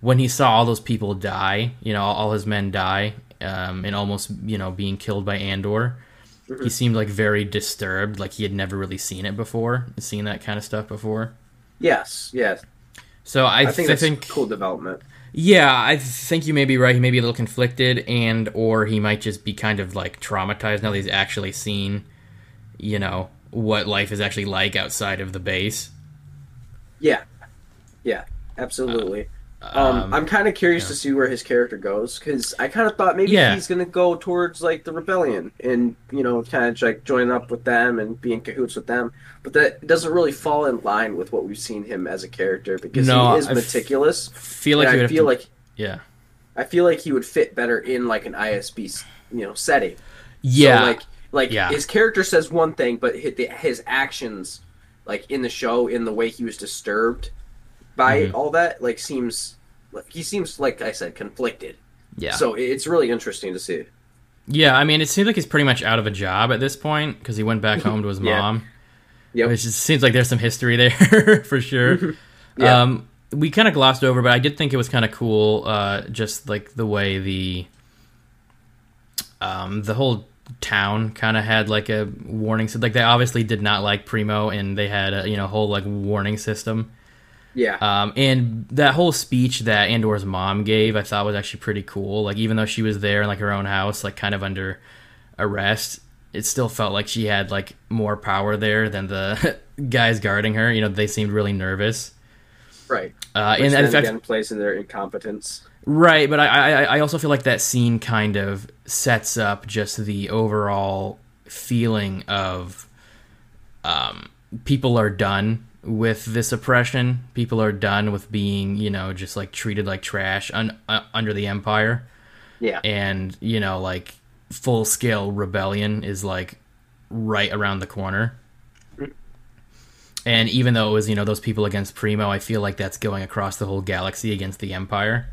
when 0.00 0.18
he 0.18 0.26
saw 0.26 0.52
all 0.52 0.64
those 0.64 0.80
people 0.80 1.14
die, 1.14 1.72
you 1.80 1.92
know, 1.92 2.02
all 2.02 2.32
his 2.32 2.46
men 2.46 2.72
die, 2.72 3.14
um, 3.40 3.84
and 3.84 3.94
almost 3.94 4.30
you 4.44 4.58
know 4.58 4.70
being 4.70 4.96
killed 4.96 5.24
by 5.24 5.36
Andor, 5.36 5.98
mm-hmm. 6.48 6.62
he 6.62 6.68
seemed 6.68 6.96
like 6.96 7.08
very 7.08 7.44
disturbed, 7.44 8.18
like 8.18 8.32
he 8.32 8.42
had 8.42 8.52
never 8.52 8.76
really 8.76 8.98
seen 8.98 9.24
it 9.24 9.36
before, 9.36 9.86
seen 9.98 10.24
that 10.24 10.42
kind 10.42 10.58
of 10.58 10.64
stuff 10.64 10.88
before. 10.88 11.32
Yes, 11.78 12.30
yes. 12.34 12.62
So 13.24 13.46
I, 13.46 13.60
I 13.60 13.72
think 13.72 13.88
th- 13.88 13.98
think 13.98 14.28
cool 14.28 14.46
development. 14.46 15.02
Yeah, 15.32 15.72
I 15.72 15.96
think 15.96 16.46
you 16.46 16.54
may 16.54 16.64
be 16.64 16.76
right. 16.76 16.94
He 16.94 17.00
may 17.00 17.10
be 17.10 17.18
a 17.18 17.22
little 17.22 17.34
conflicted, 17.34 18.00
and 18.08 18.48
or 18.52 18.86
he 18.86 18.98
might 18.98 19.20
just 19.20 19.44
be 19.44 19.52
kind 19.52 19.78
of 19.78 19.94
like 19.94 20.20
traumatized 20.20 20.82
now 20.82 20.90
that 20.90 20.96
he's 20.96 21.08
actually 21.08 21.52
seen, 21.52 22.04
you 22.78 22.98
know, 22.98 23.30
what 23.50 23.86
life 23.86 24.10
is 24.10 24.20
actually 24.20 24.46
like 24.46 24.74
outside 24.74 25.20
of 25.20 25.32
the 25.32 25.38
base. 25.38 25.90
Yeah, 26.98 27.22
yeah, 28.02 28.24
absolutely. 28.58 29.28
Um, 29.62 29.96
um, 29.96 30.14
I'm 30.14 30.26
kind 30.26 30.48
of 30.48 30.54
curious 30.54 30.84
yeah. 30.84 30.88
to 30.88 30.94
see 30.94 31.12
where 31.12 31.28
his 31.28 31.42
character 31.42 31.76
goes 31.76 32.18
because 32.18 32.54
I 32.58 32.68
kind 32.68 32.90
of 32.90 32.96
thought 32.96 33.16
maybe 33.16 33.32
yeah. 33.32 33.54
he's 33.54 33.66
gonna 33.66 33.84
go 33.84 34.16
towards 34.16 34.62
like 34.62 34.84
the 34.84 34.92
rebellion 34.92 35.52
and 35.60 35.96
you 36.10 36.22
know 36.22 36.42
kind 36.42 36.64
of 36.64 36.80
like 36.80 37.04
join 37.04 37.30
up 37.30 37.50
with 37.50 37.62
them 37.64 37.98
and 37.98 38.18
be 38.18 38.32
in 38.32 38.40
cahoots 38.40 38.74
with 38.74 38.86
them, 38.86 39.12
but 39.42 39.52
that 39.52 39.86
doesn't 39.86 40.12
really 40.12 40.32
fall 40.32 40.64
in 40.64 40.80
line 40.80 41.14
with 41.14 41.30
what 41.32 41.44
we've 41.44 41.58
seen 41.58 41.84
him 41.84 42.06
as 42.06 42.24
a 42.24 42.28
character 42.28 42.78
because 42.78 43.06
no, 43.06 43.32
he 43.32 43.38
is 43.38 43.48
meticulous. 43.50 44.30
I 44.30 44.38
feel 44.38 44.78
like 44.78 44.88
I 44.88 45.06
feel 45.06 45.24
to, 45.24 45.28
like 45.28 45.46
yeah, 45.76 45.98
I 46.56 46.64
feel 46.64 46.84
like 46.84 47.00
he 47.00 47.12
would 47.12 47.26
fit 47.26 47.54
better 47.54 47.80
in 47.80 48.08
like 48.08 48.24
an 48.24 48.32
ISB 48.32 49.04
you 49.30 49.46
know 49.46 49.52
setting. 49.52 49.96
Yeah, 50.40 50.78
so, 50.78 50.84
like 50.86 51.00
like 51.32 51.50
yeah. 51.50 51.68
his 51.68 51.84
character 51.84 52.24
says 52.24 52.50
one 52.50 52.72
thing, 52.72 52.96
but 52.96 53.14
his 53.14 53.82
actions 53.86 54.62
like 55.04 55.30
in 55.30 55.42
the 55.42 55.50
show 55.50 55.86
in 55.86 56.06
the 56.06 56.12
way 56.14 56.30
he 56.30 56.44
was 56.44 56.56
disturbed 56.56 57.30
by 57.96 58.22
mm-hmm. 58.22 58.34
all 58.34 58.50
that 58.50 58.82
like 58.82 58.98
seems 58.98 59.56
like 59.92 60.10
he 60.12 60.22
seems 60.22 60.60
like 60.60 60.82
I 60.82 60.92
said 60.92 61.14
conflicted. 61.14 61.76
Yeah. 62.16 62.32
So 62.32 62.54
it's 62.54 62.86
really 62.86 63.10
interesting 63.10 63.52
to 63.52 63.58
see. 63.58 63.84
Yeah, 64.46 64.76
I 64.76 64.84
mean, 64.84 65.00
it 65.00 65.08
seems 65.08 65.26
like 65.26 65.36
he's 65.36 65.46
pretty 65.46 65.64
much 65.64 65.82
out 65.82 65.98
of 65.98 66.06
a 66.06 66.10
job 66.10 66.50
at 66.50 66.60
this 66.60 66.76
point 66.76 67.18
because 67.18 67.36
he 67.36 67.42
went 67.42 67.62
back 67.62 67.80
home 67.82 68.02
to 68.02 68.08
his 68.08 68.20
yeah. 68.20 68.40
mom. 68.40 68.64
Yeah. 69.32 69.46
Which 69.46 69.62
just 69.62 69.80
seems 69.80 70.02
like 70.02 70.12
there's 70.12 70.28
some 70.28 70.38
history 70.38 70.76
there 70.76 71.44
for 71.44 71.60
sure. 71.60 72.14
yeah. 72.56 72.82
Um, 72.82 73.08
we 73.32 73.50
kind 73.50 73.68
of 73.68 73.74
glossed 73.74 74.02
over, 74.02 74.22
but 74.22 74.32
I 74.32 74.40
did 74.40 74.58
think 74.58 74.72
it 74.72 74.76
was 74.76 74.88
kind 74.88 75.04
of 75.04 75.12
cool, 75.12 75.62
uh, 75.64 76.02
just 76.08 76.48
like 76.48 76.74
the 76.74 76.84
way 76.84 77.20
the 77.20 77.66
um, 79.40 79.84
the 79.84 79.94
whole 79.94 80.26
town 80.60 81.12
kind 81.12 81.36
of 81.36 81.44
had 81.44 81.68
like 81.68 81.88
a 81.88 82.08
warning. 82.24 82.66
So 82.66 82.80
like 82.80 82.92
they 82.92 83.02
obviously 83.02 83.44
did 83.44 83.62
not 83.62 83.84
like 83.84 84.04
Pre-Mor, 84.04 84.52
and 84.52 84.76
they 84.76 84.88
had 84.88 85.14
a 85.14 85.28
you 85.28 85.36
know 85.36 85.46
whole 85.46 85.68
like 85.68 85.84
warning 85.86 86.38
system. 86.38 86.90
Yeah. 87.54 87.76
Um, 87.80 88.12
and 88.16 88.66
that 88.70 88.94
whole 88.94 89.12
speech 89.12 89.60
that 89.60 89.90
Andor's 89.90 90.24
mom 90.24 90.64
gave, 90.64 90.96
I 90.96 91.02
thought 91.02 91.26
was 91.26 91.34
actually 91.34 91.60
pretty 91.60 91.82
cool. 91.82 92.24
Like 92.24 92.36
even 92.36 92.56
though 92.56 92.66
she 92.66 92.82
was 92.82 93.00
there 93.00 93.22
in 93.22 93.28
like 93.28 93.38
her 93.40 93.52
own 93.52 93.64
house, 93.64 94.04
like 94.04 94.16
kind 94.16 94.34
of 94.34 94.42
under 94.42 94.80
arrest, 95.38 96.00
it 96.32 96.46
still 96.46 96.68
felt 96.68 96.92
like 96.92 97.08
she 97.08 97.26
had 97.26 97.50
like 97.50 97.74
more 97.88 98.16
power 98.16 98.56
there 98.56 98.88
than 98.88 99.08
the 99.08 99.58
guys 99.88 100.20
guarding 100.20 100.54
her. 100.54 100.72
You 100.72 100.82
know, 100.82 100.88
they 100.88 101.06
seemed 101.06 101.32
really 101.32 101.52
nervous. 101.52 102.14
Right. 102.88 103.14
Uh, 103.34 103.56
Which 103.58 103.72
and 103.72 103.84
in 103.84 103.90
fact, 103.90 104.06
again 104.06 104.20
plays 104.20 104.52
in 104.52 104.58
their 104.58 104.74
incompetence. 104.74 105.66
Right, 105.86 106.28
but 106.28 106.38
I, 106.40 106.46
I 106.46 106.82
I 106.96 107.00
also 107.00 107.16
feel 107.16 107.30
like 107.30 107.44
that 107.44 107.60
scene 107.60 107.98
kind 108.00 108.36
of 108.36 108.70
sets 108.84 109.38
up 109.38 109.66
just 109.66 109.96
the 109.96 110.28
overall 110.28 111.18
feeling 111.44 112.22
of 112.28 112.86
um, 113.82 114.28
people 114.64 114.98
are 114.98 115.08
done 115.08 115.66
with 115.82 116.24
this 116.26 116.52
oppression. 116.52 117.24
People 117.34 117.60
are 117.60 117.72
done 117.72 118.12
with 118.12 118.30
being, 118.30 118.76
you 118.76 118.90
know, 118.90 119.12
just 119.12 119.36
like 119.36 119.52
treated 119.52 119.86
like 119.86 120.02
trash 120.02 120.50
un- 120.52 120.78
uh, 120.88 121.02
under 121.14 121.32
the 121.32 121.46
empire. 121.46 122.06
Yeah. 122.58 122.80
And, 122.84 123.36
you 123.40 123.60
know, 123.60 123.80
like 123.80 124.14
full 124.50 124.84
scale 124.84 125.32
rebellion 125.32 126.04
is 126.04 126.22
like 126.24 126.58
right 127.08 127.52
around 127.52 127.78
the 127.78 127.86
corner. 127.86 128.36
And 130.26 130.50
even 130.50 130.74
though 130.74 130.90
it 130.90 130.92
was, 130.92 131.08
you 131.08 131.14
know, 131.14 131.24
those 131.24 131.40
people 131.40 131.64
against 131.64 131.94
Pre-Mor, 131.94 132.26
I 132.26 132.40
feel 132.40 132.60
like 132.60 132.76
that's 132.76 132.98
going 132.98 133.22
across 133.22 133.56
the 133.56 133.64
whole 133.64 133.80
galaxy 133.80 134.32
against 134.32 134.60
the 134.60 134.74
empire. 134.74 135.30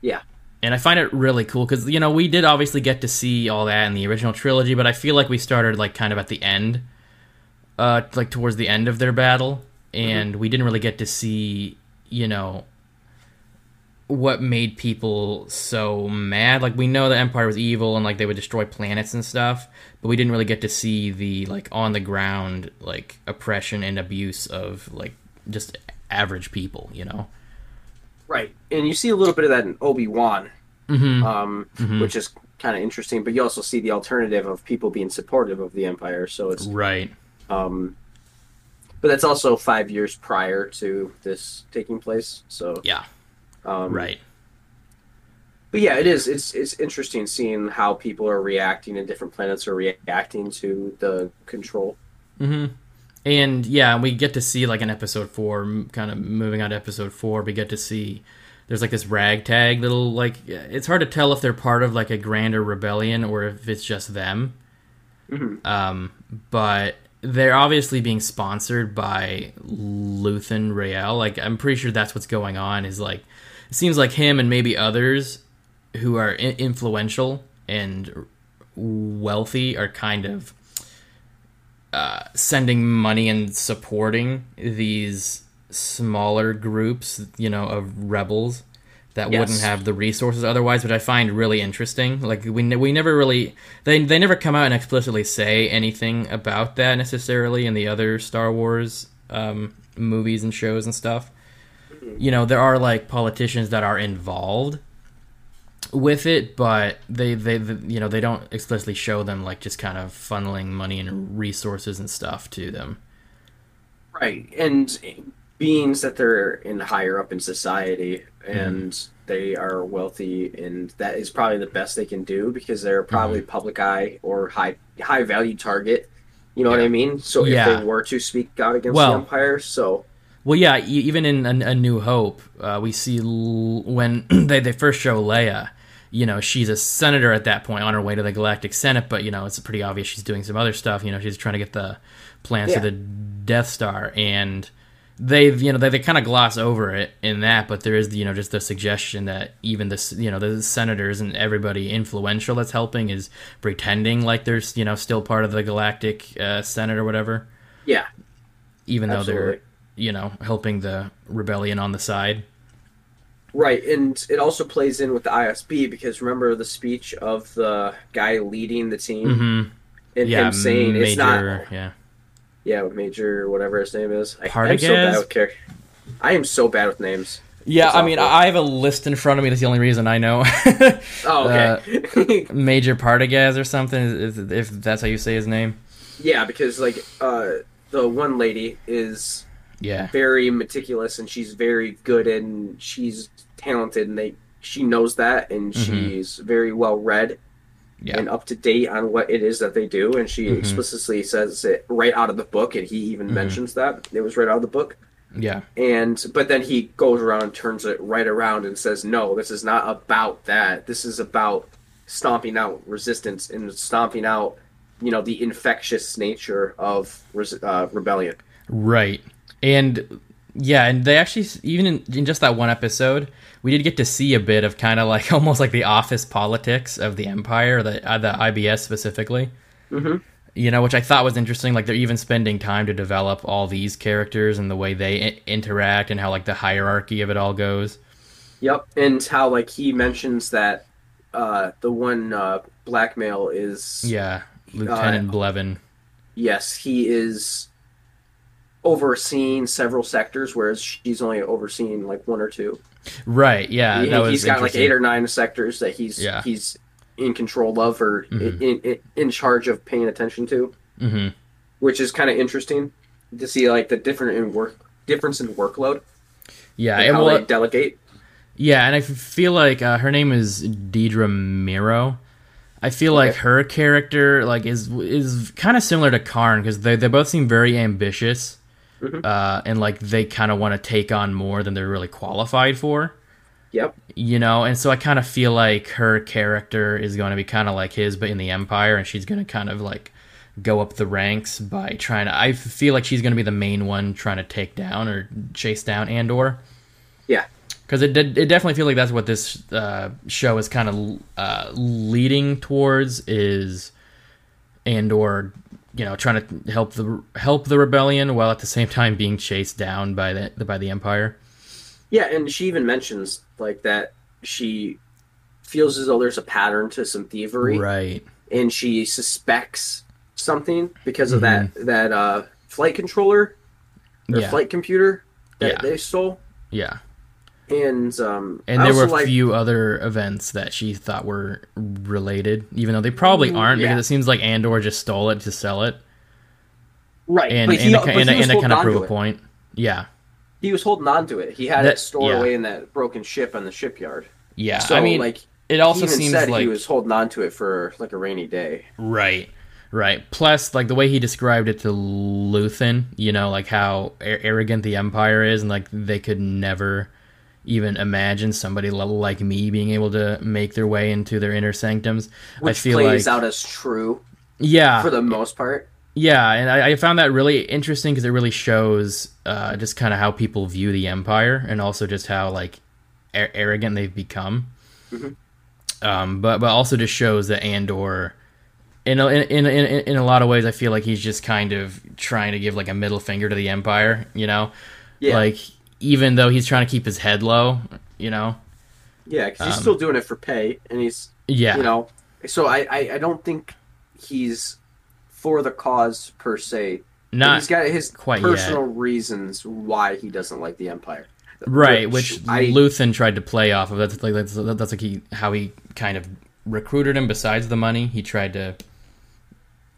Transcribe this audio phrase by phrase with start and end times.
[0.00, 0.22] Yeah.
[0.62, 3.50] And I find it really cool because, you know, we did obviously get to see
[3.50, 6.18] all that in the original trilogy, but I feel like we started like kind of
[6.18, 6.80] at the end
[7.80, 9.62] uh, like towards the end of their battle,
[9.94, 10.40] and mm-hmm.
[10.40, 11.78] we didn't really get to see,
[12.10, 12.64] you know,
[14.06, 16.60] what made people so mad.
[16.60, 19.66] Like we know the Empire was evil and like they would destroy planets and stuff,
[20.02, 23.98] but we didn't really get to see the like on the ground like oppression and
[23.98, 25.14] abuse of like
[25.48, 25.78] just
[26.10, 27.28] average people, you know.
[28.28, 30.50] Right, and you see a little bit of that in Obi Wan,
[30.86, 31.24] mm-hmm.
[31.24, 32.00] um, mm-hmm.
[32.00, 33.24] which is kind of interesting.
[33.24, 36.26] But you also see the alternative of people being supportive of the Empire.
[36.26, 37.10] So it's right.
[37.50, 37.96] Um,
[39.00, 42.42] but that's also five years prior to this taking place.
[42.48, 43.04] So yeah,
[43.64, 44.18] um, right.
[45.70, 46.26] But yeah, it is.
[46.26, 51.30] It's it's interesting seeing how people are reacting and different planets are reacting to the
[51.46, 51.96] control.
[52.38, 52.66] hmm
[53.24, 56.76] And yeah, we get to see like in episode four, kind of moving on to
[56.76, 58.22] episode four, we get to see
[58.66, 62.10] there's like this ragtag little like it's hard to tell if they're part of like
[62.10, 64.54] a grander rebellion or if it's just them.
[65.30, 65.64] Mm-hmm.
[65.64, 66.12] Um,
[66.50, 71.16] but they're obviously being sponsored by Luthen Rael.
[71.16, 72.84] Like I'm pretty sure that's what's going on.
[72.84, 73.22] Is like
[73.68, 75.42] it seems like him and maybe others
[75.98, 78.26] who are influential and
[78.76, 80.52] wealthy are kind of
[81.92, 88.62] uh, sending money and supporting these smaller groups, you know, of rebels
[89.14, 89.40] that yes.
[89.40, 92.20] wouldn't have the resources otherwise, which I find really interesting.
[92.20, 96.28] Like we ne- we never really they they never come out and explicitly say anything
[96.30, 101.30] about that necessarily in the other Star Wars um, movies and shows and stuff.
[101.92, 102.16] Mm-hmm.
[102.18, 104.78] You know, there are like politicians that are involved
[105.92, 109.78] with it, but they, they they you know they don't explicitly show them like just
[109.78, 112.98] kind of funneling money and resources and stuff to them.
[114.12, 114.98] Right, and
[115.60, 119.08] beings that they're in higher up in society and mm.
[119.26, 123.42] they are wealthy and that is probably the best they can do because they're probably
[123.42, 123.46] mm.
[123.46, 126.10] public eye or high high value target
[126.54, 126.76] you know yeah.
[126.76, 130.06] what i mean so if they were to speak out against well, the empire so
[130.44, 134.72] well yeah even in a, a new hope uh, we see l- when they, they
[134.72, 135.68] first show leia
[136.10, 139.10] you know she's a senator at that point on her way to the galactic senate
[139.10, 141.52] but you know it's pretty obvious she's doing some other stuff you know she's trying
[141.52, 141.98] to get the
[142.44, 142.80] plans yeah.
[142.80, 144.70] to the death star and
[145.22, 148.14] they you know they, they kind of gloss over it in that but there is
[148.16, 152.54] you know just the suggestion that even this you know the senators and everybody influential
[152.56, 153.28] that's helping is
[153.60, 157.46] pretending like there's you know still part of the galactic uh, senate or whatever.
[157.84, 158.06] Yeah.
[158.86, 159.34] Even Absolutely.
[159.34, 159.60] though they're
[159.96, 162.44] you know helping the rebellion on the side.
[163.52, 167.94] Right and it also plays in with the isb because remember the speech of the
[168.14, 169.28] guy leading the team?
[169.28, 169.70] Mm-hmm.
[170.16, 171.90] and yeah, him saying major, it's not yeah
[172.70, 174.36] yeah, Major, whatever his name is.
[174.40, 175.50] I, am so bad with
[176.20, 177.40] I am so bad with names.
[177.64, 179.50] Yeah, I mean, I have a list in front of me.
[179.50, 180.44] That's the only reason I know.
[181.26, 182.46] oh, okay.
[182.46, 185.78] uh, Major Partagaz or something, if that's how you say his name.
[186.22, 187.50] Yeah, because like uh,
[187.90, 189.46] the one lady is
[189.80, 195.50] yeah very meticulous and she's very good and she's talented and they she knows that
[195.50, 195.82] and mm-hmm.
[195.82, 197.38] she's very well read
[198.02, 198.18] yeah.
[198.18, 200.16] and up to date on what it is that they do.
[200.16, 200.58] And she mm-hmm.
[200.58, 203.34] explicitly says it right out of the book, and he even mm-hmm.
[203.34, 204.96] mentions that it was right out of the book.
[205.36, 205.62] Yeah.
[205.76, 209.50] And but then he goes around and turns it right around and says, "No, this
[209.50, 210.86] is not about that.
[210.86, 211.68] This is about
[212.06, 214.56] stomping out resistance and stomping out,
[215.00, 217.22] you know, the infectious nature of
[217.62, 218.34] uh, rebellion."
[218.68, 219.20] Right.
[219.62, 220.20] And
[220.54, 223.30] yeah, and they actually even in, in just that one episode,
[223.62, 226.24] we did get to see a bit of kind of like almost like the office
[226.24, 229.50] politics of the empire, the uh, the IBS specifically.
[229.90, 230.16] Mm-hmm.
[230.54, 231.74] You know, which I thought was interesting.
[231.74, 235.40] Like they're even spending time to develop all these characters and the way they I-
[235.46, 237.98] interact and how like the hierarchy of it all goes.
[238.60, 240.86] Yep, and how like he mentions that
[241.32, 244.42] uh, the one uh, blackmail is yeah
[244.74, 245.78] Lieutenant uh, Blevin.
[246.34, 247.68] Yes, he is
[248.84, 252.78] overseeing several sectors, whereas she's only overseeing like one or two.
[253.26, 253.68] Right.
[253.70, 254.02] Yeah.
[254.02, 256.42] He, has got like eight or nine sectors that he's yeah.
[256.42, 256.78] he's
[257.16, 258.62] in control of or mm-hmm.
[258.62, 261.28] in, in, in charge of paying attention to, mm-hmm.
[261.78, 262.92] which is kind of interesting
[263.36, 266.02] to see like the different in work difference in workload.
[266.76, 267.98] Yeah, and, how they delegate.
[268.56, 272.18] Yeah, and I feel like uh, her name is Dedra Meero.
[272.82, 273.28] I feel okay.
[273.28, 277.28] like her character like is is kind of similar to Karn because they they both
[277.28, 278.58] seem very ambitious
[279.00, 279.20] mm-hmm.
[279.24, 282.78] uh, and like they kind of want to take on more than they're really qualified
[282.78, 283.14] for.
[283.72, 283.94] Yep.
[284.16, 287.44] You know, and so I kind of feel like her character is going to be
[287.44, 290.12] kind of like his, but in the Empire, and she's going to kind of like
[290.60, 292.36] go up the ranks by trying to.
[292.36, 295.28] I feel like she's going to be the main one trying to take down or
[295.54, 296.58] chase down Andor.
[297.28, 297.46] Yeah.
[297.82, 301.70] Because it, it definitely feels like that's what this uh, show is kind of uh,
[301.74, 303.92] leading towards is
[304.86, 305.52] Andor
[305.94, 309.36] you know trying to help the help the rebellion while at the same time being
[309.36, 311.36] chased down by the by the empire.
[312.10, 314.12] Yeah, and she even mentions like that
[314.42, 314.98] she
[315.62, 318.24] feels as though there's a pattern to some thievery, right?
[318.50, 321.72] And she suspects something because of mm-hmm.
[321.78, 323.56] that that uh, flight controller,
[324.32, 324.50] or yeah.
[324.50, 325.24] flight computer
[325.58, 325.82] that yeah.
[325.82, 326.40] they stole.
[326.70, 326.98] Yeah
[327.70, 332.66] and um, and there were a like, few other events that she thought were related,
[332.74, 333.88] even though they probably mm, aren't, yeah.
[333.88, 335.96] because it seems like Andor just stole it to sell it,
[337.26, 337.50] right?
[337.50, 339.40] And and, to, and, and to kind of prove a point.
[339.74, 340.06] Yeah,
[340.60, 341.54] he was holding on to it.
[341.54, 342.38] He had that, it stored yeah.
[342.38, 344.28] away in that broken ship on the shipyard.
[344.56, 347.52] Yeah, so, I mean, like it also seems like he was holding on to it
[347.52, 348.86] for like a rainy day.
[348.98, 349.50] Right.
[349.92, 350.22] Right.
[350.30, 354.94] Plus, like the way he described it to Luthen, you know, like how arrogant the
[354.94, 357.10] Empire is, and like they could never
[357.64, 361.72] even imagine somebody level like me being able to make their way into their inner
[361.72, 362.28] sanctums.
[362.60, 364.20] Which I feel plays like, out as true.
[364.58, 365.88] Yeah, for the most part.
[366.14, 370.12] Yeah, and I, I found that really interesting because it really shows uh, just kind
[370.12, 372.80] of how people view the empire, and also just how like
[373.34, 374.66] ar- arrogant they've become.
[375.12, 376.06] Mm-hmm.
[376.06, 378.34] Um, but but also just shows that Andor.
[379.06, 381.42] In a, in, in, in, in a lot of ways, I feel like he's just
[381.42, 384.72] kind of trying to give like a middle finger to the Empire, you know?
[385.20, 385.36] Yeah.
[385.36, 385.56] Like
[386.00, 387.80] even though he's trying to keep his head low,
[388.18, 388.56] you know.
[389.26, 392.08] Yeah, because he's um, still doing it for pay, and he's yeah, you know.
[392.46, 393.74] So I, I, I don't think
[394.20, 394.78] he's
[395.28, 397.02] for the cause per se.
[397.32, 398.96] Not he's got his personal yet.
[398.96, 401.26] reasons why he doesn't like the Empire.
[401.66, 403.98] Right, which, which I, Luthen tried to play off of.
[403.98, 406.26] That's like that's that's like he how he kind of
[406.64, 407.28] recruited him.
[407.28, 408.74] Besides the money, he tried to.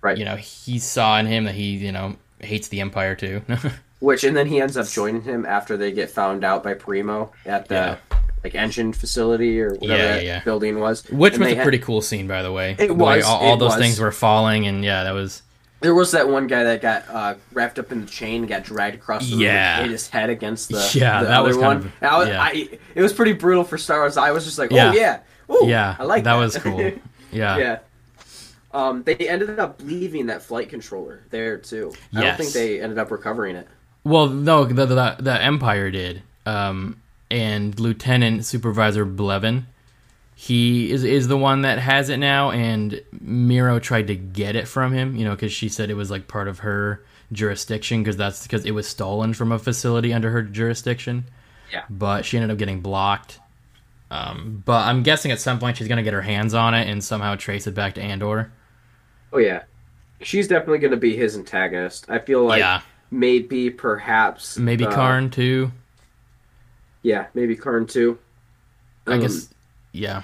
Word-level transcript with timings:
Right. 0.00 0.18
You 0.18 0.24
know, 0.24 0.34
he 0.34 0.80
saw 0.80 1.18
in 1.18 1.26
him 1.26 1.44
that 1.44 1.54
he 1.54 1.76
you 1.76 1.92
know 1.92 2.16
hates 2.40 2.68
the 2.68 2.80
Empire 2.80 3.14
too. 3.14 3.42
Which 4.02 4.24
and 4.24 4.36
then 4.36 4.48
he 4.48 4.60
ends 4.60 4.76
up 4.76 4.88
joining 4.88 5.22
him 5.22 5.46
after 5.46 5.76
they 5.76 5.92
get 5.92 6.10
found 6.10 6.42
out 6.42 6.64
by 6.64 6.74
Pre-Mor 6.74 7.30
at 7.46 7.68
the 7.68 7.74
yeah. 7.74 8.18
like 8.42 8.56
engine 8.56 8.92
facility 8.92 9.60
or 9.60 9.74
whatever 9.76 10.16
yeah, 10.16 10.18
yeah. 10.18 10.40
building 10.42 10.80
was. 10.80 11.08
Which 11.08 11.34
and 11.34 11.44
was 11.44 11.52
a 11.52 11.56
ha- 11.56 11.62
pretty 11.62 11.78
cool 11.78 12.02
scene, 12.02 12.26
by 12.26 12.42
the 12.42 12.50
way. 12.50 12.74
It 12.80 12.96
was. 12.96 13.22
all, 13.24 13.38
all 13.38 13.54
it 13.54 13.58
those 13.60 13.74
was. 13.74 13.80
things 13.80 14.00
were 14.00 14.10
falling, 14.10 14.66
and 14.66 14.84
yeah, 14.84 15.04
that 15.04 15.12
was. 15.12 15.42
There 15.82 15.94
was 15.94 16.10
that 16.10 16.28
one 16.28 16.48
guy 16.48 16.64
that 16.64 16.82
got 16.82 17.08
uh, 17.08 17.34
wrapped 17.52 17.78
up 17.78 17.92
in 17.92 18.00
the 18.00 18.08
chain, 18.08 18.40
and 18.40 18.48
got 18.48 18.64
dragged 18.64 18.96
across 18.96 19.30
the 19.30 19.36
yeah. 19.36 19.76
room, 19.76 19.84
hit 19.84 19.92
his 19.92 20.08
head 20.08 20.30
against 20.30 20.70
the 20.70 20.90
yeah 20.98 21.20
the 21.20 21.28
that 21.28 21.38
other 21.38 21.56
one. 21.60 21.76
Of, 21.76 21.92
I 22.02 22.18
was, 22.18 22.28
yeah. 22.28 22.42
I, 22.42 22.68
it 22.96 23.02
was 23.02 23.12
pretty 23.12 23.34
brutal 23.34 23.62
for 23.62 23.78
Star 23.78 24.00
Wars. 24.00 24.16
I 24.16 24.32
was 24.32 24.44
just 24.44 24.58
like, 24.58 24.72
oh 24.72 24.74
yeah, 24.74 24.92
yeah, 24.94 25.20
Ooh, 25.48 25.68
yeah, 25.68 25.94
I 25.96 26.02
like 26.02 26.24
that. 26.24 26.34
that. 26.34 26.40
was 26.40 26.56
cool. 26.58 26.92
Yeah, 27.30 27.56
yeah. 27.56 27.78
Um, 28.72 29.04
they 29.04 29.14
ended 29.14 29.58
up 29.58 29.80
leaving 29.82 30.26
that 30.26 30.42
flight 30.42 30.68
controller 30.68 31.24
there 31.30 31.56
too. 31.56 31.94
I 32.14 32.20
yes. 32.20 32.36
don't 32.36 32.44
think 32.44 32.52
they 32.52 32.82
ended 32.82 32.98
up 32.98 33.10
recovering 33.10 33.56
it. 33.56 33.66
Well, 34.04 34.28
no, 34.28 34.64
the 34.64 34.86
the, 34.86 35.16
the 35.18 35.42
Empire 35.42 35.90
did. 35.90 36.22
Um, 36.44 37.00
and 37.30 37.78
Lieutenant 37.78 38.44
Supervisor 38.44 39.06
Blevin, 39.06 39.64
he 40.34 40.90
is 40.90 41.04
is 41.04 41.28
the 41.28 41.38
one 41.38 41.62
that 41.62 41.78
has 41.78 42.08
it 42.08 42.18
now. 42.18 42.50
And 42.50 43.02
Meero 43.24 43.80
tried 43.80 44.08
to 44.08 44.16
get 44.16 44.56
it 44.56 44.68
from 44.68 44.92
him, 44.92 45.16
you 45.16 45.24
know, 45.24 45.32
because 45.32 45.52
she 45.52 45.68
said 45.68 45.90
it 45.90 45.94
was 45.94 46.10
like 46.10 46.28
part 46.28 46.48
of 46.48 46.60
her 46.60 47.02
jurisdiction 47.30 48.02
because 48.02 48.16
that's 48.16 48.42
because 48.42 48.64
it 48.64 48.72
was 48.72 48.86
stolen 48.86 49.32
from 49.34 49.52
a 49.52 49.58
facility 49.58 50.12
under 50.12 50.30
her 50.30 50.42
jurisdiction. 50.42 51.24
Yeah. 51.72 51.84
But 51.88 52.24
she 52.24 52.36
ended 52.36 52.50
up 52.50 52.58
getting 52.58 52.80
blocked. 52.80 53.38
Um, 54.10 54.62
but 54.66 54.86
I'm 54.86 55.02
guessing 55.02 55.30
at 55.32 55.40
some 55.40 55.58
point 55.58 55.78
she's 55.78 55.88
gonna 55.88 56.02
get 56.02 56.12
her 56.12 56.22
hands 56.22 56.52
on 56.52 56.74
it 56.74 56.86
and 56.86 57.02
somehow 57.02 57.36
trace 57.36 57.66
it 57.66 57.74
back 57.74 57.94
to 57.94 58.02
Andor. 58.02 58.52
Oh 59.32 59.38
yeah, 59.38 59.62
she's 60.20 60.48
definitely 60.48 60.78
going 60.78 60.90
to 60.90 60.96
be 60.96 61.16
his 61.16 61.36
antagonist. 61.36 62.06
I 62.08 62.18
feel 62.18 62.44
like 62.44 62.60
yeah, 62.60 62.82
maybe 63.12 63.70
perhaps 63.70 64.58
maybe 64.58 64.84
the- 64.84 64.90
Karn 64.90 65.30
too. 65.30 65.70
Yeah, 67.02 67.26
maybe 67.34 67.54
Karn 67.56 67.86
too. 67.86 68.18
I 69.06 69.14
Um, 69.14 69.20
guess. 69.20 69.48
Yeah. 69.92 70.22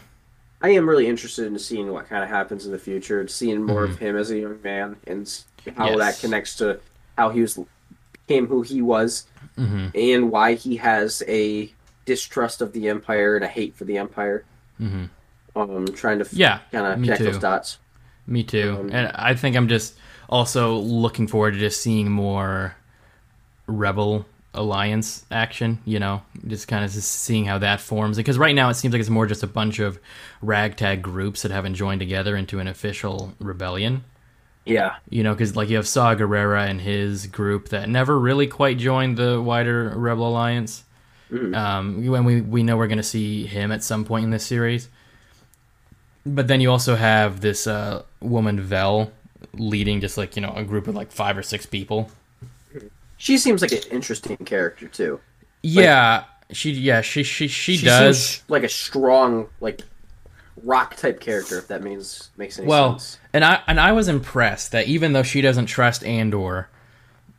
I 0.60 0.70
am 0.70 0.88
really 0.88 1.06
interested 1.06 1.46
in 1.46 1.58
seeing 1.58 1.92
what 1.92 2.08
kind 2.08 2.24
of 2.24 2.30
happens 2.30 2.66
in 2.66 2.72
the 2.72 2.78
future, 2.78 3.26
seeing 3.28 3.62
more 3.62 3.82
Mm-hmm. 3.84 3.92
of 3.92 3.98
him 3.98 4.16
as 4.16 4.30
a 4.30 4.38
young 4.38 4.58
man, 4.62 4.96
and 5.06 5.30
how 5.76 5.90
Yes. 5.90 5.98
that 5.98 6.20
connects 6.20 6.56
to 6.56 6.80
how 7.16 7.30
he 7.30 7.42
was 7.42 7.58
became 8.26 8.46
who 8.46 8.62
he 8.62 8.82
was, 8.82 9.26
hmm 9.56 9.88
and 9.94 10.30
why 10.30 10.54
he 10.54 10.76
has 10.76 11.22
a 11.28 11.72
distrust 12.06 12.60
of 12.60 12.72
the 12.72 12.88
Empire 12.88 13.36
and 13.36 13.44
a 13.44 13.48
hate 13.48 13.74
for 13.76 13.84
the 13.84 13.98
Empire. 13.98 14.44
hmm 14.78 15.04
Um, 15.56 15.86
trying 15.88 16.20
to 16.20 16.28
Yeah. 16.32 16.60
kind 16.70 16.86
of 16.86 16.94
connect 17.00 17.18
too. 17.18 17.24
those 17.24 17.38
dots. 17.38 17.78
Me 18.26 18.42
too. 18.44 18.76
Um, 18.80 18.90
and 18.92 19.10
I 19.14 19.34
think 19.34 19.56
I'm 19.56 19.66
just 19.68 19.94
also 20.28 20.76
looking 20.76 21.26
forward 21.26 21.54
to 21.54 21.58
just 21.58 21.80
seeing 21.80 22.10
more 22.10 22.76
Rebel 23.68 24.26
Alliance 24.54 25.24
action, 25.30 25.78
you 25.84 26.00
know, 26.00 26.22
just 26.48 26.66
kind 26.66 26.84
of 26.84 26.90
just 26.90 27.08
seeing 27.12 27.44
how 27.44 27.58
that 27.58 27.80
forms. 27.80 28.16
Because 28.16 28.38
right 28.38 28.54
now 28.54 28.70
it 28.70 28.74
seems 28.74 28.92
like 28.92 29.00
it's 29.00 29.10
more 29.10 29.26
just 29.26 29.44
a 29.44 29.46
bunch 29.46 29.78
of 29.78 30.00
ragtag 30.42 31.02
groups 31.02 31.42
that 31.42 31.52
haven't 31.52 31.74
joined 31.74 32.00
together 32.00 32.34
into 32.36 32.58
an 32.58 32.66
official 32.66 33.34
rebellion. 33.38 34.04
Yeah, 34.64 34.96
You 35.08 35.22
know, 35.22 35.32
because 35.32 35.56
like 35.56 35.70
you 35.70 35.76
have 35.76 35.88
Saw 35.88 36.14
Gerrera 36.14 36.68
and 36.68 36.80
his 36.80 37.26
group 37.26 37.70
that 37.70 37.88
never 37.88 38.18
really 38.18 38.46
quite 38.46 38.76
joined 38.76 39.16
the 39.16 39.40
wider 39.40 39.90
Rebel 39.96 40.28
Alliance. 40.28 40.84
Mhm. 41.30 41.54
Um, 41.56 42.06
when 42.06 42.24
we 42.24 42.40
we 42.42 42.62
know 42.62 42.76
we're 42.76 42.86
going 42.86 42.98
to 42.98 43.02
see 43.02 43.46
him 43.46 43.70
at 43.72 43.82
some 43.84 44.04
point 44.04 44.24
in 44.24 44.30
this 44.30 44.44
series, 44.44 44.88
but 46.26 46.48
then 46.48 46.60
you 46.60 46.70
also 46.70 46.96
have 46.96 47.40
this 47.40 47.66
uh, 47.66 48.02
woman 48.20 48.60
Vel 48.60 49.10
leading 49.54 50.00
just 50.00 50.18
like 50.18 50.36
you 50.36 50.42
know 50.42 50.52
a 50.54 50.64
group 50.64 50.86
of 50.86 50.94
like 50.94 51.12
five 51.12 51.36
or 51.38 51.42
six 51.42 51.64
people. 51.64 52.10
She 53.18 53.36
seems 53.36 53.60
like 53.60 53.72
an 53.72 53.82
interesting 53.90 54.36
character 54.38 54.88
too. 54.88 55.20
Yeah, 55.62 56.24
she 56.50 56.70
yeah 56.70 57.02
she 57.02 57.22
she 57.22 57.48
she, 57.48 57.76
She 57.76 57.84
does. 57.84 58.42
like 58.48 58.62
a 58.62 58.68
strong, 58.68 59.48
like 59.60 59.82
rock 60.62 60.96
type 60.96 61.20
character. 61.20 61.58
If 61.58 61.68
that 61.68 61.82
means 61.82 62.30
makes 62.36 62.58
any 62.58 62.66
well, 62.68 62.98
sense. 62.98 63.18
and 63.34 63.44
I 63.44 63.60
and 63.66 63.78
I 63.78 63.92
was 63.92 64.08
impressed 64.08 64.72
that 64.72 64.86
even 64.86 65.12
though 65.12 65.22
she 65.24 65.40
doesn't 65.42 65.66
trust 65.66 66.02
Andor, 66.04 66.68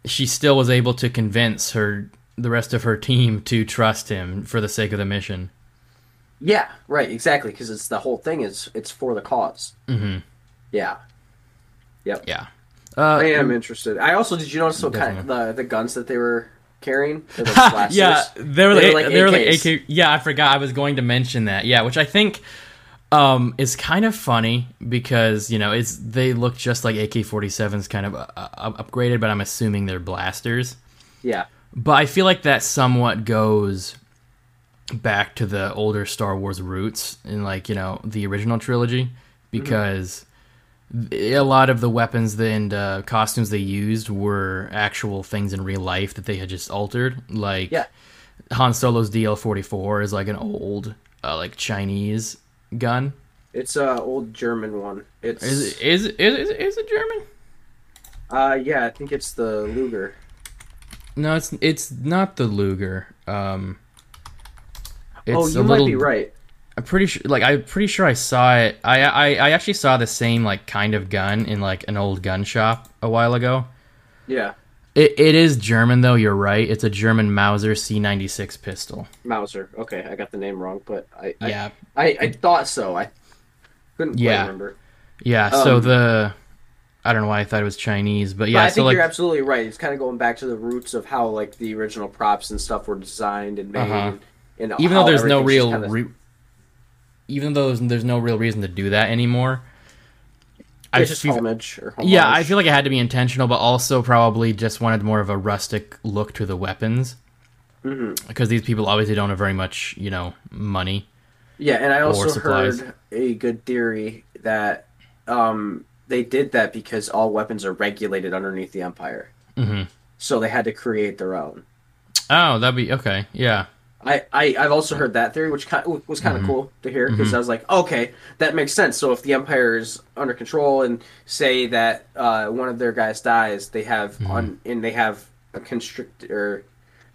she 0.05 0.25
still 0.27 0.55
was 0.55 0.69
able 0.69 0.93
to 0.95 1.09
convince 1.09 1.71
her 1.71 2.09
the 2.37 2.49
rest 2.49 2.73
of 2.73 2.83
her 2.83 2.95
team 2.95 3.41
to 3.43 3.65
trust 3.65 4.09
him 4.09 4.43
for 4.43 4.61
the 4.61 4.69
sake 4.69 4.91
of 4.91 4.97
the 4.99 5.05
mission. 5.05 5.49
Yeah, 6.41 6.69
right, 6.87 7.09
exactly. 7.09 7.51
Because 7.51 7.69
it's 7.69 7.87
the 7.87 7.99
whole 7.99 8.17
thing 8.17 8.41
is 8.41 8.69
it's 8.73 8.91
for 8.91 9.15
the 9.15 9.21
cause. 9.21 9.73
hmm 9.87 10.17
Yeah, 10.71 10.97
Yep. 12.05 12.23
Yeah. 12.27 12.47
I 13.21 13.33
Uh, 13.33 13.39
am 13.39 13.51
interested. 13.51 13.97
I 13.97 14.13
also 14.13 14.35
did 14.37 14.51
you 14.51 14.59
notice 14.59 14.81
what 14.83 14.93
kind 14.93 15.17
of 15.17 15.27
the 15.27 15.53
the 15.53 15.63
guns 15.63 15.93
that 15.93 16.07
they 16.07 16.17
were 16.17 16.49
carrying? 16.81 17.23
Yeah, 17.89 18.23
they 18.35 18.65
were 18.67 18.75
They 18.75 18.93
like, 18.93 18.93
were 18.93 18.93
like 18.93 19.07
they 19.13 19.21
were 19.23 19.31
like. 19.31 19.65
AK. 19.65 19.83
Yeah, 19.87 20.11
I 20.11 20.19
forgot. 20.19 20.53
I 20.53 20.57
was 20.57 20.73
going 20.73 20.97
to 20.97 21.01
mention 21.01 21.45
that. 21.45 21.65
Yeah, 21.65 21.81
which 21.83 21.97
I 21.97 22.05
think 22.05 22.41
um, 23.11 23.55
is 23.57 23.75
kind 23.75 24.05
of 24.05 24.15
funny 24.15 24.67
because 24.87 25.49
you 25.51 25.59
know 25.59 25.71
it's 25.71 25.95
they 25.97 26.33
look 26.33 26.57
just 26.57 26.83
like 26.85 26.95
AK 26.95 27.25
47s, 27.25 27.89
kind 27.89 28.05
of 28.05 28.15
uh, 28.15 28.71
upgraded, 28.83 29.19
but 29.19 29.29
I'm 29.29 29.41
assuming 29.41 29.85
they're 29.85 29.99
blasters. 29.99 30.75
yeah, 31.21 31.45
But 31.75 31.93
I 31.93 32.05
feel 32.05 32.25
like 32.25 32.43
that 32.43 32.63
somewhat 32.63 33.25
goes 33.25 33.95
back 34.93 35.35
to 35.35 35.45
the 35.45 35.73
older 35.73 36.05
Star 36.05 36.35
Wars 36.37 36.61
roots 36.61 37.17
in 37.23 37.43
like 37.43 37.69
you 37.69 37.75
know 37.75 38.01
the 38.03 38.25
original 38.27 38.57
trilogy 38.59 39.09
because 39.51 40.25
a 41.11 41.39
lot 41.41 41.69
of 41.69 41.81
the 41.81 41.89
weapons 41.89 42.39
and 42.39 42.73
uh, 42.73 43.01
costumes 43.03 43.49
they 43.49 43.57
used 43.57 44.09
were 44.09 44.69
actual 44.71 45.23
things 45.23 45.53
in 45.53 45.63
real 45.63 45.81
life 45.81 46.15
that 46.15 46.25
they 46.25 46.37
had 46.37 46.49
just 46.49 46.71
altered. 46.71 47.21
Like 47.29 47.71
Yeah. 47.71 47.85
Han 48.51 48.73
Solo's 48.73 49.09
DL44 49.11 50.03
is 50.03 50.13
like 50.13 50.27
an 50.27 50.35
old 50.35 50.95
uh, 51.23 51.37
like 51.37 51.55
Chinese 51.55 52.37
gun. 52.77 53.13
it's 53.53 53.75
a 53.75 54.01
old 54.01 54.33
German 54.33 54.79
one. 54.81 55.05
It's 55.21 55.43
Is 55.43 55.73
it, 55.73 55.81
is 55.81 56.05
it, 56.05 56.19
is 56.19 56.49
it, 56.49 56.59
is 56.59 56.77
it 56.77 56.89
German? 56.89 57.27
uh 58.31 58.57
yeah, 58.61 58.85
I 58.85 58.89
think 58.91 59.11
it's 59.11 59.33
the 59.33 59.63
Luger. 59.63 60.15
No, 61.15 61.35
it's 61.35 61.53
it's 61.61 61.91
not 61.91 62.35
the 62.37 62.45
Luger. 62.45 63.07
Um, 63.27 63.77
it's 65.25 65.35
oh, 65.37 65.47
you 65.47 65.63
might 65.63 65.69
little, 65.69 65.85
be 65.87 65.95
right. 65.95 66.33
I'm 66.77 66.83
pretty 66.83 67.07
sure. 67.07 67.21
Like 67.25 67.43
I'm 67.43 67.63
pretty 67.63 67.87
sure 67.87 68.05
I 68.05 68.13
saw 68.13 68.57
it. 68.57 68.77
I, 68.83 69.01
I 69.01 69.27
I 69.35 69.49
actually 69.51 69.73
saw 69.73 69.97
the 69.97 70.07
same 70.07 70.43
like 70.43 70.65
kind 70.65 70.95
of 70.95 71.09
gun 71.09 71.45
in 71.45 71.59
like 71.59 71.85
an 71.87 71.97
old 71.97 72.21
gun 72.23 72.43
shop 72.45 72.87
a 73.01 73.09
while 73.09 73.33
ago. 73.33 73.65
Yeah, 74.27 74.53
It, 74.95 75.19
it 75.19 75.35
is 75.35 75.57
German 75.57 76.01
though. 76.01 76.13
You're 76.15 76.35
right. 76.35 76.69
It's 76.69 76.83
a 76.83 76.89
German 76.89 77.33
Mauser 77.33 77.73
C96 77.73 78.61
pistol. 78.61 79.07
Mauser. 79.23 79.69
Okay, 79.77 80.03
I 80.09 80.15
got 80.15 80.31
the 80.31 80.37
name 80.37 80.59
wrong, 80.61 80.81
but 80.85 81.07
I 81.19 81.35
I, 81.41 81.47
Yeah, 81.49 81.69
I, 81.97 82.17
I 82.21 82.31
thought 82.31 82.67
so. 82.67 82.95
I 82.95 83.09
couldn't 83.97 84.13
quite 84.13 84.21
Yeah. 84.23 84.41
remember. 84.43 84.75
yeah. 85.23 85.49
So 85.49 85.77
Um, 85.77 85.81
the 85.81 86.33
I 87.03 87.11
don't 87.13 87.23
know 87.23 87.27
why 87.27 87.39
I 87.39 87.43
thought 87.43 87.61
it 87.61 87.65
was 87.65 87.75
Chinese, 87.77 88.33
but 88.33 88.43
But 88.45 88.49
yeah. 88.51 88.63
I 88.63 88.69
so 88.69 88.75
think 88.75 88.85
like 88.85 88.93
you're 88.93 89.03
absolutely 89.03 89.41
right. 89.41 89.65
It's 89.65 89.77
kind 89.77 89.93
of 89.93 89.99
going 89.99 90.17
back 90.17 90.37
to 90.37 90.45
the 90.45 90.55
roots 90.57 90.93
of 90.93 91.05
how 91.05 91.27
like 91.27 91.57
the 91.57 91.73
original 91.75 92.07
props 92.07 92.51
and 92.51 92.61
stuff 92.61 92.87
were 92.87 92.95
designed 92.95 93.57
and 93.59 93.71
made. 93.71 93.81
Uh-huh. 93.81 93.93
And, 94.59 94.71
and 94.71 94.79
even 94.79 94.95
though 94.95 95.05
there's 95.05 95.23
no 95.25 95.41
real 95.41 95.71
kinda- 95.71 95.89
re- 95.89 96.05
even 97.29 97.53
though 97.53 97.67
there's, 97.67 97.79
there's 97.79 98.03
no 98.03 98.17
real 98.17 98.37
reason 98.37 98.61
to 98.61 98.67
do 98.67 98.89
that 98.89 99.09
anymore. 99.09 99.61
I 100.91 101.03
just 101.03 101.21
feel- 101.21 101.35
homage 101.35 101.79
or 101.81 101.93
Yeah, 102.01 102.29
I 102.29 102.43
feel 102.43 102.57
like 102.57 102.65
it 102.65 102.71
had 102.73 102.83
to 102.85 102.89
be 102.89 102.97
intentional, 102.99 103.47
but 103.47 103.57
also 103.57 104.01
probably 104.01 104.53
just 104.53 104.81
wanted 104.81 105.03
more 105.03 105.19
of 105.19 105.29
a 105.29 105.37
rustic 105.37 105.97
look 106.03 106.33
to 106.33 106.45
the 106.45 106.55
weapons. 106.57 107.15
Mhm. 107.85 108.27
Because 108.27 108.49
these 108.49 108.63
people 108.63 108.87
obviously 108.87 109.15
don't 109.15 109.29
have 109.29 109.37
very 109.37 109.53
much, 109.53 109.95
you 109.97 110.09
know, 110.09 110.33
money. 110.51 111.07
Yeah, 111.59 111.75
and 111.75 111.93
I 111.93 112.01
also 112.01 112.39
heard 112.39 112.93
a 113.11 113.33
good 113.35 113.65
theory 113.65 114.23
that 114.41 114.87
um, 115.27 115.85
they 116.07 116.23
did 116.23 116.53
that 116.53 116.73
because 116.73 117.07
all 117.09 117.31
weapons 117.31 117.63
are 117.65 117.73
regulated 117.73 118.33
underneath 118.33 118.71
the 118.71 118.81
Empire, 118.81 119.29
hmm 119.55 119.83
so 120.17 120.39
they 120.39 120.49
had 120.49 120.65
to 120.65 120.71
create 120.73 121.17
their 121.17 121.35
own. 121.35 121.63
Oh, 122.29 122.59
that'd 122.59 122.75
be 122.75 122.91
okay. 122.91 123.27
Yeah, 123.31 123.67
I, 124.05 124.23
I 124.31 124.55
I've 124.57 124.71
also 124.71 124.95
heard 124.95 125.13
that 125.13 125.33
theory, 125.33 125.51
which 125.51 125.67
kind 125.67 126.01
was 126.07 126.19
kind 126.21 126.35
of 126.35 126.43
mm-hmm. 126.43 126.51
cool 126.51 126.71
to 126.83 126.91
hear 126.91 127.09
because 127.09 127.27
mm-hmm. 127.27 127.35
I 127.35 127.37
was 127.37 127.49
like, 127.49 127.69
okay, 127.69 128.11
that 128.37 128.55
makes 128.55 128.73
sense. 128.73 128.97
So 128.97 129.11
if 129.11 129.21
the 129.21 129.33
Empire 129.33 129.77
is 129.77 130.01
under 130.15 130.33
control 130.33 130.83
and 130.83 131.03
say 131.25 131.67
that 131.67 132.07
uh, 132.15 132.47
one 132.47 132.69
of 132.69 132.79
their 132.79 132.93
guys 132.93 133.19
dies, 133.19 133.69
they 133.69 133.83
have 133.83 134.13
mm-hmm. 134.13 134.31
on 134.31 134.61
and 134.65 134.83
they 134.83 134.91
have 134.91 135.25
a 135.53 135.59
constrict 135.59 136.23
or 136.25 136.63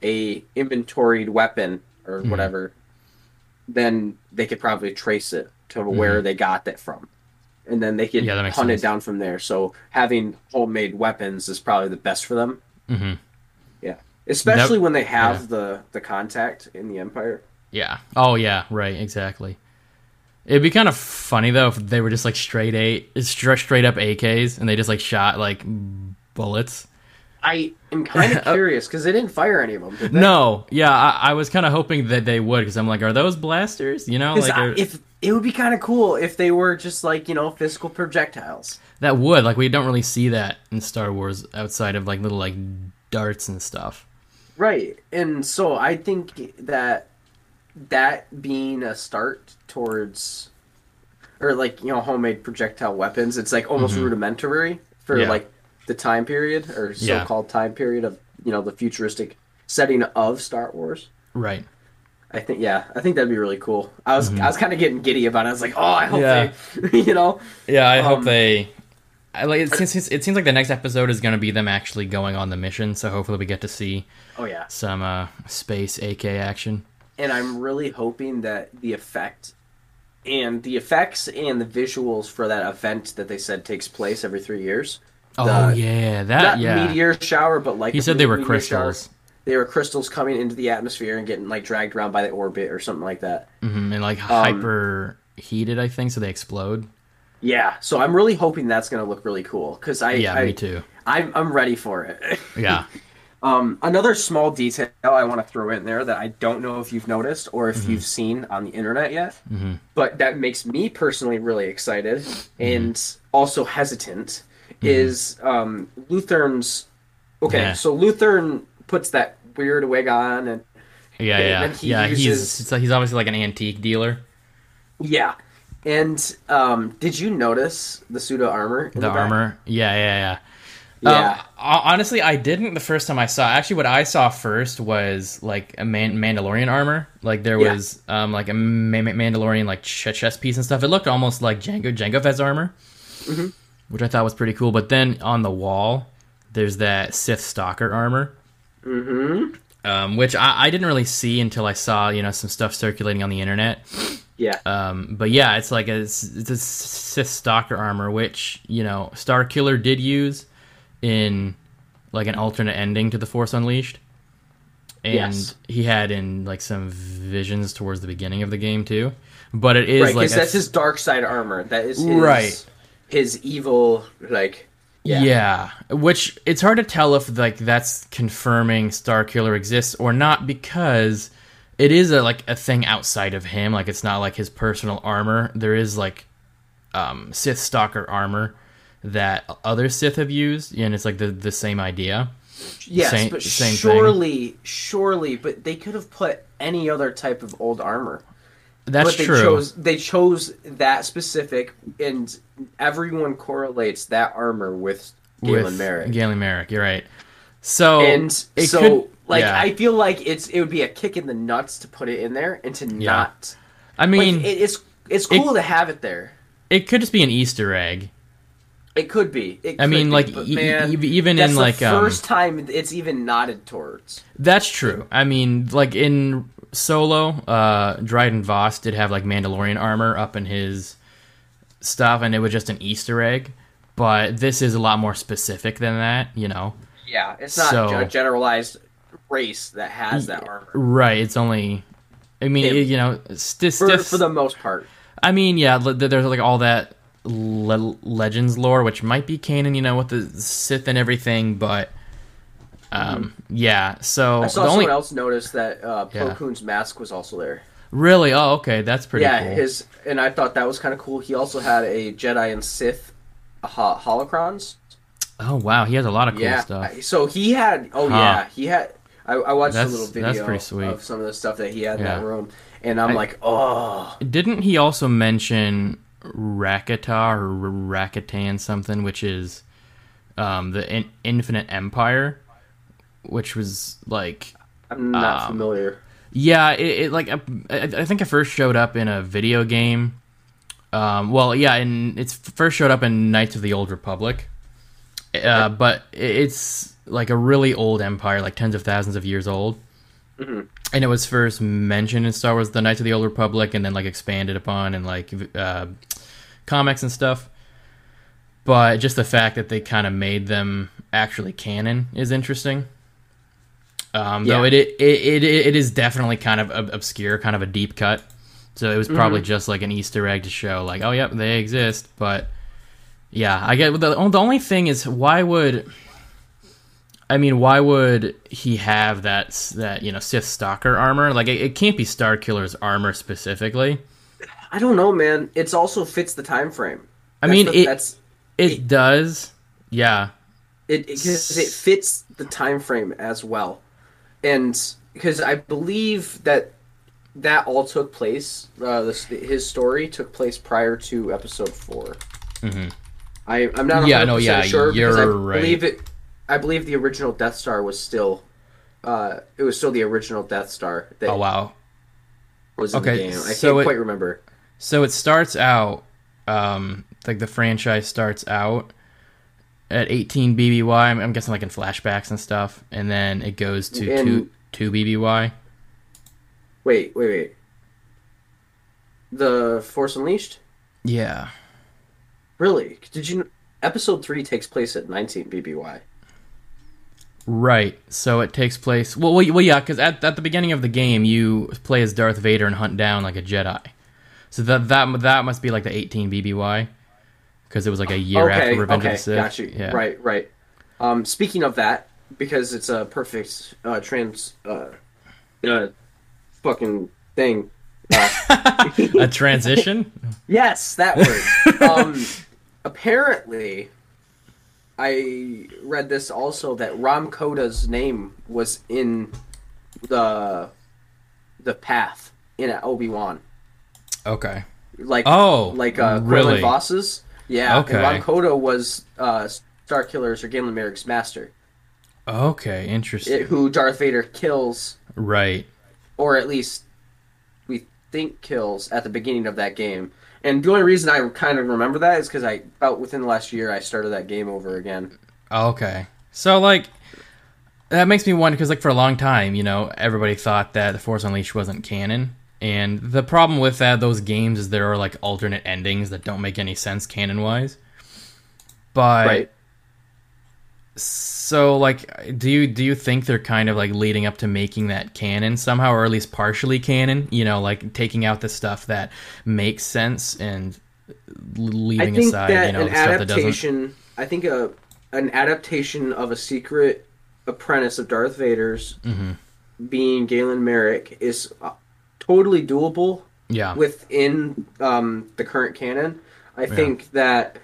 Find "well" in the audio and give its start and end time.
291.30-291.54, 343.42-343.80, 389.16-389.34, 389.34-389.46, 389.52-389.60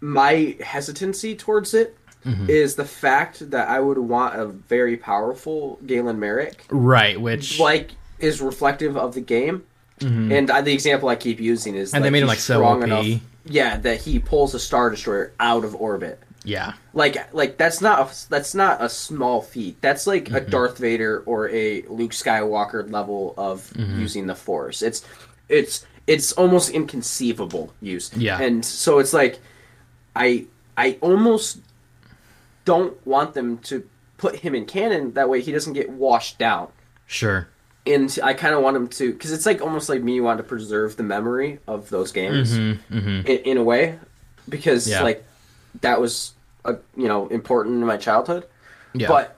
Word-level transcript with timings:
my 0.00 0.56
hesitancy 0.60 1.36
towards 1.36 1.72
it 1.74 1.96
is 2.24 2.74
Mhm. 2.74 2.76
the 2.76 2.84
fact 2.84 3.50
that 3.50 3.68
I 3.68 3.80
would 3.80 3.98
want 3.98 4.38
a 4.38 4.46
very 4.46 4.96
powerful 4.96 5.78
Galen 5.86 6.18
Marek, 6.20 6.64
Right, 6.70 7.20
which 7.20 7.58
like 7.58 7.90
is 8.20 8.40
reflective 8.40 8.96
of 8.96 9.14
the 9.14 9.20
game. 9.20 9.62
Mhm. 10.00 10.32
And 10.32 10.50
I, 10.50 10.60
the 10.60 10.72
example 10.72 11.08
I 11.08 11.16
keep 11.16 11.40
using 11.40 11.74
is 11.74 11.92
And 11.94 12.04
they 12.04 12.10
made 12.10 12.22
him, 12.22 12.28
like, 12.28 12.38
so 12.38 12.54
strong 12.58 12.82
OP. 12.82 12.84
enough- 12.84 13.20
yeah, 13.44 13.76
that 13.78 14.00
he 14.02 14.18
pulls 14.18 14.54
a 14.54 14.58
star 14.60 14.90
destroyer 14.90 15.32
out 15.40 15.64
of 15.64 15.74
orbit. 15.74 16.18
yeah. 16.44 16.72
Like, 16.94 17.16
like 17.32 17.56
that's 17.56 17.80
not 17.80 18.00
a, 18.00 18.28
that's 18.30 18.52
not 18.54 18.82
a 18.82 18.88
small 18.88 19.42
feat. 19.42 19.76
That's 19.80 20.06
like 20.08 20.24
Mm-hmm. 20.26 20.34
a 20.36 20.40
Darth 20.40 20.78
Vader 20.78 21.22
or 21.26 21.48
a 21.50 21.82
Luke 21.88 22.10
Skywalker 22.12 22.90
level 22.90 23.32
of 23.36 23.70
Mm-hmm. 23.76 24.00
using 24.00 24.26
the 24.26 24.34
Force. 24.34 24.82
It's 24.82 25.02
it's 25.48 25.84
it's 26.08 26.32
almost 26.32 26.70
inconceivable 26.70 27.72
use. 27.80 28.10
Yeah. 28.16 28.40
and 28.42 28.64
so 28.64 28.98
it's 28.98 29.12
like 29.12 29.38
I 30.16 30.46
I 30.76 30.96
almost 31.00 31.58
don't 32.64 33.04
want 33.06 33.34
them 33.34 33.58
to 33.58 33.88
put 34.18 34.36
him 34.36 34.54
in 34.54 34.66
canon. 34.66 35.12
That 35.14 35.28
way 35.28 35.40
he 35.40 35.50
doesn't 35.52 35.72
get 35.72 35.90
washed 35.90 36.38
down 36.38 36.68
Sure. 37.06 37.48
and 37.86 38.16
I 38.22 38.34
kind 38.34 38.54
of 38.54 38.62
want 38.62 38.76
him 38.76 38.88
to 38.88 39.12
because 39.12 39.32
it's 39.32 39.44
like 39.46 39.60
almost 39.60 39.88
like 39.88 40.02
me 40.02 40.20
wanting 40.20 40.44
to 40.44 40.48
preserve 40.48 40.96
the 40.96 41.02
memory 41.02 41.58
of 41.66 41.88
those 41.90 42.12
games 42.12 42.52
Mm-hmm, 42.56 42.96
mm-hmm. 42.98 43.26
in, 43.26 43.38
in 43.38 43.56
a 43.58 43.64
way 43.64 43.98
because 44.48 44.88
Yeah. 44.88 45.02
like 45.02 45.24
that 45.80 46.00
was 46.00 46.32
a, 46.64 46.76
you 46.96 47.08
know 47.08 47.26
important 47.28 47.76
in 47.80 47.86
my 47.86 47.96
childhood 47.96 48.46
Yeah. 48.94 49.08
but 49.08 49.36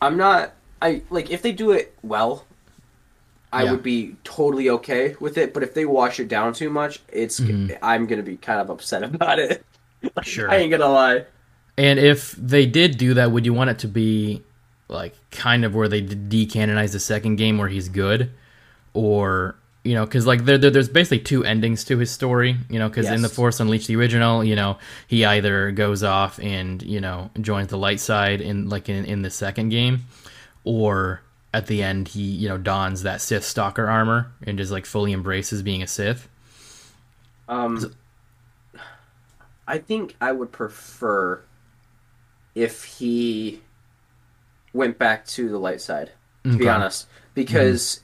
I'm 0.00 0.16
not 0.16 0.52
I 0.80 1.02
like 1.10 1.30
if 1.30 1.42
they 1.42 1.52
do 1.52 1.72
it 1.72 1.94
well 2.02 2.44
I 3.52 3.64
Yeah. 3.64 3.72
would 3.72 3.82
be 3.82 4.16
totally 4.24 4.70
okay 4.70 5.16
with 5.20 5.36
it 5.38 5.52
but 5.54 5.62
if 5.62 5.74
they 5.74 5.84
wash 5.84 6.20
it 6.20 6.28
down 6.28 6.52
too 6.52 6.70
much 6.70 7.00
it's 7.08 7.40
Mhm. 7.40 7.76
I'm 7.82 8.06
gonna 8.06 8.22
be 8.22 8.36
kind 8.36 8.60
of 8.60 8.70
upset 8.70 9.02
about 9.14 9.38
it 9.40 9.64
sure. 10.22 10.50
I 10.50 10.56
ain't 10.56 10.70
gonna 10.70 10.88
lie 10.88 11.24
And 11.78 11.98
if 11.98 12.32
they 12.32 12.66
did 12.66 12.96
do 12.96 13.14
that, 13.14 13.30
would 13.30 13.44
you 13.44 13.52
want 13.52 13.70
it 13.70 13.78
to 13.80 13.88
be 13.88 14.42
like 14.88 15.14
kind 15.30 15.64
of 15.64 15.74
where 15.74 15.88
they 15.88 16.00
de- 16.00 16.46
decanonize 16.46 16.92
the 16.92 17.00
second 17.00 17.36
game 17.36 17.58
where 17.58 17.68
he's 17.68 17.88
good, 17.88 18.30
or 18.94 19.56
you 19.84 19.94
know, 19.94 20.04
because 20.04 20.26
like 20.26 20.44
there, 20.44 20.58
there, 20.58 20.70
there's 20.70 20.88
basically 20.88 21.20
two 21.20 21.44
endings 21.44 21.84
to 21.84 21.98
his 21.98 22.10
story, 22.10 22.56
you 22.68 22.78
know, 22.78 22.88
because 22.88 23.08
in 23.08 23.22
the 23.22 23.28
Force 23.28 23.60
Unleashed, 23.60 23.88
the 23.88 23.96
original, 23.96 24.42
you 24.42 24.56
know, 24.56 24.78
he 25.06 25.24
either 25.24 25.70
goes 25.70 26.02
off 26.02 26.40
and 26.40 26.82
you 26.82 27.00
know 27.00 27.30
joins 27.40 27.68
the 27.68 27.78
light 27.78 28.00
side 28.00 28.40
in 28.40 28.68
like 28.68 28.88
in, 28.88 29.04
in 29.04 29.22
the 29.22 29.30
second 29.30 29.68
game, 29.68 30.06
or 30.64 31.20
at 31.54 31.66
the 31.68 31.82
end 31.82 32.08
he 32.08 32.22
you 32.22 32.48
know 32.48 32.58
dons 32.58 33.02
that 33.02 33.20
Sith 33.20 33.44
stalker 33.44 33.86
armor 33.86 34.32
and 34.46 34.58
just 34.58 34.72
like 34.72 34.86
fully 34.86 35.12
embraces 35.12 35.62
being 35.62 35.82
a 35.82 35.86
Sith. 35.86 36.28
Um, 37.48 37.94
I 39.68 39.78
think 39.78 40.16
I 40.20 40.32
would 40.32 40.50
prefer 40.50 41.42
if 42.56 42.82
he 42.84 43.60
went 44.72 44.98
back 44.98 45.24
to 45.26 45.48
the 45.48 45.58
light 45.58 45.80
side. 45.80 46.10
To 46.44 46.56
be 46.56 46.68
honest, 46.68 47.06
because 47.34 48.00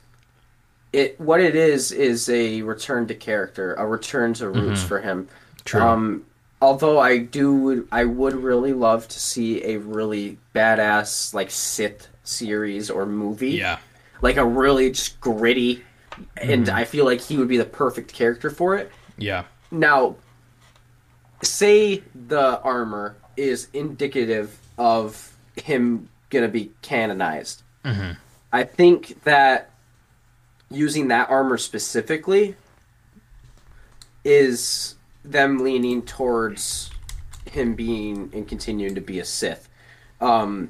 it 0.91 1.17
what 1.19 1.39
it 1.39 1.55
is 1.55 1.91
is 1.93 2.27
a 2.29 2.61
return 2.61 3.07
to 3.07 3.15
character, 3.15 3.73
a 3.75 3.85
return 3.87 4.33
to 4.35 4.49
roots 4.49 4.83
for 4.83 4.99
him. 4.99 5.27
True. 5.63 5.81
Um, 5.81 6.25
although 6.61 6.99
I 6.99 7.19
do, 7.19 7.87
I 7.91 8.03
would 8.03 8.35
really 8.35 8.73
love 8.73 9.07
to 9.07 9.19
see 9.19 9.63
a 9.63 9.77
really 9.79 10.37
badass 10.53 11.33
like 11.33 11.51
Sith 11.51 12.09
series 12.25 12.89
or 12.89 13.05
movie 13.05 13.51
yeah. 13.51 13.79
like 14.21 14.35
a 14.37 14.45
really 14.45 14.91
just 14.91 15.19
gritty 15.19 15.83
and 16.37 16.67
Mm-hmm. 16.67 16.75
i 16.75 16.85
feel 16.85 17.03
like 17.05 17.19
he 17.19 17.35
would 17.37 17.49
be 17.49 17.57
the 17.57 17.65
perfect 17.65 18.13
character 18.13 18.49
for 18.49 18.77
it 18.77 18.89
Yeah. 19.17 19.43
now 19.71 20.15
say 21.41 22.01
the 22.27 22.61
armor 22.61 23.17
is 23.37 23.67
indicative 23.73 24.57
of 24.77 25.35
him 25.55 26.09
gonna 26.29 26.47
be 26.47 26.71
canonized 26.81 27.61
Mhm. 27.85 28.17
i 28.51 28.63
think 28.63 29.23
that 29.23 29.69
using 30.71 31.09
that 31.09 31.29
armor 31.29 31.57
specifically 31.57 32.55
is 34.23 34.95
them 35.23 35.59
leaning 35.63 36.01
towards 36.01 36.89
him 37.45 37.75
being 37.75 38.31
and 38.33 38.47
continuing 38.47 38.95
to 38.95 39.01
be 39.01 39.19
a 39.19 39.25
sith 39.25 39.69
um 40.21 40.69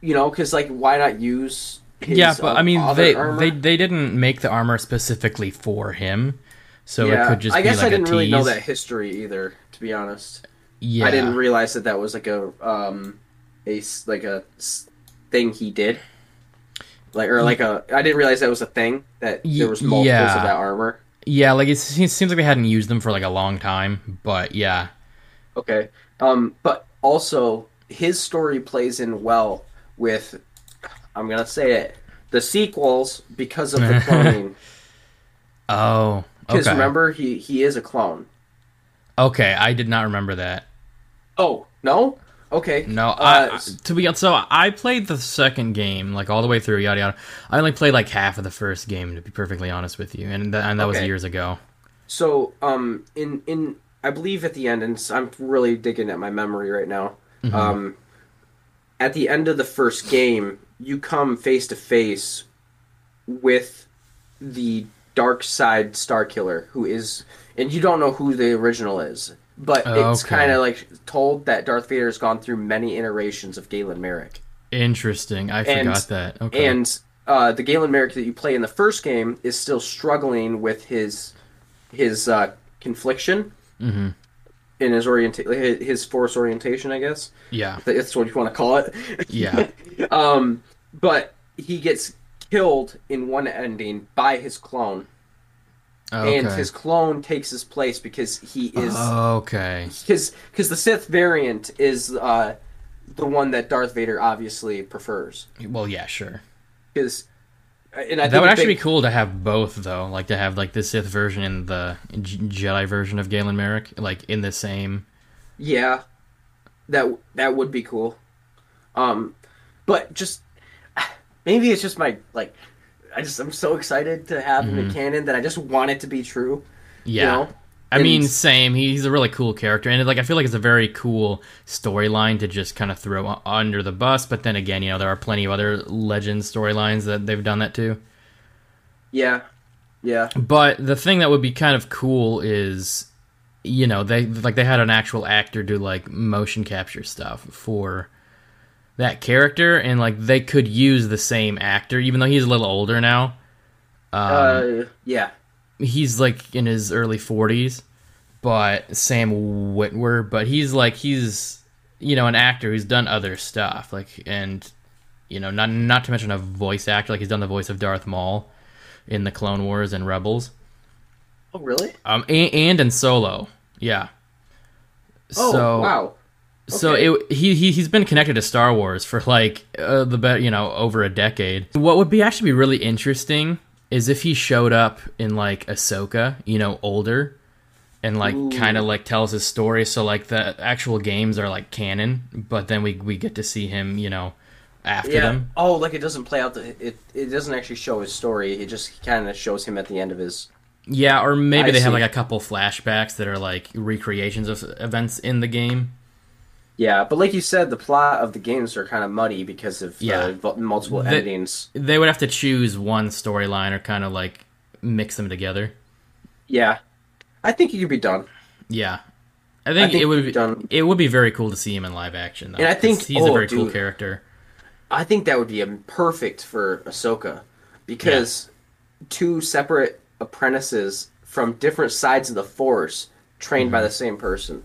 you 0.00 0.14
know 0.14 0.28
because 0.30 0.52
like 0.52 0.68
why 0.68 0.96
not 0.98 1.20
use 1.20 1.80
his, 2.00 2.16
yeah, 2.16 2.32
but 2.40 2.56
uh, 2.56 2.60
I 2.60 2.62
mean, 2.62 2.80
they, 2.94 3.14
armor? 3.16 3.40
they 3.40 3.50
they 3.50 3.76
didn't 3.76 4.18
make 4.18 4.40
the 4.40 4.48
armor 4.48 4.78
specifically 4.78 5.50
for 5.50 5.92
him, 5.94 6.38
so 6.84 7.06
yeah, 7.06 7.24
it 7.24 7.28
could 7.28 7.40
just 7.40 7.56
I 7.56 7.60
be 7.60 7.64
guess 7.64 7.78
like 7.78 7.86
I 7.86 7.90
didn't 7.90 8.08
really 8.08 8.30
know 8.30 8.44
that 8.44 8.62
history 8.62 9.24
either, 9.24 9.54
to 9.72 9.80
be 9.80 9.92
honest. 9.92 10.46
Yeah, 10.80 11.06
I 11.06 11.10
didn't 11.10 11.34
realize 11.34 11.72
that 11.74 11.84
that 11.84 11.98
was 11.98 12.14
like 12.14 12.26
a 12.26 12.52
um 12.60 13.18
a 13.66 13.82
like 14.06 14.24
a 14.24 14.44
thing 15.30 15.52
he 15.52 15.70
did. 15.70 15.98
Like 17.14 17.30
or 17.30 17.42
like 17.42 17.60
a 17.60 17.84
I 17.92 18.02
didn't 18.02 18.18
realize 18.18 18.40
that 18.40 18.50
was 18.50 18.62
a 18.62 18.66
thing 18.66 19.04
that 19.20 19.42
there 19.44 19.68
was 19.68 19.82
multiples 19.82 20.06
yeah. 20.06 20.36
of 20.36 20.42
that 20.42 20.56
armor. 20.56 21.00
yeah, 21.26 21.52
like 21.52 21.68
it 21.68 21.76
seems 21.76 22.20
like 22.20 22.36
they 22.36 22.42
hadn't 22.42 22.66
used 22.66 22.88
them 22.88 23.00
for 23.00 23.10
like 23.10 23.22
a 23.22 23.28
long 23.28 23.58
time, 23.58 24.18
but 24.22 24.54
yeah, 24.54 24.88
Okay. 25.58 25.88
Um 26.20 26.54
but 26.62 26.86
also 27.02 27.66
his 27.88 28.20
story 28.20 28.60
plays 28.60 29.00
in 29.00 29.22
well 29.22 29.64
with 29.96 30.40
I'm 31.16 31.28
gonna 31.28 31.46
say 31.46 31.72
it 31.72 31.96
the 32.30 32.40
sequels 32.40 33.22
because 33.36 33.74
of 33.74 33.80
the 33.80 33.94
cloning. 34.06 34.54
oh, 35.68 36.24
because 36.40 36.68
remember 36.68 37.12
he 37.12 37.38
he 37.38 37.64
is 37.64 37.76
a 37.76 37.80
clone. 37.82 38.26
Okay, 39.18 39.52
I 39.52 39.72
did 39.72 39.88
not 39.88 40.04
remember 40.04 40.36
that. 40.36 40.67
Oh 41.38 41.66
no. 41.82 42.18
Okay. 42.50 42.86
No, 42.88 43.08
uh, 43.10 43.50
I, 43.52 43.58
to 43.84 43.94
be 43.94 44.06
honest, 44.06 44.20
so 44.20 44.42
I 44.50 44.70
played 44.70 45.06
the 45.06 45.18
second 45.18 45.74
game 45.74 46.14
like 46.14 46.30
all 46.30 46.40
the 46.40 46.48
way 46.48 46.60
through, 46.60 46.78
yada 46.78 47.00
yada. 47.00 47.16
I 47.50 47.58
only 47.58 47.72
played 47.72 47.92
like 47.92 48.08
half 48.08 48.38
of 48.38 48.44
the 48.44 48.50
first 48.50 48.88
game 48.88 49.14
to 49.16 49.20
be 49.20 49.30
perfectly 49.30 49.70
honest 49.70 49.98
with 49.98 50.14
you, 50.14 50.28
and 50.28 50.52
th- 50.52 50.64
and 50.64 50.80
that 50.80 50.84
okay. 50.84 51.00
was 51.00 51.06
years 51.06 51.24
ago. 51.24 51.58
So, 52.06 52.54
um, 52.62 53.04
in 53.14 53.42
in 53.46 53.76
I 54.02 54.10
believe 54.10 54.44
at 54.44 54.54
the 54.54 54.68
end, 54.68 54.82
and 54.82 55.10
I'm 55.12 55.30
really 55.38 55.76
digging 55.76 56.08
at 56.08 56.18
my 56.18 56.30
memory 56.30 56.70
right 56.70 56.88
now. 56.88 57.16
Mm-hmm. 57.42 57.54
Um, 57.54 57.96
at 58.98 59.12
the 59.12 59.28
end 59.28 59.48
of 59.48 59.56
the 59.56 59.64
first 59.64 60.10
game, 60.10 60.58
you 60.80 60.98
come 60.98 61.36
face 61.36 61.66
to 61.68 61.76
face 61.76 62.44
with 63.26 63.86
the 64.40 64.86
dark 65.14 65.42
side 65.42 65.92
Starkiller, 65.92 66.68
who 66.68 66.84
is, 66.84 67.24
and 67.56 67.72
you 67.72 67.80
don't 67.80 68.00
know 68.00 68.12
who 68.12 68.34
the 68.34 68.52
original 68.52 69.00
is, 69.00 69.34
but 69.58 69.82
oh, 69.86 70.10
it's 70.10 70.24
okay. 70.24 70.36
kind 70.36 70.52
of 70.52 70.60
like 70.60 70.86
told 71.06 71.46
that 71.46 71.66
Darth 71.66 71.88
Vader 71.88 72.06
has 72.06 72.18
gone 72.18 72.38
through 72.38 72.56
many 72.56 72.96
iterations 72.96 73.58
of 73.58 73.68
Galen 73.68 74.00
Marek. 74.00 74.40
Interesting, 74.70 75.50
I 75.50 75.64
forgot 75.64 75.78
and, 75.78 75.94
that. 76.08 76.42
Okay, 76.42 76.66
and 76.66 76.98
uh, 77.26 77.52
the 77.52 77.62
Galen 77.62 77.90
Marek 77.90 78.14
that 78.14 78.22
you 78.22 78.32
play 78.32 78.54
in 78.54 78.62
the 78.62 78.68
first 78.68 79.02
game 79.02 79.38
is 79.42 79.58
still 79.58 79.80
struggling 79.80 80.60
with 80.60 80.84
his 80.84 81.34
his 81.92 82.28
uh, 82.28 82.52
confliction. 82.80 83.52
Mm-hmm 83.80 84.08
in 84.80 84.92
his 84.92 85.06
orientation, 85.06 85.52
his 85.84 86.04
force 86.04 86.36
orientation, 86.36 86.92
I 86.92 86.98
guess. 86.98 87.32
Yeah, 87.50 87.80
that's 87.84 88.14
what 88.14 88.28
you 88.28 88.34
want 88.34 88.48
to 88.48 88.54
call 88.54 88.76
it. 88.76 88.94
Yeah. 89.28 89.68
um, 90.10 90.62
but 90.94 91.34
he 91.56 91.78
gets 91.78 92.14
killed 92.50 92.98
in 93.08 93.28
one 93.28 93.46
ending 93.46 94.06
by 94.14 94.36
his 94.36 94.58
clone. 94.58 95.06
Okay. 96.12 96.38
And 96.38 96.48
his 96.48 96.70
clone 96.70 97.20
takes 97.20 97.50
his 97.50 97.64
place 97.64 97.98
because 97.98 98.38
he 98.38 98.68
is 98.68 98.96
okay. 98.96 99.88
Because 100.00 100.32
because 100.50 100.70
the 100.70 100.76
Sith 100.76 101.06
variant 101.06 101.70
is 101.78 102.16
uh, 102.16 102.56
the 103.16 103.26
one 103.26 103.50
that 103.50 103.68
Darth 103.68 103.94
Vader 103.94 104.20
obviously 104.20 104.82
prefers. 104.82 105.48
Well, 105.68 105.86
yeah, 105.86 106.06
sure. 106.06 106.40
Because 106.94 107.28
and 107.92 108.20
I 108.20 108.28
that 108.28 108.40
would 108.40 108.48
actually 108.48 108.66
big... 108.66 108.78
be 108.78 108.82
cool 108.82 109.02
to 109.02 109.10
have 109.10 109.42
both, 109.42 109.76
though. 109.76 110.06
Like 110.06 110.28
to 110.28 110.36
have 110.36 110.56
like 110.56 110.72
the 110.72 110.82
Sith 110.82 111.06
version 111.06 111.42
and 111.42 111.66
the 111.66 111.96
Jedi 112.12 112.86
version 112.86 113.18
of 113.18 113.28
Galen 113.28 113.56
Marek, 113.56 113.98
like 113.98 114.24
in 114.24 114.40
the 114.40 114.52
same. 114.52 115.06
Yeah, 115.58 116.02
that 116.88 117.18
that 117.34 117.54
would 117.56 117.70
be 117.70 117.82
cool. 117.82 118.16
Um, 118.94 119.34
but 119.84 120.14
just 120.14 120.40
maybe 121.44 121.70
it's 121.70 121.82
just 121.82 121.98
my 121.98 122.16
like 122.32 122.54
I 123.18 123.22
just 123.22 123.40
I'm 123.40 123.50
so 123.50 123.76
excited 123.76 124.28
to 124.28 124.40
have 124.40 124.64
mm-hmm. 124.64 124.78
him 124.78 124.86
in 124.86 124.94
canon 124.94 125.24
that 125.24 125.34
I 125.34 125.40
just 125.40 125.58
want 125.58 125.90
it 125.90 126.00
to 126.00 126.06
be 126.06 126.22
true. 126.22 126.62
Yeah. 127.04 127.22
You 127.22 127.26
know? 127.26 127.54
I 127.90 128.02
mean, 128.02 128.22
same. 128.22 128.74
He's 128.74 129.06
a 129.06 129.10
really 129.10 129.30
cool 129.30 129.54
character, 129.54 129.88
and 129.88 130.06
like 130.06 130.18
I 130.18 130.22
feel 130.22 130.36
like 130.36 130.44
it's 130.44 130.54
a 130.54 130.58
very 130.58 130.88
cool 130.88 131.42
storyline 131.66 132.38
to 132.40 132.46
just 132.46 132.76
kind 132.76 132.90
of 132.90 132.98
throw 132.98 133.40
under 133.46 133.82
the 133.82 133.92
bus. 133.92 134.26
But 134.26 134.42
then 134.42 134.56
again, 134.56 134.82
you 134.82 134.90
know, 134.90 134.98
there 134.98 135.08
are 135.08 135.16
plenty 135.16 135.46
of 135.46 135.52
other 135.52 135.78
legend 135.78 136.42
storylines 136.42 137.06
that 137.06 137.24
they've 137.24 137.42
done 137.42 137.60
that 137.60 137.74
too. 137.74 138.00
Yeah, 139.10 139.40
yeah. 140.02 140.28
But 140.36 140.84
the 140.84 140.96
thing 140.96 141.20
that 141.20 141.30
would 141.30 141.40
be 141.40 141.50
kind 141.50 141.74
of 141.74 141.88
cool 141.88 142.40
is, 142.40 143.06
you 143.64 143.86
know, 143.86 144.04
they 144.04 144.26
like 144.26 144.54
they 144.54 144.64
had 144.64 144.80
an 144.80 144.90
actual 144.90 145.26
actor 145.26 145.62
do 145.62 145.78
like 145.78 146.10
motion 146.10 146.64
capture 146.64 147.02
stuff 147.02 147.40
for 147.40 148.10
that 148.98 149.20
character, 149.20 149.78
and 149.78 149.98
like 149.98 150.18
they 150.18 150.40
could 150.40 150.68
use 150.68 151.08
the 151.08 151.16
same 151.16 151.56
actor, 151.60 151.98
even 151.98 152.20
though 152.20 152.26
he's 152.26 152.44
a 152.44 152.48
little 152.48 152.66
older 152.66 153.00
now. 153.00 153.36
Um, 154.12 154.22
uh, 154.22 154.84
yeah. 155.04 155.30
He's 155.78 156.20
like 156.20 156.54
in 156.54 156.66
his 156.66 156.92
early 156.92 157.18
forties, 157.18 157.82
but 158.42 158.94
Sam 158.94 159.74
Witwer, 159.74 160.28
but 160.28 160.46
he's 160.46 160.72
like 160.74 160.94
he's 160.94 161.62
you 162.00 162.16
know 162.16 162.26
an 162.26 162.34
actor 162.34 162.70
who's 162.70 162.84
done 162.84 163.08
other 163.08 163.36
stuff, 163.36 163.92
like 163.92 164.22
and 164.26 164.70
you 165.28 165.38
know 165.40 165.50
not 165.50 165.70
not 165.70 166.04
to 166.04 166.10
mention 166.10 166.32
a 166.32 166.38
voice 166.38 166.88
actor, 166.88 167.12
like 167.12 167.20
he's 167.20 167.28
done 167.28 167.40
the 167.40 167.46
voice 167.46 167.70
of 167.70 167.78
Darth 167.78 168.06
Maul 168.06 168.50
in 169.06 169.24
the 169.24 169.30
Clone 169.30 169.64
Wars 169.64 169.92
and 169.92 170.06
Rebels. 170.06 170.50
Oh, 171.54 171.60
really? 171.60 171.92
Um, 172.04 172.24
and, 172.28 172.52
and 172.52 172.80
in 172.80 172.90
Solo, 172.90 173.48
yeah. 173.78 174.08
Oh, 175.36 175.52
so, 175.52 175.80
wow. 175.80 176.14
So 176.68 176.94
it, 176.94 177.32
he 177.32 177.54
he 177.54 177.72
he's 177.72 177.88
been 177.88 178.04
connected 178.04 178.34
to 178.34 178.42
Star 178.42 178.74
Wars 178.74 179.04
for 179.04 179.22
like 179.26 179.64
uh, 179.78 180.04
the 180.04 180.18
be- 180.18 180.44
you 180.44 180.50
know 180.50 180.72
over 180.72 181.02
a 181.02 181.08
decade. 181.08 181.66
What 181.74 181.96
would 181.96 182.10
be 182.10 182.22
actually 182.22 182.50
be 182.50 182.52
really 182.52 182.76
interesting 182.76 183.58
is 183.90 184.08
if 184.08 184.22
he 184.22 184.34
showed 184.34 184.72
up 184.72 185.00
in 185.18 185.34
like 185.34 185.66
Ahsoka, 185.66 186.36
you 186.44 186.58
know, 186.58 186.78
older, 186.82 187.36
and 188.02 188.18
like 188.18 188.34
kind 188.52 188.76
of 188.76 188.84
like 188.84 189.04
tells 189.04 189.32
his 189.32 189.46
story. 189.46 189.84
So 189.84 190.04
like 190.04 190.26
the 190.26 190.60
actual 190.60 190.98
games 190.98 191.38
are 191.38 191.48
like 191.48 191.70
canon, 191.70 192.24
but 192.32 192.68
then 192.68 192.82
we 192.82 192.94
we 192.94 193.16
get 193.16 193.34
to 193.36 193.42
see 193.42 193.66
him, 193.66 193.98
you 193.98 194.10
know, 194.10 194.34
after 194.84 195.12
yeah. 195.12 195.20
them. 195.20 195.50
Oh, 195.56 195.74
like 195.74 195.94
it 195.94 196.00
doesn't 196.00 196.24
play 196.24 196.40
out 196.40 196.54
the 196.54 196.68
it 196.84 196.98
it 197.14 197.26
doesn't 197.26 197.54
actually 197.54 197.76
show 197.76 198.00
his 198.00 198.12
story. 198.12 198.54
It 198.54 198.66
just 198.66 199.02
kind 199.04 199.28
of 199.28 199.36
shows 199.36 199.64
him 199.64 199.78
at 199.78 199.86
the 199.86 199.98
end 199.98 200.12
of 200.12 200.18
his. 200.18 200.48
Yeah, 200.86 201.22
or 201.22 201.36
maybe 201.36 201.68
I 201.68 201.72
they 201.72 201.78
see. 201.78 201.84
have 201.84 201.92
like 201.92 202.02
a 202.02 202.08
couple 202.08 202.40
flashbacks 202.40 203.16
that 203.16 203.28
are 203.28 203.38
like 203.38 203.68
recreations 203.74 204.48
of 204.48 204.64
events 204.80 205.18
in 205.18 205.40
the 205.40 205.46
game. 205.46 205.92
Yeah, 206.78 207.02
but 207.02 207.18
like 207.18 207.34
you 207.34 207.40
said, 207.40 207.70
the 207.70 207.76
plot 207.76 208.20
of 208.20 208.32
the 208.32 208.38
games 208.38 208.76
are 208.76 208.86
kind 208.86 209.02
of 209.02 209.10
muddy 209.10 209.42
because 209.42 209.82
of 209.82 210.00
yeah. 210.00 210.36
Uh, 210.42 210.54
multiple 210.56 211.02
the, 211.02 211.10
endings. 211.10 211.70
They 211.72 211.98
would 211.98 212.06
have 212.06 212.18
to 212.18 212.28
choose 212.28 212.78
one 212.78 213.08
storyline 213.08 213.72
or 213.72 213.80
kind 213.80 214.04
of 214.04 214.12
like 214.12 214.46
mix 214.80 215.16
them 215.16 215.28
together. 215.28 215.72
Yeah, 216.46 216.78
I 217.42 217.50
think 217.50 217.72
he 217.72 217.80
could 217.80 217.88
be 217.88 217.98
done. 217.98 218.26
Yeah, 218.68 219.00
I 219.66 219.74
think, 219.74 219.88
I 219.88 219.90
think 219.90 220.02
it 220.02 220.06
would 220.06 220.24
be 220.24 220.30
done. 220.30 220.68
It 220.70 220.84
would 220.84 220.98
be 220.98 221.08
very 221.08 221.32
cool 221.32 221.50
to 221.50 221.56
see 221.56 221.74
him 221.74 221.84
in 221.84 221.92
live 221.94 222.14
action. 222.14 222.52
Though, 222.52 222.58
and 222.58 222.68
I 222.68 222.74
think 222.74 223.02
he's 223.02 223.22
oh, 223.22 223.30
a 223.30 223.32
very 223.32 223.48
dude, 223.48 223.58
cool 223.58 223.70
character. 223.70 224.22
I 224.88 225.02
think 225.02 225.24
that 225.24 225.36
would 225.36 225.48
be 225.48 225.64
perfect 225.88 226.44
for 226.44 226.78
Ahsoka 226.86 227.42
because 227.86 228.48
yeah. 229.00 229.06
two 229.08 229.40
separate 229.40 230.00
apprentices 230.20 231.10
from 231.22 231.54
different 231.54 231.90
sides 231.90 232.28
of 232.28 232.36
the 232.36 232.44
Force 232.44 233.08
trained 233.40 233.66
mm-hmm. 233.66 233.72
by 233.72 233.82
the 233.82 233.90
same 233.90 234.16
person. 234.16 234.62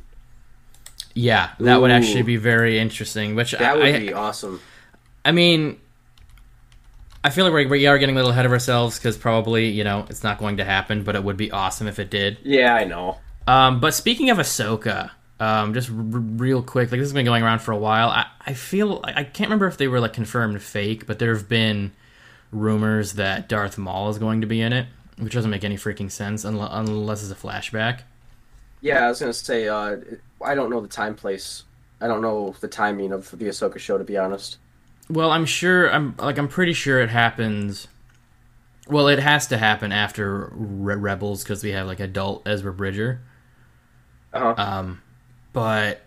Yeah, 1.13 1.51
that 1.59 1.77
Ooh. 1.77 1.81
would 1.81 1.91
actually 1.91 2.23
be 2.23 2.37
very 2.37 2.79
interesting. 2.79 3.35
Which 3.35 3.51
that 3.51 3.77
would 3.77 3.85
I, 3.85 3.99
be 3.99 4.13
awesome. 4.13 4.59
I 5.23 5.31
mean, 5.31 5.79
I 7.23 7.29
feel 7.29 7.49
like 7.49 7.69
we 7.69 7.87
are 7.87 7.97
getting 7.97 8.15
a 8.15 8.17
little 8.17 8.31
ahead 8.31 8.45
of 8.45 8.51
ourselves 8.51 8.97
because 8.97 9.17
probably 9.17 9.69
you 9.69 9.83
know 9.83 10.05
it's 10.09 10.23
not 10.23 10.39
going 10.39 10.57
to 10.57 10.65
happen, 10.65 11.03
but 11.03 11.15
it 11.15 11.23
would 11.23 11.37
be 11.37 11.51
awesome 11.51 11.87
if 11.87 11.99
it 11.99 12.09
did. 12.09 12.37
Yeah, 12.43 12.75
I 12.75 12.83
know. 12.83 13.17
Um, 13.47 13.79
but 13.79 13.93
speaking 13.93 14.29
of 14.29 14.37
Ahsoka, 14.37 15.11
um, 15.39 15.73
just 15.73 15.89
r- 15.89 15.95
real 15.95 16.63
quick, 16.63 16.91
like 16.91 16.99
this 16.99 17.07
has 17.07 17.13
been 17.13 17.25
going 17.25 17.43
around 17.43 17.59
for 17.59 17.71
a 17.71 17.77
while. 17.77 18.09
I, 18.09 18.27
I 18.45 18.53
feel 18.53 19.01
I 19.03 19.23
can't 19.23 19.49
remember 19.49 19.67
if 19.67 19.77
they 19.77 19.87
were 19.87 19.99
like 19.99 20.13
confirmed 20.13 20.61
fake, 20.61 21.05
but 21.05 21.19
there 21.19 21.33
have 21.33 21.47
been 21.47 21.91
rumors 22.51 23.13
that 23.13 23.49
Darth 23.49 23.77
Maul 23.77 24.09
is 24.09 24.17
going 24.17 24.41
to 24.41 24.47
be 24.47 24.61
in 24.61 24.73
it, 24.73 24.87
which 25.17 25.33
doesn't 25.33 25.51
make 25.51 25.63
any 25.63 25.75
freaking 25.75 26.11
sense 26.11 26.43
unless, 26.45 26.69
unless 26.71 27.23
it's 27.23 27.31
a 27.31 27.47
flashback. 27.47 28.01
Yeah, 28.81 29.05
I 29.05 29.09
was 29.09 29.19
gonna 29.19 29.33
say 29.33 29.67
uh, 29.67 29.97
I 30.43 30.55
don't 30.55 30.69
know 30.69 30.81
the 30.81 30.87
time 30.87 31.15
place. 31.15 31.63
I 32.01 32.07
don't 32.07 32.21
know 32.21 32.55
the 32.59 32.67
timing 32.67 33.11
of 33.11 33.31
the 33.31 33.45
Ahsoka 33.45 33.79
show 33.79 33.97
to 33.97 34.03
be 34.03 34.17
honest. 34.17 34.57
Well, 35.09 35.31
I'm 35.31 35.45
sure. 35.45 35.91
I'm 35.91 36.15
like 36.17 36.37
I'm 36.37 36.47
pretty 36.47 36.73
sure 36.73 37.01
it 37.01 37.09
happens. 37.09 37.87
Well, 38.87 39.07
it 39.07 39.19
has 39.19 39.47
to 39.47 39.57
happen 39.57 39.91
after 39.91 40.51
Re- 40.53 40.95
Rebels 40.95 41.43
because 41.43 41.63
we 41.63 41.71
have 41.71 41.87
like 41.87 41.99
adult 41.99 42.45
Ezra 42.45 42.73
Bridger. 42.73 43.21
Uh-huh. 44.33 44.55
Um, 44.57 45.01
but 45.53 46.01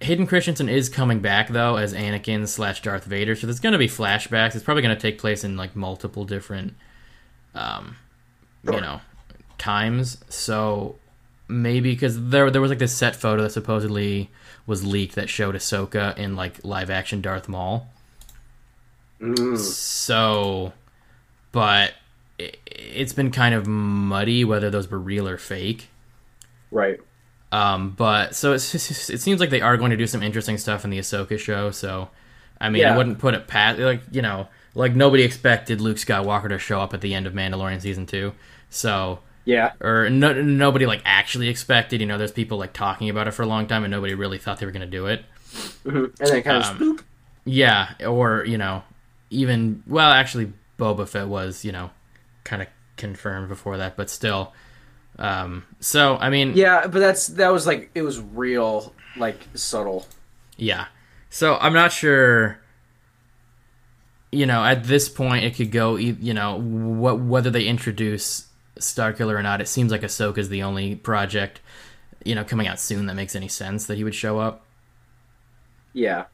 Hayden 0.00 0.26
Christensen 0.26 0.68
is 0.68 0.88
coming 0.88 1.20
back 1.20 1.48
though 1.48 1.76
as 1.76 1.94
Anakin 1.94 2.46
slash 2.46 2.82
Darth 2.82 3.04
Vader, 3.04 3.34
so 3.34 3.46
there's 3.46 3.60
going 3.60 3.72
to 3.72 3.78
be 3.78 3.88
flashbacks. 3.88 4.54
It's 4.54 4.64
probably 4.64 4.82
going 4.82 4.94
to 4.94 5.00
take 5.00 5.18
place 5.18 5.44
in 5.44 5.56
like 5.56 5.74
multiple 5.74 6.24
different, 6.24 6.74
um, 7.54 7.96
sure. 8.64 8.74
you 8.74 8.80
know, 8.80 9.00
times. 9.56 10.22
So 10.28 10.96
maybe 11.48 11.92
because 11.92 12.28
there 12.28 12.50
there 12.50 12.60
was 12.60 12.70
like 12.70 12.78
this 12.78 12.94
set 12.94 13.16
photo 13.16 13.42
that 13.42 13.50
supposedly 13.50 14.30
was 14.66 14.84
leaked 14.84 15.14
that 15.14 15.28
showed 15.28 15.54
Ahsoka 15.54 16.16
in 16.16 16.36
like 16.36 16.64
live 16.64 16.90
action 16.90 17.20
Darth 17.20 17.48
Maul. 17.48 17.88
Mm. 19.20 19.58
So, 19.58 20.72
but 21.52 21.94
it, 22.38 22.58
it's 22.66 23.12
been 23.12 23.30
kind 23.30 23.54
of 23.54 23.66
muddy 23.66 24.44
whether 24.44 24.70
those 24.70 24.90
were 24.90 24.98
real 24.98 25.28
or 25.28 25.36
fake. 25.36 25.88
Right. 26.70 27.00
Um, 27.52 27.90
but 27.90 28.34
so 28.34 28.56
just, 28.56 29.10
it 29.10 29.20
seems 29.20 29.40
like 29.40 29.50
they 29.50 29.60
are 29.60 29.76
going 29.76 29.90
to 29.90 29.96
do 29.96 30.06
some 30.06 30.22
interesting 30.22 30.58
stuff 30.58 30.84
in 30.84 30.90
the 30.90 30.98
Ahsoka 30.98 31.38
show. 31.38 31.70
So, 31.70 32.10
I 32.60 32.70
mean, 32.70 32.82
yeah. 32.82 32.94
I 32.94 32.96
wouldn't 32.96 33.18
put 33.18 33.34
it 33.34 33.46
past 33.46 33.78
like 33.78 34.02
you 34.10 34.22
know 34.22 34.48
like 34.74 34.94
nobody 34.94 35.22
expected 35.22 35.80
Luke 35.80 35.98
Skywalker 35.98 36.48
to 36.48 36.58
show 36.58 36.80
up 36.80 36.94
at 36.94 37.00
the 37.00 37.14
end 37.14 37.26
of 37.26 37.32
Mandalorian 37.32 37.80
season 37.80 38.06
two. 38.06 38.32
So 38.70 39.20
yeah. 39.44 39.72
Or 39.80 40.08
no, 40.08 40.32
nobody 40.32 40.86
like 40.86 41.02
actually 41.04 41.48
expected. 41.48 42.00
You 42.00 42.06
know, 42.06 42.18
there's 42.18 42.32
people 42.32 42.58
like 42.58 42.72
talking 42.72 43.10
about 43.10 43.28
it 43.28 43.32
for 43.32 43.42
a 43.42 43.46
long 43.46 43.66
time, 43.66 43.84
and 43.84 43.90
nobody 43.90 44.14
really 44.14 44.38
thought 44.38 44.58
they 44.58 44.66
were 44.66 44.72
going 44.72 44.80
to 44.80 44.86
do 44.86 45.06
it. 45.06 45.24
mm-hmm. 45.84 46.04
and 46.04 46.12
then 46.18 46.42
kind 46.42 46.64
of 46.64 46.80
um, 46.80 47.00
yeah, 47.44 47.94
or 48.06 48.44
you 48.44 48.58
know, 48.58 48.82
even 49.30 49.82
well, 49.86 50.10
actually, 50.10 50.52
Boba 50.78 51.06
Fett 51.06 51.28
was 51.28 51.64
you 51.64 51.72
know, 51.72 51.90
kind 52.44 52.62
of 52.62 52.68
confirmed 52.96 53.48
before 53.48 53.76
that, 53.78 53.96
but 53.96 54.08
still. 54.08 54.52
Um, 55.18 55.64
so 55.78 56.16
I 56.16 56.30
mean, 56.30 56.54
yeah, 56.56 56.86
but 56.86 56.98
that's 56.98 57.28
that 57.28 57.52
was 57.52 57.66
like 57.66 57.90
it 57.94 58.02
was 58.02 58.20
real, 58.20 58.94
like 59.16 59.40
subtle. 59.54 60.06
Yeah. 60.56 60.86
So 61.28 61.56
I'm 61.56 61.74
not 61.74 61.92
sure. 61.92 62.60
You 64.32 64.46
know, 64.46 64.64
at 64.64 64.84
this 64.84 65.08
point, 65.08 65.44
it 65.44 65.54
could 65.54 65.70
go. 65.70 65.96
You 65.96 66.34
know, 66.34 66.58
what 66.58 67.20
whether 67.20 67.50
they 67.50 67.66
introduce 67.66 68.46
Starkiller 68.84 69.38
or 69.38 69.42
not. 69.42 69.60
It 69.60 69.68
seems 69.68 69.90
like 69.90 70.02
Ahsoka 70.02 70.38
is 70.38 70.48
the 70.48 70.62
only 70.62 70.94
project, 70.94 71.60
you 72.24 72.34
know, 72.34 72.44
coming 72.44 72.66
out 72.66 72.80
soon 72.80 73.06
that 73.06 73.14
makes 73.14 73.34
any 73.36 73.48
sense 73.48 73.86
that 73.86 73.96
he 73.96 74.04
would 74.04 74.14
show 74.14 74.38
up. 74.38 74.64
Yeah. 75.92 76.24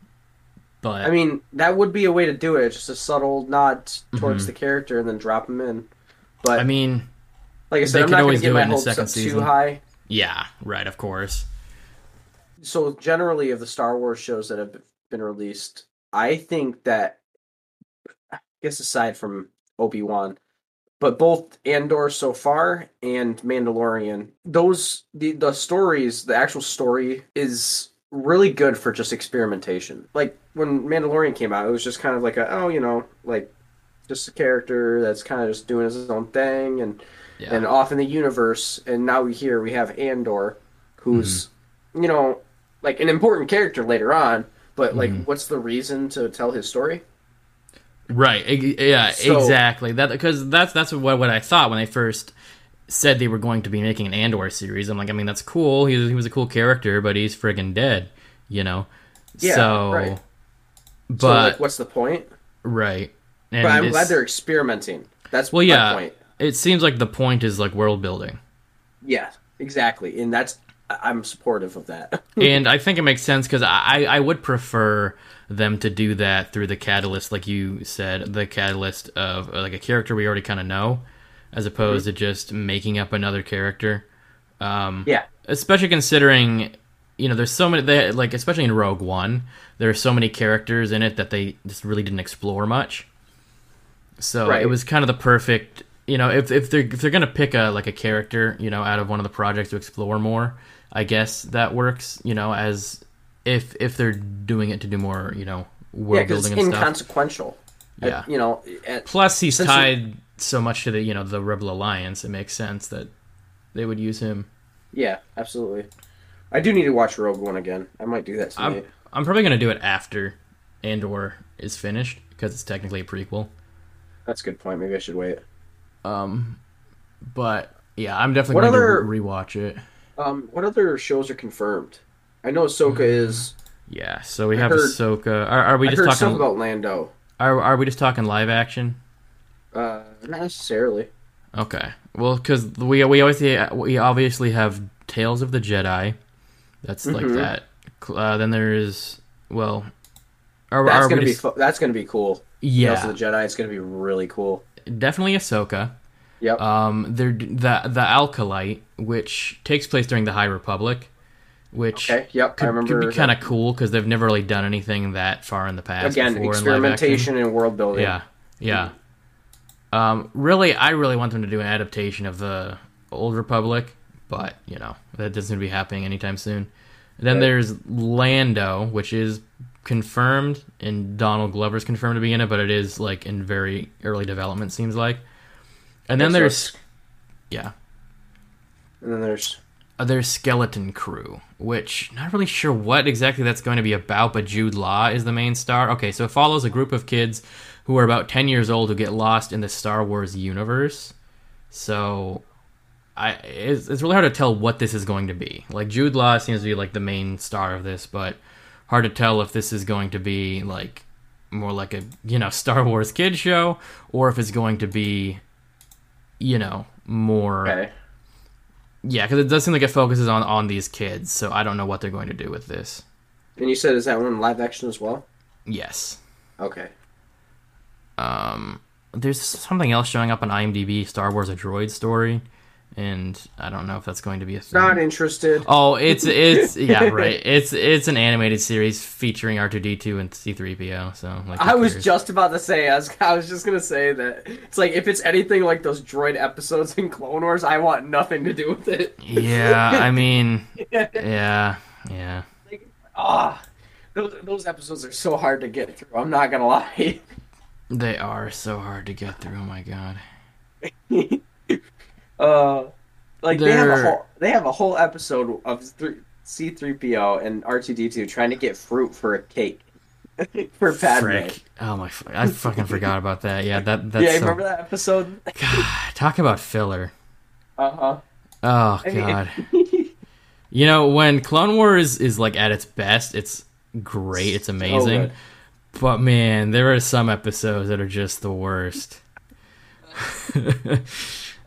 But 0.82 1.04
I 1.04 1.10
mean, 1.10 1.42
that 1.52 1.76
would 1.76 1.92
be 1.92 2.06
a 2.06 2.12
way 2.12 2.26
to 2.26 2.32
do 2.32 2.56
it. 2.56 2.70
Just 2.70 2.88
a 2.88 2.96
subtle 2.96 3.46
nod 3.46 3.86
towards 4.16 4.42
mm-hmm. 4.42 4.46
the 4.46 4.52
character 4.52 4.98
and 4.98 5.08
then 5.08 5.18
drop 5.18 5.48
him 5.48 5.60
in. 5.60 5.88
But 6.42 6.60
I 6.60 6.64
mean, 6.64 7.08
like 7.70 7.82
I 7.82 7.84
said, 7.84 8.04
I'm 8.04 8.10
not 8.10 8.22
going 8.22 8.36
to 8.36 8.42
get 8.42 8.52
my 8.52 8.64
hopes 8.64 8.86
up 8.86 9.08
season. 9.08 9.38
too 9.38 9.44
high. 9.44 9.82
Yeah, 10.08 10.46
right. 10.62 10.86
Of 10.86 10.96
course. 10.96 11.44
So 12.62 12.94
generally, 12.94 13.50
of 13.50 13.60
the 13.60 13.66
Star 13.66 13.98
Wars 13.98 14.18
shows 14.18 14.48
that 14.48 14.58
have 14.58 14.76
been 15.10 15.22
released, 15.22 15.84
I 16.12 16.36
think 16.36 16.84
that, 16.84 17.20
I 18.32 18.38
guess 18.62 18.80
aside 18.80 19.16
from 19.16 19.48
Obi 19.78 20.02
Wan, 20.02 20.38
but 21.00 21.18
both 21.18 21.58
Andor 21.64 22.10
so 22.10 22.32
far 22.32 22.88
and 23.02 23.38
Mandalorian, 23.38 24.28
those 24.44 25.04
the 25.14 25.32
the 25.32 25.52
stories, 25.52 26.24
the 26.26 26.36
actual 26.36 26.60
story 26.60 27.24
is 27.34 27.88
really 28.10 28.52
good 28.52 28.76
for 28.76 28.92
just 28.92 29.12
experimentation. 29.12 30.06
Like 30.14 30.38
when 30.54 30.82
Mandalorian 30.82 31.34
came 31.34 31.52
out, 31.52 31.66
it 31.66 31.70
was 31.70 31.82
just 31.82 32.00
kind 32.00 32.14
of 32.14 32.22
like 32.22 32.36
a 32.36 32.48
oh, 32.52 32.68
you 32.68 32.80
know, 32.80 33.04
like 33.24 33.52
just 34.08 34.28
a 34.28 34.32
character 34.32 35.00
that's 35.00 35.22
kind 35.22 35.40
of 35.40 35.48
just 35.48 35.66
doing 35.66 35.84
his 35.84 36.10
own 36.10 36.26
thing 36.28 36.82
and 36.82 37.02
yeah. 37.38 37.54
and 37.54 37.66
off 37.66 37.92
in 37.92 37.98
the 37.98 38.04
universe. 38.04 38.80
And 38.86 39.06
now 39.06 39.22
we 39.22 39.32
here 39.32 39.60
we 39.62 39.72
have 39.72 39.98
Andor, 39.98 40.58
who's 40.96 41.46
mm-hmm. 41.46 42.02
you 42.02 42.08
know 42.08 42.40
like 42.82 43.00
an 43.00 43.08
important 43.08 43.48
character 43.48 43.84
later 43.84 44.12
on, 44.12 44.44
but 44.76 44.94
like 44.94 45.10
mm-hmm. 45.10 45.22
what's 45.22 45.46
the 45.46 45.58
reason 45.58 46.10
to 46.10 46.28
tell 46.28 46.50
his 46.50 46.68
story? 46.68 47.02
Right. 48.10 48.46
Yeah. 48.46 49.10
So, 49.12 49.38
exactly. 49.38 49.92
That 49.92 50.10
because 50.10 50.48
that's 50.48 50.72
that's 50.72 50.92
what 50.92 51.18
what 51.18 51.30
I 51.30 51.40
thought 51.40 51.70
when 51.70 51.78
I 51.78 51.86
first 51.86 52.32
said 52.88 53.18
they 53.18 53.28
were 53.28 53.38
going 53.38 53.62
to 53.62 53.70
be 53.70 53.80
making 53.80 54.06
an 54.06 54.14
Andor 54.14 54.50
series. 54.50 54.88
I'm 54.88 54.98
like, 54.98 55.10
I 55.10 55.12
mean, 55.12 55.26
that's 55.26 55.42
cool. 55.42 55.86
He, 55.86 56.08
he 56.08 56.14
was 56.14 56.26
a 56.26 56.30
cool 56.30 56.46
character, 56.46 57.00
but 57.00 57.14
he's 57.14 57.36
friggin' 57.36 57.72
dead, 57.72 58.08
you 58.48 58.64
know? 58.64 58.86
Yeah, 59.38 59.54
so, 59.54 59.92
right. 59.92 60.18
But, 61.08 61.20
so, 61.20 61.28
like, 61.28 61.60
what's 61.60 61.76
the 61.76 61.84
point? 61.84 62.26
Right. 62.64 63.14
And 63.52 63.62
but 63.62 63.70
I'm 63.70 63.90
glad 63.90 64.08
they're 64.08 64.22
experimenting. 64.22 65.06
That's 65.30 65.52
well, 65.52 65.62
yeah. 65.62 65.94
Point. 65.94 66.12
It 66.38 66.56
seems 66.56 66.82
like 66.82 66.98
the 66.98 67.06
point 67.06 67.44
is 67.44 67.58
like 67.58 67.72
world 67.72 68.02
building. 68.02 68.38
Yeah, 69.04 69.30
exactly, 69.58 70.20
and 70.20 70.32
that's 70.32 70.58
I'm 71.02 71.24
supportive 71.24 71.76
of 71.76 71.86
that. 71.86 72.22
and 72.36 72.66
I 72.66 72.78
think 72.78 72.98
it 72.98 73.02
makes 73.02 73.22
sense 73.22 73.46
because 73.46 73.62
I 73.62 74.06
I 74.08 74.20
would 74.20 74.42
prefer 74.42 75.14
them 75.50 75.78
to 75.78 75.90
do 75.90 76.14
that 76.14 76.52
through 76.52 76.68
the 76.68 76.76
catalyst, 76.76 77.32
like 77.32 77.46
you 77.46 77.84
said, 77.84 78.32
the 78.32 78.46
catalyst 78.46 79.10
of 79.10 79.52
like 79.52 79.72
a 79.72 79.78
character 79.78 80.14
we 80.14 80.24
already 80.24 80.42
kind 80.42 80.60
of 80.60 80.66
know, 80.66 81.00
as 81.52 81.66
opposed 81.66 82.06
mm-hmm. 82.06 82.14
to 82.14 82.18
just 82.18 82.52
making 82.52 82.98
up 82.98 83.12
another 83.12 83.42
character. 83.42 84.06
Um, 84.60 85.04
yeah. 85.06 85.24
Especially 85.46 85.88
considering, 85.88 86.76
you 87.18 87.28
know, 87.28 87.34
there's 87.34 87.50
so 87.50 87.68
many, 87.68 87.82
they, 87.82 88.12
like, 88.12 88.32
especially 88.32 88.62
in 88.62 88.72
Rogue 88.72 89.00
One, 89.00 89.42
there 89.78 89.90
are 89.90 89.94
so 89.94 90.14
many 90.14 90.28
characters 90.28 90.92
in 90.92 91.02
it 91.02 91.16
that 91.16 91.30
they 91.30 91.56
just 91.66 91.84
really 91.84 92.04
didn't 92.04 92.20
explore 92.20 92.64
much. 92.66 93.08
So 94.20 94.48
right. 94.48 94.62
it 94.62 94.66
was 94.66 94.84
kind 94.84 95.02
of 95.02 95.08
the 95.08 95.14
perfect, 95.14 95.82
you 96.06 96.18
know, 96.18 96.30
if, 96.30 96.52
if 96.52 96.70
they're 96.70 96.80
if 96.80 97.00
they're 97.00 97.10
gonna 97.10 97.26
pick 97.26 97.54
a 97.54 97.70
like 97.70 97.86
a 97.86 97.92
character, 97.92 98.56
you 98.60 98.68
know, 98.70 98.82
out 98.82 98.98
of 98.98 99.08
one 99.08 99.18
of 99.18 99.24
the 99.24 99.30
projects 99.30 99.70
to 99.70 99.76
explore 99.76 100.18
more, 100.18 100.54
I 100.92 101.04
guess 101.04 101.42
that 101.42 101.74
works, 101.74 102.20
you 102.24 102.34
know, 102.34 102.52
as 102.52 103.04
if 103.44 103.76
if 103.80 103.96
they're 103.96 104.12
doing 104.12 104.70
it 104.70 104.80
to 104.82 104.86
do 104.86 104.98
more, 104.98 105.32
you 105.36 105.44
know, 105.44 105.66
world 105.92 106.22
yeah, 106.22 106.34
building 106.34 106.52
and 106.52 106.62
stuff. 106.62 106.74
inconsequential. 106.74 107.56
Yeah, 108.02 108.20
at, 108.20 108.30
you 108.30 108.38
know. 108.38 108.62
At, 108.86 109.04
Plus, 109.04 109.40
he's 109.40 109.58
tied 109.58 110.14
so 110.36 110.60
much 110.60 110.84
to 110.84 110.90
the 110.90 111.00
you 111.00 111.14
know 111.14 111.24
the 111.24 111.40
Rebel 111.40 111.70
Alliance, 111.70 112.24
it 112.24 112.30
makes 112.30 112.54
sense 112.54 112.88
that 112.88 113.08
they 113.74 113.84
would 113.84 114.00
use 114.00 114.20
him. 114.20 114.46
Yeah, 114.92 115.18
absolutely. 115.36 115.86
I 116.52 116.60
do 116.60 116.72
need 116.72 116.84
to 116.84 116.90
watch 116.90 117.18
Rogue 117.18 117.38
One 117.38 117.56
again. 117.56 117.86
I 118.00 118.04
might 118.04 118.24
do 118.24 118.36
that 118.38 118.52
tonight. 118.52 118.78
I'm, 118.78 118.84
I'm 119.12 119.24
probably 119.24 119.42
gonna 119.42 119.58
do 119.58 119.70
it 119.70 119.78
after 119.82 120.34
Andor 120.82 121.36
is 121.58 121.76
finished 121.76 122.20
because 122.30 122.52
it's 122.52 122.64
technically 122.64 123.00
a 123.00 123.04
prequel. 123.04 123.48
That's 124.26 124.40
a 124.40 124.44
good 124.44 124.58
point. 124.58 124.80
Maybe 124.80 124.94
I 124.94 124.98
should 124.98 125.14
wait. 125.14 125.38
Um, 126.04 126.58
but 127.34 127.74
yeah, 127.96 128.18
I'm 128.18 128.32
definitely 128.32 128.56
what 128.56 128.60
going 128.62 128.74
other, 128.74 129.02
to 129.02 129.08
rewatch 129.08 129.56
it. 129.56 129.76
Um, 130.18 130.48
what 130.52 130.64
other 130.64 130.98
shows 130.98 131.30
are 131.30 131.34
confirmed? 131.34 131.98
I 132.44 132.50
know 132.50 132.64
Ahsoka 132.64 132.98
mm. 132.98 133.08
is. 133.08 133.54
Yeah, 133.88 134.20
so 134.20 134.48
we 134.48 134.56
I 134.56 134.60
have 134.60 134.70
heard, 134.70 134.80
Ahsoka. 134.80 135.50
Are, 135.50 135.64
are 135.64 135.78
we 135.78 135.88
just 135.88 136.20
talking 136.20 136.36
about 136.36 136.56
Lando? 136.56 137.10
Are 137.38 137.60
are 137.60 137.76
we 137.76 137.86
just 137.86 137.98
talking 137.98 138.24
live 138.24 138.48
action? 138.48 138.96
Uh, 139.74 140.02
not 140.22 140.40
necessarily. 140.40 141.08
Okay. 141.56 141.92
Well, 142.14 142.36
because 142.36 142.66
we 142.76 143.02
we 143.04 143.20
always 143.20 143.40
we 143.40 143.98
obviously 143.98 144.52
have 144.52 144.82
Tales 145.06 145.42
of 145.42 145.52
the 145.52 145.60
Jedi. 145.60 146.14
That's 146.82 147.06
mm-hmm. 147.06 147.16
like 147.16 147.34
that. 147.34 147.62
Uh, 148.08 148.36
then 148.36 148.50
there's 148.50 149.20
well, 149.48 149.84
are, 150.70 150.84
that's 150.86 151.06
are 151.06 151.08
gonna 151.08 151.22
be 151.22 151.32
just... 151.32 151.56
that's 151.56 151.78
gonna 151.78 151.92
be 151.92 152.04
cool. 152.04 152.42
Yeah, 152.60 152.94
Tales 152.94 153.04
of 153.04 153.18
the 153.18 153.24
Jedi. 153.24 153.44
It's 153.44 153.54
gonna 153.54 153.70
be 153.70 153.78
really 153.78 154.26
cool. 154.26 154.64
Definitely 154.98 155.34
Ahsoka. 155.34 155.92
Yep. 156.40 156.60
Um, 156.60 157.06
they're 157.10 157.32
the 157.32 157.82
the 157.86 158.00
Acolyte, 158.00 158.82
which 158.96 159.60
takes 159.64 159.86
place 159.86 160.06
during 160.06 160.24
the 160.24 160.32
High 160.32 160.44
Republic, 160.44 161.10
which 161.70 162.10
okay. 162.10 162.28
Yep, 162.32 162.56
could, 162.56 162.64
I 162.64 162.68
remember. 162.68 163.00
Could 163.00 163.10
be 163.10 163.14
kind 163.14 163.30
of 163.30 163.40
cool 163.40 163.72
because 163.72 163.90
they've 163.90 164.06
never 164.06 164.26
really 164.26 164.42
done 164.42 164.64
anything 164.64 165.12
that 165.12 165.44
far 165.44 165.66
in 165.68 165.76
the 165.76 165.82
past. 165.82 166.16
Again, 166.16 166.42
experimentation 166.42 167.36
and 167.36 167.52
world 167.52 167.76
building. 167.76 168.02
Yeah, 168.02 168.22
yeah. 168.58 168.86
Mm-hmm. 169.92 169.98
Um, 169.98 170.30
really, 170.34 170.74
I 170.74 170.90
really 170.90 171.16
want 171.16 171.32
them 171.32 171.42
to 171.42 171.48
do 171.48 171.60
an 171.60 171.66
adaptation 171.66 172.26
of 172.26 172.38
the 172.38 172.78
Old 173.12 173.34
Republic, 173.34 173.94
but 174.28 174.54
you 174.66 174.78
know 174.78 174.96
that 175.16 175.32
doesn't 175.32 175.58
be 175.58 175.68
happening 175.68 176.04
anytime 176.04 176.36
soon. 176.36 176.70
And 177.18 177.26
then 177.26 177.36
right. 177.36 177.40
there's 177.40 177.86
Lando, 177.86 178.86
which 178.86 179.12
is 179.12 179.40
confirmed, 179.84 180.62
and 180.80 181.18
Donald 181.18 181.52
Glover's 181.52 181.84
confirmed 181.84 182.16
to 182.16 182.20
be 182.20 182.32
in 182.32 182.40
it, 182.40 182.48
but 182.48 182.60
it 182.60 182.70
is 182.70 182.98
like 182.98 183.26
in 183.26 183.42
very 183.42 183.90
early 184.04 184.24
development, 184.24 184.72
seems 184.72 184.96
like. 184.96 185.18
And 186.10 186.20
then 186.20 186.32
there's, 186.32 186.72
yeah. 187.50 187.72
And 189.00 189.12
then 189.12 189.20
there's 189.20 189.58
uh, 190.00 190.04
there's 190.04 190.28
Skeleton 190.28 190.94
Crew, 190.94 191.42
which 191.58 192.10
not 192.14 192.32
really 192.32 192.46
sure 192.46 192.72
what 192.72 193.06
exactly 193.06 193.44
that's 193.44 193.60
going 193.60 193.76
to 193.76 193.82
be 193.82 193.92
about, 193.92 194.32
but 194.32 194.46
Jude 194.46 194.74
Law 194.74 195.08
is 195.08 195.24
the 195.24 195.32
main 195.32 195.54
star. 195.54 195.90
Okay, 195.90 196.10
so 196.10 196.24
it 196.24 196.30
follows 196.30 196.64
a 196.64 196.70
group 196.70 196.90
of 196.90 197.04
kids 197.04 197.42
who 197.84 197.98
are 197.98 198.04
about 198.04 198.26
10 198.26 198.48
years 198.48 198.70
old 198.70 198.88
who 198.88 198.94
get 198.94 199.12
lost 199.12 199.52
in 199.52 199.60
the 199.60 199.68
Star 199.68 200.02
Wars 200.02 200.34
universe. 200.34 201.12
So 201.68 202.42
I 203.14 203.32
it's, 203.32 203.88
it's 203.88 204.00
really 204.00 204.14
hard 204.14 204.24
to 204.24 204.36
tell 204.36 204.54
what 204.54 204.78
this 204.78 204.94
is 204.94 205.04
going 205.04 205.26
to 205.26 205.34
be. 205.34 205.66
Like 205.70 205.88
Jude 205.88 206.16
Law 206.16 206.38
seems 206.38 206.60
to 206.60 206.64
be 206.64 206.74
like 206.74 206.94
the 206.94 207.00
main 207.00 207.36
star 207.36 207.74
of 207.74 207.84
this, 207.84 208.06
but 208.06 208.36
hard 208.86 209.04
to 209.04 209.10
tell 209.10 209.42
if 209.42 209.52
this 209.52 209.70
is 209.70 209.84
going 209.84 210.08
to 210.10 210.18
be 210.18 210.62
like 210.62 211.04
more 211.50 211.72
like 211.72 211.92
a, 211.92 212.04
you 212.24 212.38
know, 212.38 212.48
Star 212.50 212.82
Wars 212.84 213.12
kid 213.12 213.36
show 213.36 213.78
or 214.12 214.30
if 214.30 214.38
it's 214.38 214.50
going 214.50 214.78
to 214.78 214.86
be 214.86 215.40
you 216.40 216.58
know, 216.58 216.86
more 217.06 217.68
okay. 217.68 217.92
Yeah, 219.02 219.26
cuz 219.28 219.38
it 219.38 219.48
does 219.48 219.64
seem 219.64 219.72
like 219.72 219.82
it 219.82 219.88
focuses 219.88 220.26
on 220.26 220.42
on 220.42 220.66
these 220.66 220.88
kids, 220.88 221.30
so 221.30 221.52
I 221.52 221.62
don't 221.62 221.76
know 221.76 221.86
what 221.86 222.00
they're 222.00 222.10
going 222.10 222.28
to 222.28 222.34
do 222.34 222.50
with 222.50 222.66
this. 222.66 223.02
And 223.56 223.68
you 223.68 223.76
said 223.76 223.94
is 223.94 224.06
that 224.06 224.20
one 224.20 224.40
live 224.40 224.60
action 224.60 224.88
as 224.88 225.00
well? 225.00 225.26
Yes. 225.64 226.18
Okay. 226.58 226.88
Um, 228.18 228.80
there's 229.12 229.40
something 229.40 229.92
else 229.92 230.08
showing 230.08 230.30
up 230.30 230.42
on 230.42 230.48
IMDb, 230.50 231.06
Star 231.06 231.32
Wars: 231.32 231.48
A 231.48 231.56
Droid 231.56 231.90
Story, 231.90 232.42
and 232.96 233.40
I 233.56 233.70
don't 233.70 233.86
know 233.86 233.96
if 233.96 234.04
that's 234.04 234.20
going 234.20 234.40
to 234.40 234.46
be 234.46 234.56
a 234.56 234.60
thing. 234.60 234.80
Not 234.80 234.98
interested. 234.98 235.62
Oh, 235.66 235.94
it's 235.94 236.24
it's 236.24 236.76
yeah 236.76 237.04
right. 237.04 237.40
It's 237.44 237.72
it's 237.72 238.08
an 238.08 238.16
animated 238.16 238.60
series 238.60 239.04
featuring 239.04 239.58
R 239.58 239.68
two 239.68 239.80
D 239.80 239.96
two 239.96 240.18
and 240.18 240.32
C 240.34 240.52
three 240.52 240.74
PO. 240.74 241.12
So 241.14 241.42
like, 241.46 241.60
I 241.60 241.74
was 241.74 242.02
just 242.02 242.30
about 242.30 242.48
to 242.48 242.58
say, 242.58 242.88
I 242.88 242.96
was 242.96 243.10
I 243.20 243.34
was 243.34 243.48
just 243.48 243.64
gonna 243.64 243.80
say 243.80 244.12
that 244.12 244.42
it's 244.46 244.78
like 244.78 244.92
if 244.92 245.06
it's 245.06 245.22
anything 245.22 245.62
like 245.62 245.82
those 245.82 246.02
droid 246.02 246.36
episodes 246.40 246.94
in 246.94 247.08
Clone 247.10 247.42
Wars, 247.42 247.64
I 247.64 247.78
want 247.78 248.08
nothing 248.08 248.44
to 248.44 248.52
do 248.52 248.70
with 248.70 248.88
it. 248.88 249.18
Yeah, 249.22 249.90
I 249.90 250.10
mean, 250.10 250.66
yeah, 250.90 251.76
yeah. 252.10 252.42
Like, 252.70 252.88
ah, 253.14 253.62
those 254.14 254.34
those 254.42 254.66
episodes 254.66 255.04
are 255.04 255.12
so 255.12 255.36
hard 255.36 255.60
to 255.60 255.68
get 255.68 255.96
through. 255.96 256.18
I'm 256.18 256.30
not 256.30 256.50
gonna 256.50 256.66
lie. 256.66 257.20
They 257.88 258.18
are 258.18 258.50
so 258.50 258.78
hard 258.78 259.06
to 259.06 259.14
get 259.14 259.40
through. 259.40 259.56
Oh 259.56 259.64
my 259.64 259.82
god. 259.82 260.18
uh, 262.40 262.84
like 263.42 263.58
They're... 263.58 263.68
they 263.68 263.76
have 263.76 263.98
a 263.98 264.02
whole 264.02 264.26
they 264.38 264.50
have 264.50 264.66
a 264.66 264.72
whole 264.72 264.96
episode 264.96 265.60
of 265.64 265.80
C3PO 266.44 267.44
and 267.44 267.62
R2D2 267.64 268.28
trying 268.28 268.50
to 268.50 268.56
get 268.56 268.76
fruit 268.76 269.14
for 269.14 269.34
a 269.34 269.42
cake 269.42 269.80
for 270.72 270.92
Padme. 270.94 271.26
Frick. 271.26 271.64
Oh 271.80 271.96
my! 271.96 272.10
I 272.26 272.46
fucking 272.48 272.86
forgot 272.86 273.18
about 273.18 273.42
that. 273.42 273.64
Yeah, 273.64 273.80
that. 273.80 274.10
That's 274.12 274.24
yeah, 274.24 274.32
so... 274.32 274.40
remember 274.40 274.62
that 274.64 274.80
episode? 274.80 275.40
God, 275.44 276.14
talk 276.14 276.38
about 276.38 276.60
filler. 276.60 277.12
Uh 277.78 277.90
huh. 277.90 278.20
Oh 278.62 279.02
god. 279.12 279.50
you 280.70 280.86
know 280.86 281.08
when 281.08 281.40
Clone 281.40 281.76
Wars 281.76 282.18
is 282.18 282.38
like 282.38 282.56
at 282.56 282.72
its 282.72 282.84
best, 282.84 283.34
it's 283.34 283.64
great. 284.02 284.54
It's 284.54 284.68
amazing. 284.68 285.30
but 286.00 286.20
man, 286.20 286.70
there 286.70 286.92
are 286.94 287.00
some 287.00 287.28
episodes 287.28 287.88
that 287.88 288.00
are 288.00 288.08
just 288.08 288.42
the 288.42 288.52
worst. 288.52 289.20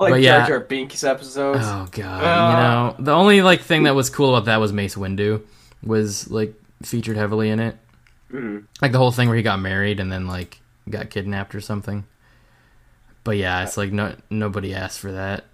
Like 0.04 0.12
but 0.12 0.22
yeah, 0.22 0.40
Jar 0.40 0.48
Jar 0.48 0.60
Binks 0.62 1.04
episodes. 1.04 1.60
Oh 1.64 1.88
god, 1.92 2.24
uh, 2.24 2.52
you 2.52 2.98
know 2.98 3.06
the 3.06 3.14
only 3.14 3.42
like 3.42 3.62
thing 3.62 3.84
that 3.84 3.96
was 3.96 4.10
cool 4.10 4.36
about 4.36 4.46
that 4.46 4.58
was 4.58 4.72
Mace 4.72 4.96
Windu 4.96 5.42
was 5.84 6.30
like 6.30 6.54
featured 6.84 7.18
heavily 7.18 7.50
in 7.50 7.60
it. 7.60 7.78
Mm-hmm. 8.32 8.66
Like 8.82 8.92
the 8.92 8.98
whole 8.98 9.12
thing 9.12 9.28
where 9.28 9.38
he 9.38 9.44
got 9.44 9.60
married 9.60 10.00
and 10.00 10.12
then 10.12 10.28
like 10.28 10.60
got 10.90 11.10
kidnapped 11.10 11.56
or 11.56 11.62
something. 11.62 12.06
But 13.24 13.38
yeah, 13.38 13.64
it's 13.64 13.78
like 13.78 13.92
no 13.92 14.16
nobody 14.30 14.74
asked 14.74 15.00
for 15.00 15.12
that. 15.12 15.46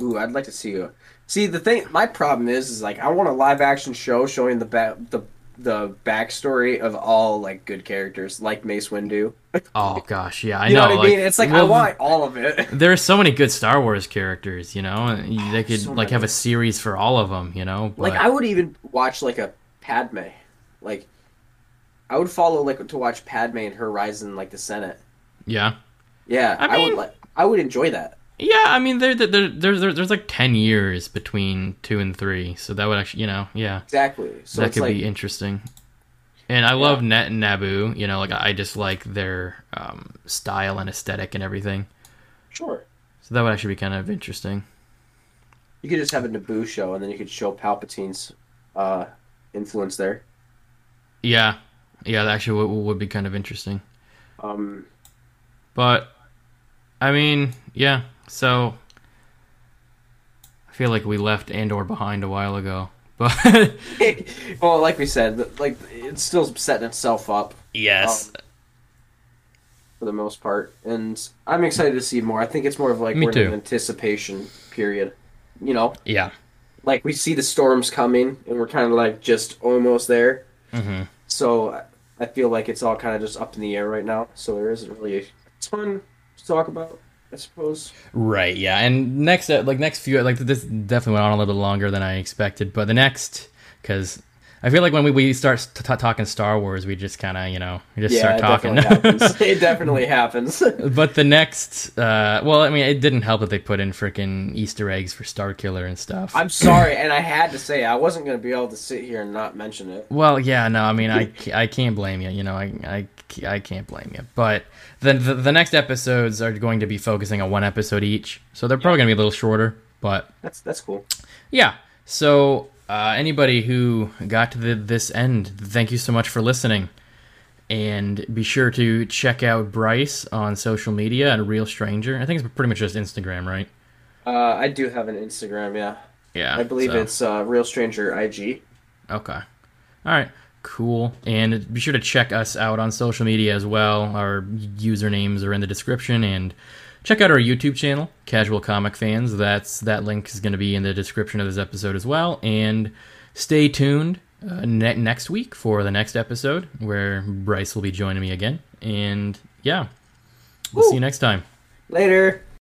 Ooh, 0.00 0.18
I'd 0.18 0.32
like 0.32 0.44
to 0.44 0.52
see 0.52 0.70
you. 0.70 0.92
See, 1.26 1.46
the 1.46 1.60
thing, 1.60 1.86
my 1.90 2.06
problem 2.06 2.48
is, 2.48 2.70
is 2.70 2.82
like 2.82 2.98
I 2.98 3.08
want 3.08 3.28
a 3.28 3.32
live 3.32 3.60
action 3.60 3.92
show 3.92 4.26
showing 4.26 4.58
the 4.58 4.64
ba- 4.64 4.98
the 5.10 5.22
the 5.58 5.94
backstory 6.04 6.80
of 6.80 6.94
all 6.94 7.40
like 7.40 7.64
good 7.64 7.84
characters, 7.84 8.40
like 8.40 8.64
Mace 8.64 8.88
Windu. 8.88 9.32
oh 9.74 10.02
gosh, 10.06 10.44
yeah, 10.44 10.60
I 10.60 10.68
you 10.68 10.74
know. 10.74 10.88
know 10.88 10.96
what 10.96 11.06
I 11.06 11.10
mean? 11.10 11.18
it's 11.18 11.38
like 11.38 11.50
well, 11.50 11.66
I 11.66 11.68
want 11.68 11.96
all 12.00 12.24
of 12.24 12.36
it. 12.36 12.68
There 12.72 12.92
are 12.92 12.96
so 12.96 13.16
many 13.16 13.30
good 13.30 13.50
Star 13.50 13.80
Wars 13.80 14.06
characters, 14.06 14.74
you 14.74 14.82
know. 14.82 14.94
Ah, 14.96 15.52
they 15.52 15.62
could 15.62 15.80
so 15.80 15.92
like 15.92 16.10
have 16.10 16.24
a 16.24 16.28
series 16.28 16.80
for 16.80 16.96
all 16.96 17.18
of 17.18 17.30
them, 17.30 17.52
you 17.54 17.64
know. 17.64 17.92
But... 17.96 18.02
Like 18.02 18.14
I 18.14 18.28
would 18.28 18.44
even 18.44 18.76
watch 18.90 19.22
like 19.22 19.38
a 19.38 19.52
Padme, 19.80 20.28
like 20.80 21.06
I 22.08 22.18
would 22.18 22.30
follow 22.30 22.62
like 22.62 22.86
to 22.86 22.98
watch 22.98 23.24
Padme 23.24 23.58
and 23.58 23.74
her 23.74 23.90
rise 23.90 24.22
in 24.22 24.36
like 24.36 24.50
the 24.50 24.58
Senate. 24.58 24.98
Yeah. 25.46 25.76
Yeah, 26.26 26.56
I, 26.58 26.66
mean, 26.66 26.74
I 26.74 26.84
would 26.84 26.94
like. 26.96 27.14
I 27.36 27.44
would 27.44 27.60
enjoy 27.60 27.90
that. 27.90 28.18
Yeah, 28.42 28.64
I 28.66 28.80
mean, 28.80 28.98
there, 28.98 29.14
there, 29.14 29.28
there, 29.28 29.48
there's 29.48 29.94
there's 29.94 30.10
like 30.10 30.24
ten 30.26 30.56
years 30.56 31.06
between 31.06 31.76
two 31.82 32.00
and 32.00 32.16
three, 32.16 32.56
so 32.56 32.74
that 32.74 32.86
would 32.86 32.98
actually, 32.98 33.20
you 33.20 33.28
know, 33.28 33.46
yeah, 33.54 33.82
exactly. 33.82 34.32
So 34.42 34.62
that 34.62 34.72
could 34.72 34.82
like, 34.82 34.94
be 34.94 35.04
interesting. 35.04 35.62
And 36.48 36.66
I 36.66 36.70
yeah. 36.70 36.74
love 36.74 37.02
Net 37.02 37.28
and 37.28 37.40
Naboo. 37.40 37.96
You 37.96 38.08
know, 38.08 38.18
like 38.18 38.32
I 38.32 38.52
just 38.52 38.76
like 38.76 39.04
their 39.04 39.62
um, 39.74 40.14
style 40.26 40.80
and 40.80 40.90
aesthetic 40.90 41.36
and 41.36 41.44
everything. 41.44 41.86
Sure. 42.50 42.82
So 43.20 43.36
that 43.36 43.42
would 43.42 43.52
actually 43.52 43.74
be 43.74 43.78
kind 43.78 43.94
of 43.94 44.10
interesting. 44.10 44.64
You 45.82 45.88
could 45.88 46.00
just 46.00 46.10
have 46.10 46.24
a 46.24 46.28
Naboo 46.28 46.66
show, 46.66 46.94
and 46.94 47.02
then 47.02 47.10
you 47.10 47.18
could 47.18 47.30
show 47.30 47.52
Palpatine's 47.52 48.32
uh, 48.74 49.04
influence 49.54 49.96
there. 49.96 50.24
Yeah, 51.22 51.58
yeah, 52.04 52.24
that 52.24 52.32
actually 52.32 52.58
would, 52.58 52.86
would 52.86 52.98
be 52.98 53.06
kind 53.06 53.28
of 53.28 53.36
interesting. 53.36 53.80
Um, 54.40 54.86
but 55.74 56.08
I 57.00 57.12
mean, 57.12 57.52
yeah, 57.72 58.02
so 58.28 58.74
I 60.68 60.72
feel 60.72 60.90
like 60.90 61.04
we 61.04 61.18
left 61.18 61.50
Andor 61.50 61.84
behind 61.84 62.24
a 62.24 62.28
while 62.28 62.56
ago. 62.56 62.88
But 63.18 63.76
well, 64.60 64.80
like 64.80 64.98
we 64.98 65.06
said, 65.06 65.60
like 65.60 65.76
it's 65.92 66.22
still 66.22 66.46
setting 66.56 66.86
itself 66.86 67.30
up. 67.30 67.54
Yes. 67.72 68.28
Um, 68.28 68.34
for 69.98 70.06
the 70.06 70.12
most 70.12 70.40
part, 70.40 70.74
and 70.84 71.28
I'm 71.46 71.62
excited 71.62 71.92
to 71.92 72.00
see 72.00 72.20
more. 72.20 72.40
I 72.40 72.46
think 72.46 72.64
it's 72.64 72.80
more 72.80 72.90
of 72.90 73.00
like 73.00 73.14
Me 73.14 73.26
we're 73.26 73.32
too. 73.32 73.40
in 73.42 73.46
an 73.48 73.52
anticipation 73.52 74.48
period. 74.72 75.12
You 75.60 75.74
know. 75.74 75.94
Yeah. 76.04 76.30
Like 76.82 77.04
we 77.04 77.12
see 77.12 77.34
the 77.34 77.42
storms 77.44 77.90
coming, 77.90 78.38
and 78.48 78.58
we're 78.58 78.66
kind 78.66 78.86
of 78.86 78.92
like 78.92 79.20
just 79.20 79.56
almost 79.62 80.08
there. 80.08 80.46
Mm-hmm. 80.72 81.02
So 81.28 81.80
I 82.18 82.26
feel 82.26 82.48
like 82.48 82.68
it's 82.68 82.82
all 82.82 82.96
kind 82.96 83.14
of 83.14 83.20
just 83.20 83.40
up 83.40 83.54
in 83.54 83.60
the 83.60 83.76
air 83.76 83.88
right 83.88 84.04
now. 84.04 84.28
So 84.34 84.56
there 84.56 84.72
isn't 84.72 84.90
really 84.98 85.18
a 85.18 85.26
ton 85.60 86.00
to 86.38 86.46
talk 86.46 86.66
about. 86.66 86.98
I 87.32 87.36
suppose. 87.36 87.92
Right. 88.12 88.56
Yeah. 88.56 88.78
And 88.78 89.20
next, 89.20 89.48
uh, 89.48 89.62
like 89.64 89.78
next 89.78 90.00
few, 90.00 90.20
like 90.22 90.36
this 90.38 90.62
definitely 90.64 91.14
went 91.14 91.24
on 91.24 91.32
a 91.32 91.36
little 91.36 91.54
bit 91.54 91.60
longer 91.60 91.90
than 91.90 92.02
I 92.02 92.16
expected. 92.16 92.72
But 92.72 92.86
the 92.86 92.94
next, 92.94 93.48
because 93.80 94.22
I 94.64 94.70
feel 94.70 94.80
like 94.80 94.92
when 94.92 95.02
we, 95.02 95.10
we 95.10 95.32
start 95.32 95.66
t- 95.74 95.82
talking 95.82 96.24
Star 96.24 96.58
Wars, 96.58 96.86
we 96.86 96.94
just 96.94 97.18
kind 97.18 97.36
of, 97.36 97.48
you 97.48 97.58
know, 97.58 97.80
we 97.96 98.02
just 98.02 98.14
yeah, 98.14 98.36
start 98.36 98.40
talking. 98.40 98.78
It 98.82 98.84
definitely 98.84 99.26
happens. 99.26 99.40
it 99.40 99.60
definitely 99.60 100.06
happens. 100.06 100.62
but 100.94 101.14
the 101.14 101.24
next, 101.24 101.98
uh, 101.98 102.40
well, 102.44 102.62
I 102.62 102.68
mean, 102.70 102.84
it 102.84 103.00
didn't 103.00 103.22
help 103.22 103.40
that 103.40 103.50
they 103.50 103.58
put 103.58 103.80
in 103.80 103.90
freaking 103.90 104.54
Easter 104.54 104.88
eggs 104.88 105.12
for 105.12 105.24
Starkiller 105.24 105.86
and 105.86 105.98
stuff. 105.98 106.34
I'm 106.36 106.48
sorry, 106.48 106.96
and 106.96 107.12
I 107.12 107.18
had 107.18 107.50
to 107.52 107.58
say 107.58 107.84
I 107.84 107.96
wasn't 107.96 108.24
going 108.24 108.38
to 108.38 108.42
be 108.42 108.52
able 108.52 108.68
to 108.68 108.76
sit 108.76 109.04
here 109.04 109.22
and 109.22 109.32
not 109.32 109.56
mention 109.56 109.90
it. 109.90 110.06
Well, 110.10 110.38
yeah, 110.38 110.68
no, 110.68 110.84
I 110.84 110.92
mean, 110.92 111.10
I, 111.10 111.32
I 111.52 111.66
can't 111.66 111.96
blame 111.96 112.20
you. 112.20 112.30
You 112.30 112.44
know, 112.44 112.54
I, 112.54 112.72
I, 112.84 113.08
I 113.44 113.58
can't 113.58 113.86
blame 113.88 114.12
you. 114.14 114.24
But 114.36 114.64
the, 115.00 115.14
the, 115.14 115.34
the 115.34 115.52
next 115.52 115.74
episodes 115.74 116.40
are 116.40 116.52
going 116.52 116.80
to 116.80 116.86
be 116.86 116.98
focusing 116.98 117.42
on 117.42 117.50
one 117.50 117.64
episode 117.64 118.04
each, 118.04 118.40
so 118.52 118.68
they're 118.68 118.78
probably 118.78 118.98
going 118.98 119.08
to 119.08 119.14
be 119.14 119.18
a 119.18 119.22
little 119.22 119.32
shorter. 119.32 119.76
But 120.00 120.30
that's 120.42 120.60
that's 120.60 120.80
cool. 120.80 121.04
Yeah. 121.50 121.74
So 122.04 122.68
uh, 122.92 123.14
anybody 123.16 123.62
who 123.62 124.10
got 124.26 124.52
to 124.52 124.58
the, 124.58 124.74
this 124.74 125.10
end, 125.14 125.50
thank 125.56 125.90
you 125.90 125.96
so 125.96 126.12
much 126.12 126.28
for 126.28 126.42
listening. 126.42 126.90
And 127.70 128.26
be 128.34 128.42
sure 128.42 128.70
to 128.70 129.06
check 129.06 129.42
out 129.42 129.72
Bryce 129.72 130.26
on 130.26 130.56
social 130.56 130.92
media 130.92 131.32
and 131.32 131.48
Real 131.48 131.64
Stranger. 131.64 132.18
I 132.18 132.26
think 132.26 132.40
it's 132.40 132.48
pretty 132.54 132.68
much 132.68 132.80
just 132.80 132.94
Instagram, 132.94 133.46
right? 133.46 133.66
Uh, 134.26 134.56
I 134.56 134.68
do 134.68 134.90
have 134.90 135.08
an 135.08 135.16
Instagram, 135.16 135.74
yeah. 135.74 135.96
Yeah. 136.34 136.54
I 136.54 136.64
believe 136.64 136.90
so. 136.90 137.00
it's 137.00 137.22
uh, 137.22 137.44
Real 137.46 137.64
Stranger 137.64 138.14
IG. 138.20 138.60
Okay. 139.08 139.32
All 139.32 139.42
right. 140.04 140.28
Cool. 140.62 141.14
And 141.26 141.72
be 141.72 141.80
sure 141.80 141.94
to 141.94 141.98
check 141.98 142.30
us 142.30 142.56
out 142.56 142.78
on 142.78 142.92
social 142.92 143.24
media 143.24 143.54
as 143.54 143.64
well. 143.64 144.14
Our 144.14 144.42
usernames 144.42 145.42
are 145.44 145.54
in 145.54 145.62
the 145.62 145.66
description 145.66 146.24
and 146.24 146.52
check 147.04 147.20
out 147.20 147.30
our 147.30 147.38
YouTube 147.38 147.76
channel, 147.76 148.10
Casual 148.26 148.60
Comic 148.60 148.96
Fans. 148.96 149.36
That's 149.36 149.80
that 149.80 150.04
link 150.04 150.28
is 150.28 150.40
going 150.40 150.52
to 150.52 150.58
be 150.58 150.74
in 150.74 150.82
the 150.82 150.94
description 150.94 151.40
of 151.40 151.46
this 151.46 151.58
episode 151.58 151.96
as 151.96 152.06
well. 152.06 152.40
And 152.42 152.92
stay 153.34 153.68
tuned 153.68 154.20
uh, 154.48 154.64
ne- 154.64 154.94
next 154.94 155.30
week 155.30 155.54
for 155.54 155.82
the 155.82 155.90
next 155.90 156.16
episode 156.16 156.68
where 156.78 157.22
Bryce 157.22 157.74
will 157.74 157.82
be 157.82 157.92
joining 157.92 158.20
me 158.20 158.30
again. 158.30 158.60
And 158.80 159.38
yeah, 159.62 159.86
we'll 160.72 160.88
see 160.88 160.94
you 160.94 161.00
next 161.00 161.18
time. 161.18 161.44
Later. 161.88 162.42